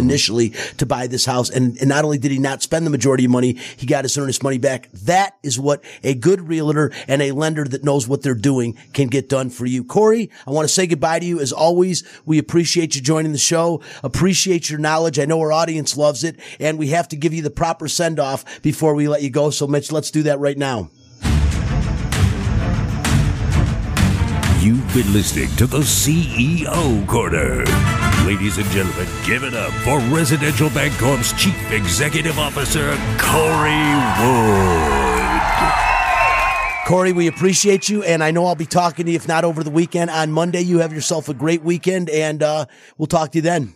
to 0.50 0.86
buy 0.86 1.08
this 1.08 1.26
house. 1.26 1.50
And, 1.50 1.78
and 1.78 1.90
not 1.90 2.04
only 2.04 2.18
did 2.18 2.32
he 2.32 2.40
not 2.40 2.62
spend 2.62 2.86
the 2.86 2.90
majority 2.90 3.26
of 3.26 3.32
money, 3.32 3.54
he 3.54 3.86
got 3.86 4.06
his 4.06 4.18
earnest 4.18 4.44
money 4.44 4.58
back. 4.58 4.90
That 4.92 5.38
is 5.44 5.60
what 5.60 5.84
a 6.04 6.14
good 6.14 6.42
realtor 6.42 6.92
and 7.08 7.22
a 7.22 7.32
lender 7.32 7.64
that 7.66 7.84
knows 7.84 8.08
what 8.08 8.22
they're 8.22 8.34
doing 8.34 8.78
can 8.94 9.08
get 9.08 9.30
done 9.30 9.50
for 9.50 9.66
you. 9.66 9.84
Corey, 9.84 10.30
I 10.48 10.52
want 10.52 10.68
to 10.68 10.74
say 10.74 10.88
goodbye 10.88 11.20
to 11.20 11.26
you. 11.26 11.40
As 11.40 11.52
always, 11.52 12.04
we 12.26 12.38
appreciate 12.38 12.96
you 12.96 13.02
joining 13.02 13.32
the 13.32 13.38
show. 13.38 13.82
Appreciate 14.04 14.70
your 14.70 14.80
knowledge. 14.80 15.20
I 15.20 15.26
know 15.26 15.40
our 15.40 15.52
audience 15.52 15.98
loves 15.98 16.24
it 16.24 16.40
and 16.60 16.78
we 16.78 16.88
have 16.88 17.08
to 17.10 17.16
give 17.16 17.34
you 17.34 17.42
the 17.42 17.50
proper 17.50 17.88
send 17.88 18.20
off 18.20 18.62
before 18.62 18.96
we 18.96 19.08
let 19.08 19.22
you 19.22 19.30
go. 19.30 19.50
So 19.50 19.68
Mitch, 19.68 19.92
let's 19.92 20.12
do 20.12 20.24
that 20.24 20.40
right 20.40 20.58
now. 20.58 20.90
You've 24.66 24.94
been 24.96 25.14
listening 25.14 25.56
to 25.58 25.68
the 25.68 25.82
CEO 25.82 27.08
Corner. 27.08 28.05
Ladies 28.26 28.58
and 28.58 28.66
gentlemen, 28.72 29.08
give 29.24 29.44
it 29.44 29.54
up 29.54 29.72
for 29.84 30.00
Residential 30.00 30.68
Bancorp's 30.70 31.32
Chief 31.40 31.72
Executive 31.72 32.40
Officer, 32.40 32.98
Corey 33.20 33.86
Wood. 34.20 35.32
Corey, 36.88 37.14
we 37.14 37.28
appreciate 37.28 37.88
you, 37.88 38.02
and 38.02 38.24
I 38.24 38.32
know 38.32 38.48
I'll 38.48 38.56
be 38.56 38.66
talking 38.66 39.06
to 39.06 39.12
you, 39.12 39.16
if 39.16 39.28
not 39.28 39.44
over 39.44 39.64
the 39.64 39.70
weekend, 39.70 40.10
on 40.10 40.32
Monday. 40.32 40.62
You 40.62 40.80
have 40.80 40.92
yourself 40.92 41.30
a 41.30 41.36
great 41.36 41.62
weekend, 41.62 42.10
and 42.10 42.42
uh, 42.42 42.66
we'll 42.98 43.06
talk 43.06 43.32
to 43.34 43.38
you 43.38 43.44
then. 43.44 43.76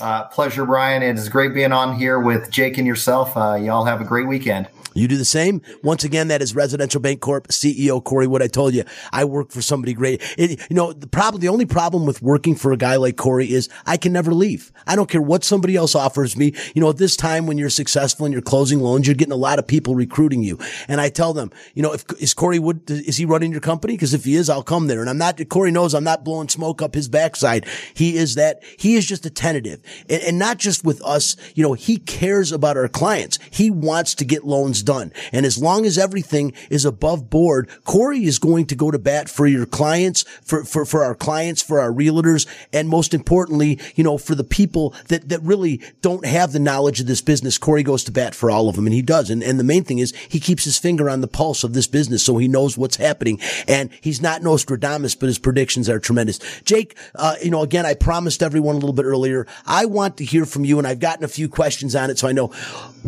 Uh, 0.00 0.24
pleasure, 0.24 0.66
Brian. 0.66 1.04
It 1.04 1.16
is 1.16 1.28
great 1.28 1.54
being 1.54 1.70
on 1.70 1.96
here 1.96 2.18
with 2.18 2.50
Jake 2.50 2.78
and 2.78 2.88
yourself. 2.88 3.36
Uh, 3.36 3.54
y'all 3.54 3.84
have 3.84 4.00
a 4.00 4.04
great 4.04 4.26
weekend. 4.26 4.66
You 4.94 5.08
do 5.08 5.16
the 5.16 5.24
same. 5.24 5.60
Once 5.82 6.04
again, 6.04 6.28
that 6.28 6.40
is 6.40 6.54
Residential 6.54 7.00
Bancorp 7.00 7.48
CEO 7.48 8.02
Corey 8.02 8.28
Wood. 8.28 8.42
I 8.42 8.46
told 8.46 8.74
you, 8.74 8.84
I 9.12 9.24
work 9.24 9.50
for 9.50 9.60
somebody 9.60 9.92
great. 9.92 10.22
It, 10.38 10.60
you 10.70 10.76
know, 10.76 10.92
the 10.92 11.08
problem, 11.08 11.40
the 11.40 11.48
only 11.48 11.66
problem 11.66 12.06
with 12.06 12.22
working 12.22 12.54
for 12.54 12.72
a 12.72 12.76
guy 12.76 12.96
like 12.96 13.16
Corey 13.16 13.52
is 13.52 13.68
I 13.86 13.96
can 13.96 14.12
never 14.12 14.32
leave. 14.32 14.72
I 14.86 14.94
don't 14.94 15.10
care 15.10 15.20
what 15.20 15.42
somebody 15.42 15.74
else 15.74 15.96
offers 15.96 16.36
me. 16.36 16.54
You 16.74 16.80
know, 16.80 16.90
at 16.90 16.98
this 16.98 17.16
time 17.16 17.46
when 17.46 17.58
you're 17.58 17.70
successful 17.70 18.24
and 18.24 18.32
you're 18.32 18.42
closing 18.42 18.80
loans, 18.80 19.06
you're 19.06 19.16
getting 19.16 19.32
a 19.32 19.36
lot 19.36 19.58
of 19.58 19.66
people 19.66 19.96
recruiting 19.96 20.42
you. 20.42 20.58
And 20.86 21.00
I 21.00 21.08
tell 21.08 21.32
them, 21.32 21.50
you 21.74 21.82
know, 21.82 21.92
if 21.92 22.04
is 22.20 22.32
Corey 22.32 22.60
Wood, 22.60 22.88
is 22.88 23.16
he 23.16 23.24
running 23.24 23.50
your 23.50 23.60
company? 23.60 23.94
Because 23.94 24.14
if 24.14 24.24
he 24.24 24.36
is, 24.36 24.48
I'll 24.48 24.62
come 24.62 24.86
there. 24.86 25.00
And 25.00 25.10
I'm 25.10 25.18
not, 25.18 25.40
Corey 25.48 25.72
knows 25.72 25.94
I'm 25.94 26.04
not 26.04 26.24
blowing 26.24 26.48
smoke 26.48 26.80
up 26.80 26.94
his 26.94 27.08
backside. 27.08 27.66
He 27.94 28.16
is 28.16 28.36
that, 28.36 28.62
he 28.78 28.94
is 28.94 29.06
just 29.06 29.26
a 29.26 29.30
tentative 29.30 29.82
and, 30.08 30.22
and 30.22 30.38
not 30.38 30.58
just 30.58 30.84
with 30.84 31.02
us. 31.02 31.36
You 31.54 31.64
know, 31.64 31.72
he 31.72 31.96
cares 31.96 32.52
about 32.52 32.76
our 32.76 32.88
clients. 32.88 33.40
He 33.50 33.70
wants 33.70 34.14
to 34.16 34.24
get 34.24 34.44
loans 34.44 34.83
done. 34.84 35.12
And 35.32 35.46
as 35.46 35.58
long 35.58 35.86
as 35.86 35.98
everything 35.98 36.52
is 36.70 36.84
above 36.84 37.30
board, 37.30 37.68
Corey 37.84 38.24
is 38.24 38.38
going 38.38 38.66
to 38.66 38.74
go 38.74 38.90
to 38.90 38.98
bat 38.98 39.28
for 39.28 39.46
your 39.46 39.66
clients, 39.66 40.22
for, 40.42 40.64
for, 40.64 40.84
for 40.84 41.02
our 41.04 41.14
clients, 41.14 41.62
for 41.62 41.80
our 41.80 41.90
realtors, 41.90 42.46
and 42.72 42.88
most 42.88 43.14
importantly, 43.14 43.80
you 43.94 44.04
know, 44.04 44.18
for 44.18 44.34
the 44.34 44.44
people 44.44 44.94
that, 45.08 45.28
that 45.28 45.42
really 45.42 45.80
don't 46.02 46.26
have 46.26 46.52
the 46.52 46.60
knowledge 46.60 47.00
of 47.00 47.06
this 47.06 47.20
business. 47.20 47.58
Corey 47.58 47.82
goes 47.82 48.04
to 48.04 48.12
bat 48.12 48.34
for 48.34 48.50
all 48.50 48.68
of 48.68 48.76
them 48.76 48.86
and 48.86 48.94
he 48.94 49.02
does. 49.02 49.30
And, 49.30 49.42
and 49.42 49.58
the 49.58 49.64
main 49.64 49.84
thing 49.84 49.98
is 49.98 50.14
he 50.28 50.40
keeps 50.40 50.64
his 50.64 50.78
finger 50.78 51.08
on 51.08 51.20
the 51.20 51.28
pulse 51.28 51.64
of 51.64 51.72
this 51.72 51.86
business 51.86 52.22
so 52.22 52.36
he 52.36 52.48
knows 52.48 52.76
what's 52.76 52.96
happening. 52.96 53.40
And 53.66 53.90
he's 54.00 54.20
not 54.20 54.42
Nostradamus, 54.42 55.14
but 55.14 55.26
his 55.26 55.38
predictions 55.38 55.88
are 55.88 55.98
tremendous. 55.98 56.38
Jake, 56.62 56.96
uh, 57.14 57.36
you 57.42 57.50
know, 57.50 57.62
again, 57.62 57.86
I 57.86 57.94
promised 57.94 58.42
everyone 58.42 58.76
a 58.76 58.78
little 58.78 58.92
bit 58.92 59.04
earlier, 59.04 59.46
I 59.66 59.86
want 59.86 60.18
to 60.18 60.24
hear 60.24 60.44
from 60.44 60.64
you 60.64 60.78
and 60.78 60.86
I've 60.86 61.00
gotten 61.00 61.24
a 61.24 61.28
few 61.28 61.48
questions 61.48 61.94
on 61.94 62.10
it. 62.10 62.18
So 62.18 62.28
I 62.28 62.32
know 62.32 62.52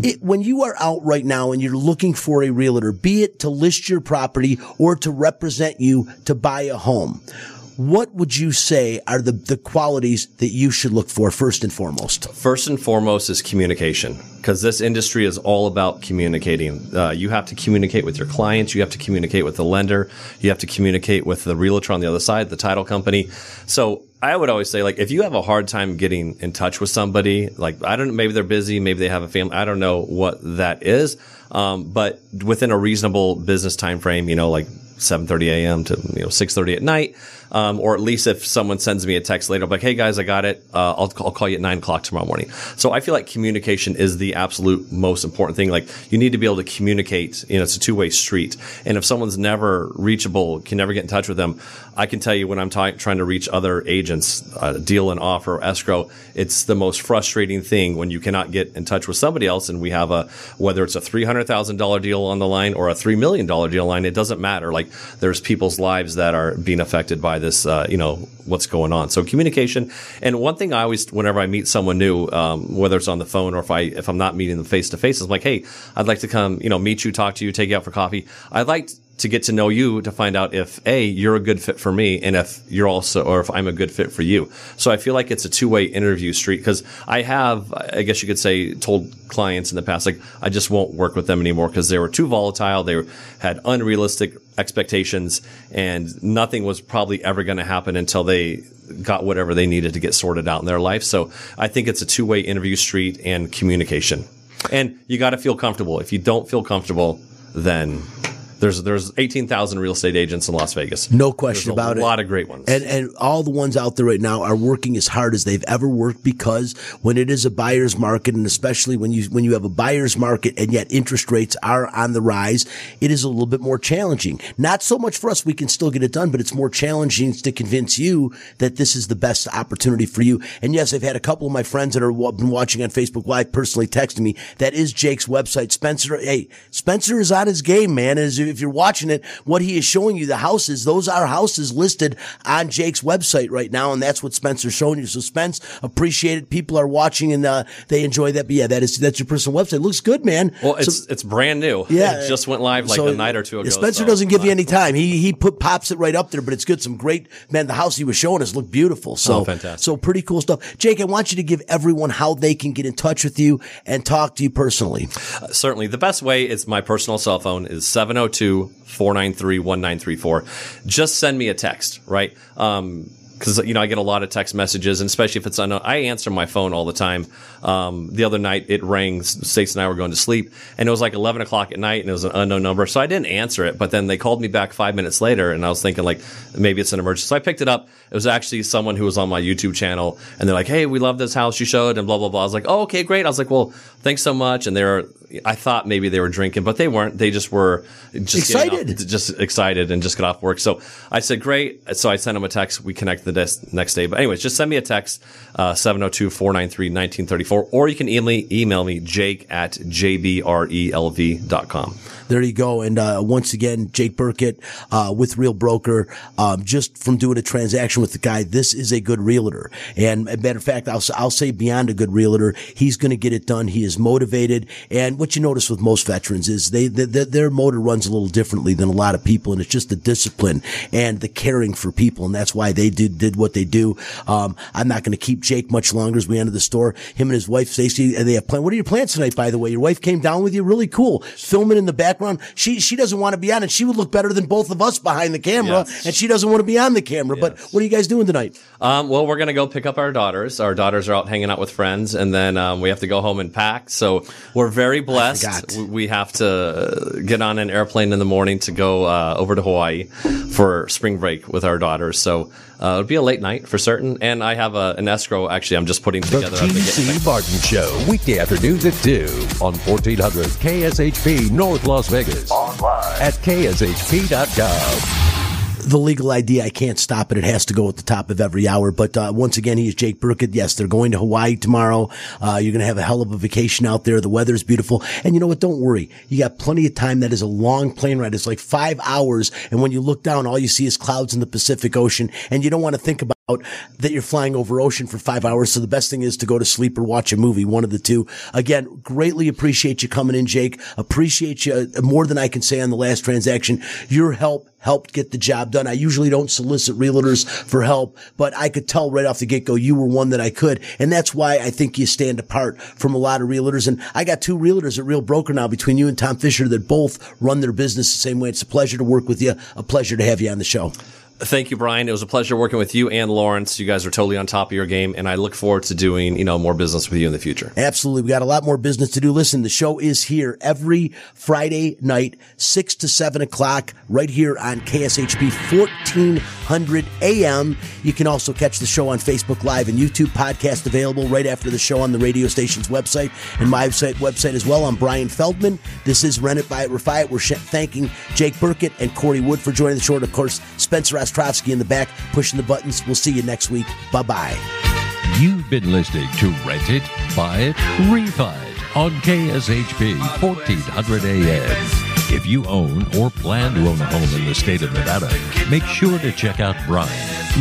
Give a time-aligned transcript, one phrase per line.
[0.03, 3.40] it, when you are out right now and you're looking for a realtor, be it
[3.40, 7.20] to list your property or to represent you to buy a home,
[7.76, 11.72] what would you say are the, the qualities that you should look for first and
[11.72, 12.32] foremost?
[12.32, 16.94] First and foremost is communication because this industry is all about communicating.
[16.97, 18.74] Uh, you have to communicate with your clients.
[18.74, 20.09] You have to communicate with the lender.
[20.40, 23.28] You have to communicate with the realtor on the other side, the title company.
[23.66, 26.80] So I would always say, like, if you have a hard time getting in touch
[26.80, 29.54] with somebody, like, I don't, maybe they're busy, maybe they have a family.
[29.54, 31.16] I don't know what that is.
[31.50, 34.66] Um, but within a reasonable business time frame, you know, like
[34.98, 35.84] 7:30 a.m.
[35.84, 37.16] to you know 6:30 at night,
[37.53, 40.22] um, or at least if someone sends me a text later, like, "Hey guys, I
[40.22, 40.64] got it.
[40.72, 43.97] Uh, I'll, I'll call you at nine o'clock tomorrow morning." So I feel like communication
[43.97, 45.70] is the absolute most important thing.
[45.70, 47.44] Like you need to be able to communicate.
[47.49, 51.03] You know, it's a two way street, and if someone's never reachable, can never get
[51.03, 51.61] in touch with them,
[51.97, 55.62] I can tell you when I'm trying to reach other agents, uh, deal and offer
[55.62, 59.70] escrow, it's the most frustrating thing when you cannot get in touch with somebody else,
[59.70, 60.28] and we have a
[60.59, 63.47] whether it's a three hundred thousand dollar deal on the line or a three million
[63.47, 64.72] dollar deal line, it doesn't matter.
[64.72, 64.90] Like
[65.20, 69.11] there's people's lives that are being affected by this, uh, you know, what's going on.
[69.11, 69.93] So communication.
[70.22, 73.26] And one thing I always, whenever I meet someone new, um, whether it's on the
[73.26, 75.64] phone or if I, if I'm not meeting them face to face, I'm like, Hey,
[75.95, 77.91] I'd like to come, you know, meet you, talk to you, take you out for
[77.91, 78.26] coffee.
[78.51, 81.62] I'd like to get to know you to find out if a you're a good
[81.62, 84.50] fit for me and if you're also or if I'm a good fit for you.
[84.76, 88.22] So I feel like it's a two way interview street because I have I guess
[88.22, 91.40] you could say told clients in the past like I just won't work with them
[91.40, 92.84] anymore because they were too volatile.
[92.84, 93.02] They
[93.38, 95.40] had unrealistic expectations
[95.72, 98.62] and nothing was probably ever going to happen until they
[99.02, 101.02] got whatever they needed to get sorted out in their life.
[101.02, 104.26] So I think it's a two way interview street and communication.
[104.70, 106.00] And you got to feel comfortable.
[106.00, 107.20] If you don't feel comfortable,
[107.54, 108.02] then
[108.61, 111.11] there's there's 18,000 real estate agents in Las Vegas.
[111.11, 112.00] No question There's about it.
[112.00, 112.64] A lot of great ones.
[112.68, 115.64] And and all the ones out there right now are working as hard as they've
[115.64, 119.52] ever worked because when it is a buyer's market and especially when you when you
[119.52, 122.66] have a buyer's market and yet interest rates are on the rise,
[123.00, 124.40] it is a little bit more challenging.
[124.57, 127.32] Not so much for us, we can still get it done, but it's more challenging
[127.32, 130.40] to convince you that this is the best opportunity for you.
[130.62, 133.26] And yes, I've had a couple of my friends that are been watching on Facebook
[133.26, 134.36] Live personally texting me.
[134.59, 135.72] That is Jake's website.
[135.72, 138.18] Spencer, hey, Spencer is on his game, man.
[138.18, 141.72] As if you're watching it, what he is showing you, the houses, those are houses
[141.72, 143.92] listed on Jake's website right now.
[143.92, 145.07] And that's what Spencer's showing you.
[145.07, 146.51] So Spence, appreciate it.
[146.51, 148.47] People are watching and, uh, they enjoy that.
[148.47, 149.74] But yeah, that is, that's your personal website.
[149.74, 150.53] It looks good, man.
[150.62, 151.86] well, it's So- it's brand new.
[151.88, 153.70] yeah, it just went live like So, a night or two ago.
[153.70, 154.94] Spencer so, doesn't give you uh, any time.
[154.94, 156.82] He he put pops it right up there, but it's good.
[156.82, 157.66] Some great man.
[157.66, 159.16] The house he was showing us looked beautiful.
[159.16, 159.80] So Oh, fantastic.
[159.84, 160.76] So pretty cool stuff.
[160.78, 163.61] Jake, I want you to give everyone how they can get in touch with you
[163.84, 165.09] and talk to you personally.
[165.53, 167.86] certainly the best way is my personal cell phone is
[168.39, 174.22] 702-493-1934 just send me a text right um because you know I get a lot
[174.22, 177.26] of text messages, and especially if it's unknown, I answer my phone all the time.
[177.62, 179.22] Um, the other night it rang.
[179.22, 182.01] Stace and I were going to sleep, and it was like eleven o'clock at night,
[182.01, 183.78] and it was an unknown number, so I didn't answer it.
[183.78, 186.20] But then they called me back five minutes later, and I was thinking like
[186.57, 187.26] maybe it's an emergency.
[187.26, 187.89] So I picked it up.
[188.11, 190.99] It was actually someone who was on my YouTube channel, and they're like, "Hey, we
[190.99, 192.41] love this house you showed," and blah blah blah.
[192.41, 193.70] I was like, "Oh, okay, great." I was like, "Well,
[194.01, 195.09] thanks so much," and they were.
[195.44, 197.18] I thought maybe they were drinking, but they weren't.
[197.18, 199.08] They just were just getting off- Excited.
[199.08, 200.58] just excited and just got off work.
[200.58, 201.80] So I said, great.
[201.96, 202.82] So I sent him a text.
[202.82, 204.06] We connect the des- next day.
[204.06, 205.22] But anyways, just send me a text,
[205.56, 209.72] uh, 702-493-1934, or you can email, email me, jake at
[210.76, 211.94] jbrelv.com.
[212.28, 212.80] There you go.
[212.82, 214.58] And uh, once again, Jake Burkett
[214.90, 216.08] uh, with Real Broker.
[216.36, 219.70] Um, just from doing a transaction with the guy, this is a good realtor.
[219.96, 223.16] And a matter of fact, I'll, I'll say beyond a good realtor, he's going to
[223.16, 223.68] get it done.
[223.68, 224.66] He is motivated.
[224.90, 228.28] And what you notice with most veterans is they, they, their- motor runs a little
[228.28, 229.52] differently than a lot of people.
[229.52, 230.62] And it's just the discipline
[230.92, 232.26] and the caring for people.
[232.26, 233.96] And that's why they did, did what they do.
[234.26, 236.94] Um, I'm not going to keep Jake much longer as we enter the store.
[237.14, 238.62] Him and his wife, Stacy, they have plans.
[238.62, 239.70] What are your plans tonight, by the way?
[239.70, 240.62] Your wife came down with you.
[240.62, 241.20] Really cool.
[241.20, 242.40] Filming in the background.
[242.54, 243.70] She, she doesn't want to be on it.
[243.70, 245.84] She would look better than both of us behind the camera.
[245.86, 246.06] Yes.
[246.06, 247.36] And she doesn't want to be on the camera.
[247.36, 248.60] But what are you guys doing tonight?
[248.80, 250.60] Um, well, we're going to go pick up our daughters.
[250.60, 253.20] Our daughters are out hanging out with friends, and then um, we have to go
[253.22, 253.88] home and pack.
[253.88, 255.76] So we're very blessed.
[255.76, 259.54] We- We have to get on an airplane in the morning to go uh, over
[259.54, 260.04] to Hawaii
[260.52, 262.18] for spring break with our daughters.
[262.18, 262.50] So
[262.80, 264.18] uh, it'll be a late night for certain.
[264.20, 265.48] And I have a, an escrow.
[265.48, 266.57] Actually, I'm just putting The together.
[266.59, 269.24] a big- TC Martin Show, weekday afternoons at 2
[269.62, 272.50] on 1400 KSHP North Las Vegas.
[272.50, 275.25] Online at kshp.gov.
[275.87, 276.64] the legal idea.
[276.64, 277.39] I can't stop it.
[277.39, 278.91] It has to go at the top of every hour.
[278.91, 280.55] But uh, once again, he is Jake Burkett.
[280.55, 282.11] Yes, they're going to Hawaii tomorrow.
[282.41, 284.20] Uh, you're going to have a hell of a vacation out there.
[284.20, 285.03] The weather's beautiful.
[285.22, 285.61] And you know what?
[285.61, 286.11] Don't worry.
[286.28, 287.20] You got plenty of time.
[287.20, 288.34] That is a long plane ride.
[288.34, 289.53] It's like five hours.
[289.70, 292.30] And when you look down, all you see is clouds in the Pacific Ocean.
[292.51, 295.72] And you don't want to think about that you're flying over ocean for five hours.
[295.72, 297.90] So the best thing is to go to sleep or watch a movie, one of
[297.90, 298.26] the two.
[298.53, 300.80] Again, greatly appreciate you coming in, Jake.
[300.97, 303.84] Appreciate you uh, more than I can say on the last transaction.
[304.09, 305.86] Your help helped get the job done.
[305.86, 309.64] I usually don't solicit realtors for help, but I could tell right off the get
[309.64, 310.82] go you were one that I could.
[310.99, 313.86] And that's why I think you stand apart from a lot of realtors.
[313.86, 316.88] And I got two realtors at Real Broker now between you and Tom Fisher that
[316.88, 318.49] both run their business the same way.
[318.49, 319.55] It's a pleasure to work with you.
[319.76, 320.92] A pleasure to have you on the show.
[321.39, 322.09] Thank you, Brian.
[322.09, 323.78] It was a pleasure working with you and Lawrence.
[323.78, 326.39] You guys are totally on top of your game, and I look forward to doing,
[326.39, 327.74] you know, more business with you in the future.
[327.76, 328.22] Absolutely.
[328.22, 329.32] We got a lot more business to do.
[329.32, 334.80] Listen, the show is here every Friday night, six to seven o'clock, right here on
[334.80, 337.76] KSHP 1400 AM.
[338.03, 341.68] You can also catch the show on Facebook Live and YouTube podcast available right after
[341.68, 343.30] the show on the radio station's website
[343.61, 344.87] and my website, website as well.
[344.87, 345.78] I'm Brian Feldman.
[346.07, 347.28] This is Rent It, It, Refi.
[347.28, 350.14] We're thanking Jake Burkett and Corey Wood for joining the show.
[350.14, 353.04] And of course, Spencer Ostrovsky in the back pushing the buttons.
[353.06, 353.86] We'll see you next week.
[354.12, 354.56] Bye bye.
[355.38, 357.02] You've been listening to Rent It,
[357.36, 357.76] Buy It,
[358.08, 362.05] Refi It on KSHP 1400 AM.
[362.28, 365.30] If you own or plan to own a home in the state of Nevada,
[365.70, 367.08] make sure to check out Brian,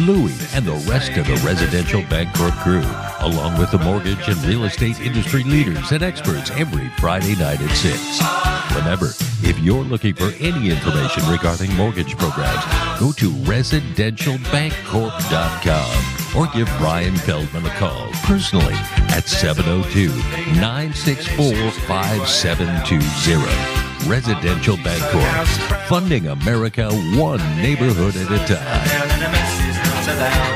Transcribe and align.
Louie, 0.07 0.33
and 0.53 0.65
the 0.65 0.73
rest 0.89 1.11
of 1.11 1.27
the 1.27 1.35
Residential 1.45 2.01
Bancorp 2.03 2.59
crew, 2.63 2.81
along 3.19 3.59
with 3.59 3.69
the 3.69 3.77
mortgage 3.77 4.27
and 4.27 4.43
real 4.43 4.63
estate 4.63 4.99
industry 4.99 5.43
leaders 5.43 5.91
and 5.91 6.01
experts 6.01 6.49
every 6.51 6.89
Friday 6.99 7.35
night 7.35 7.61
at 7.61 7.69
6. 7.69 8.19
Remember, 8.75 9.11
if 9.43 9.59
you're 9.59 9.83
looking 9.83 10.15
for 10.15 10.31
any 10.39 10.71
information 10.71 11.29
regarding 11.29 11.71
mortgage 11.75 12.17
programs, 12.17 12.65
go 12.99 13.11
to 13.11 13.29
residentialbancorp.com 13.45 16.35
or 16.35 16.47
give 16.53 16.67
Brian 16.79 17.15
Feldman 17.17 17.67
a 17.67 17.75
call 17.77 18.09
personally 18.23 18.73
at 19.13 19.27
702 19.27 20.07
964 20.59 21.53
5720. 21.87 23.84
Residential 24.07 24.77
Bancorp, 24.77 25.47
funding 25.87 26.27
America 26.27 26.91
one 27.17 27.39
neighborhood 27.57 28.15
at 28.15 28.31
a 28.31 28.53
time. 28.53 30.54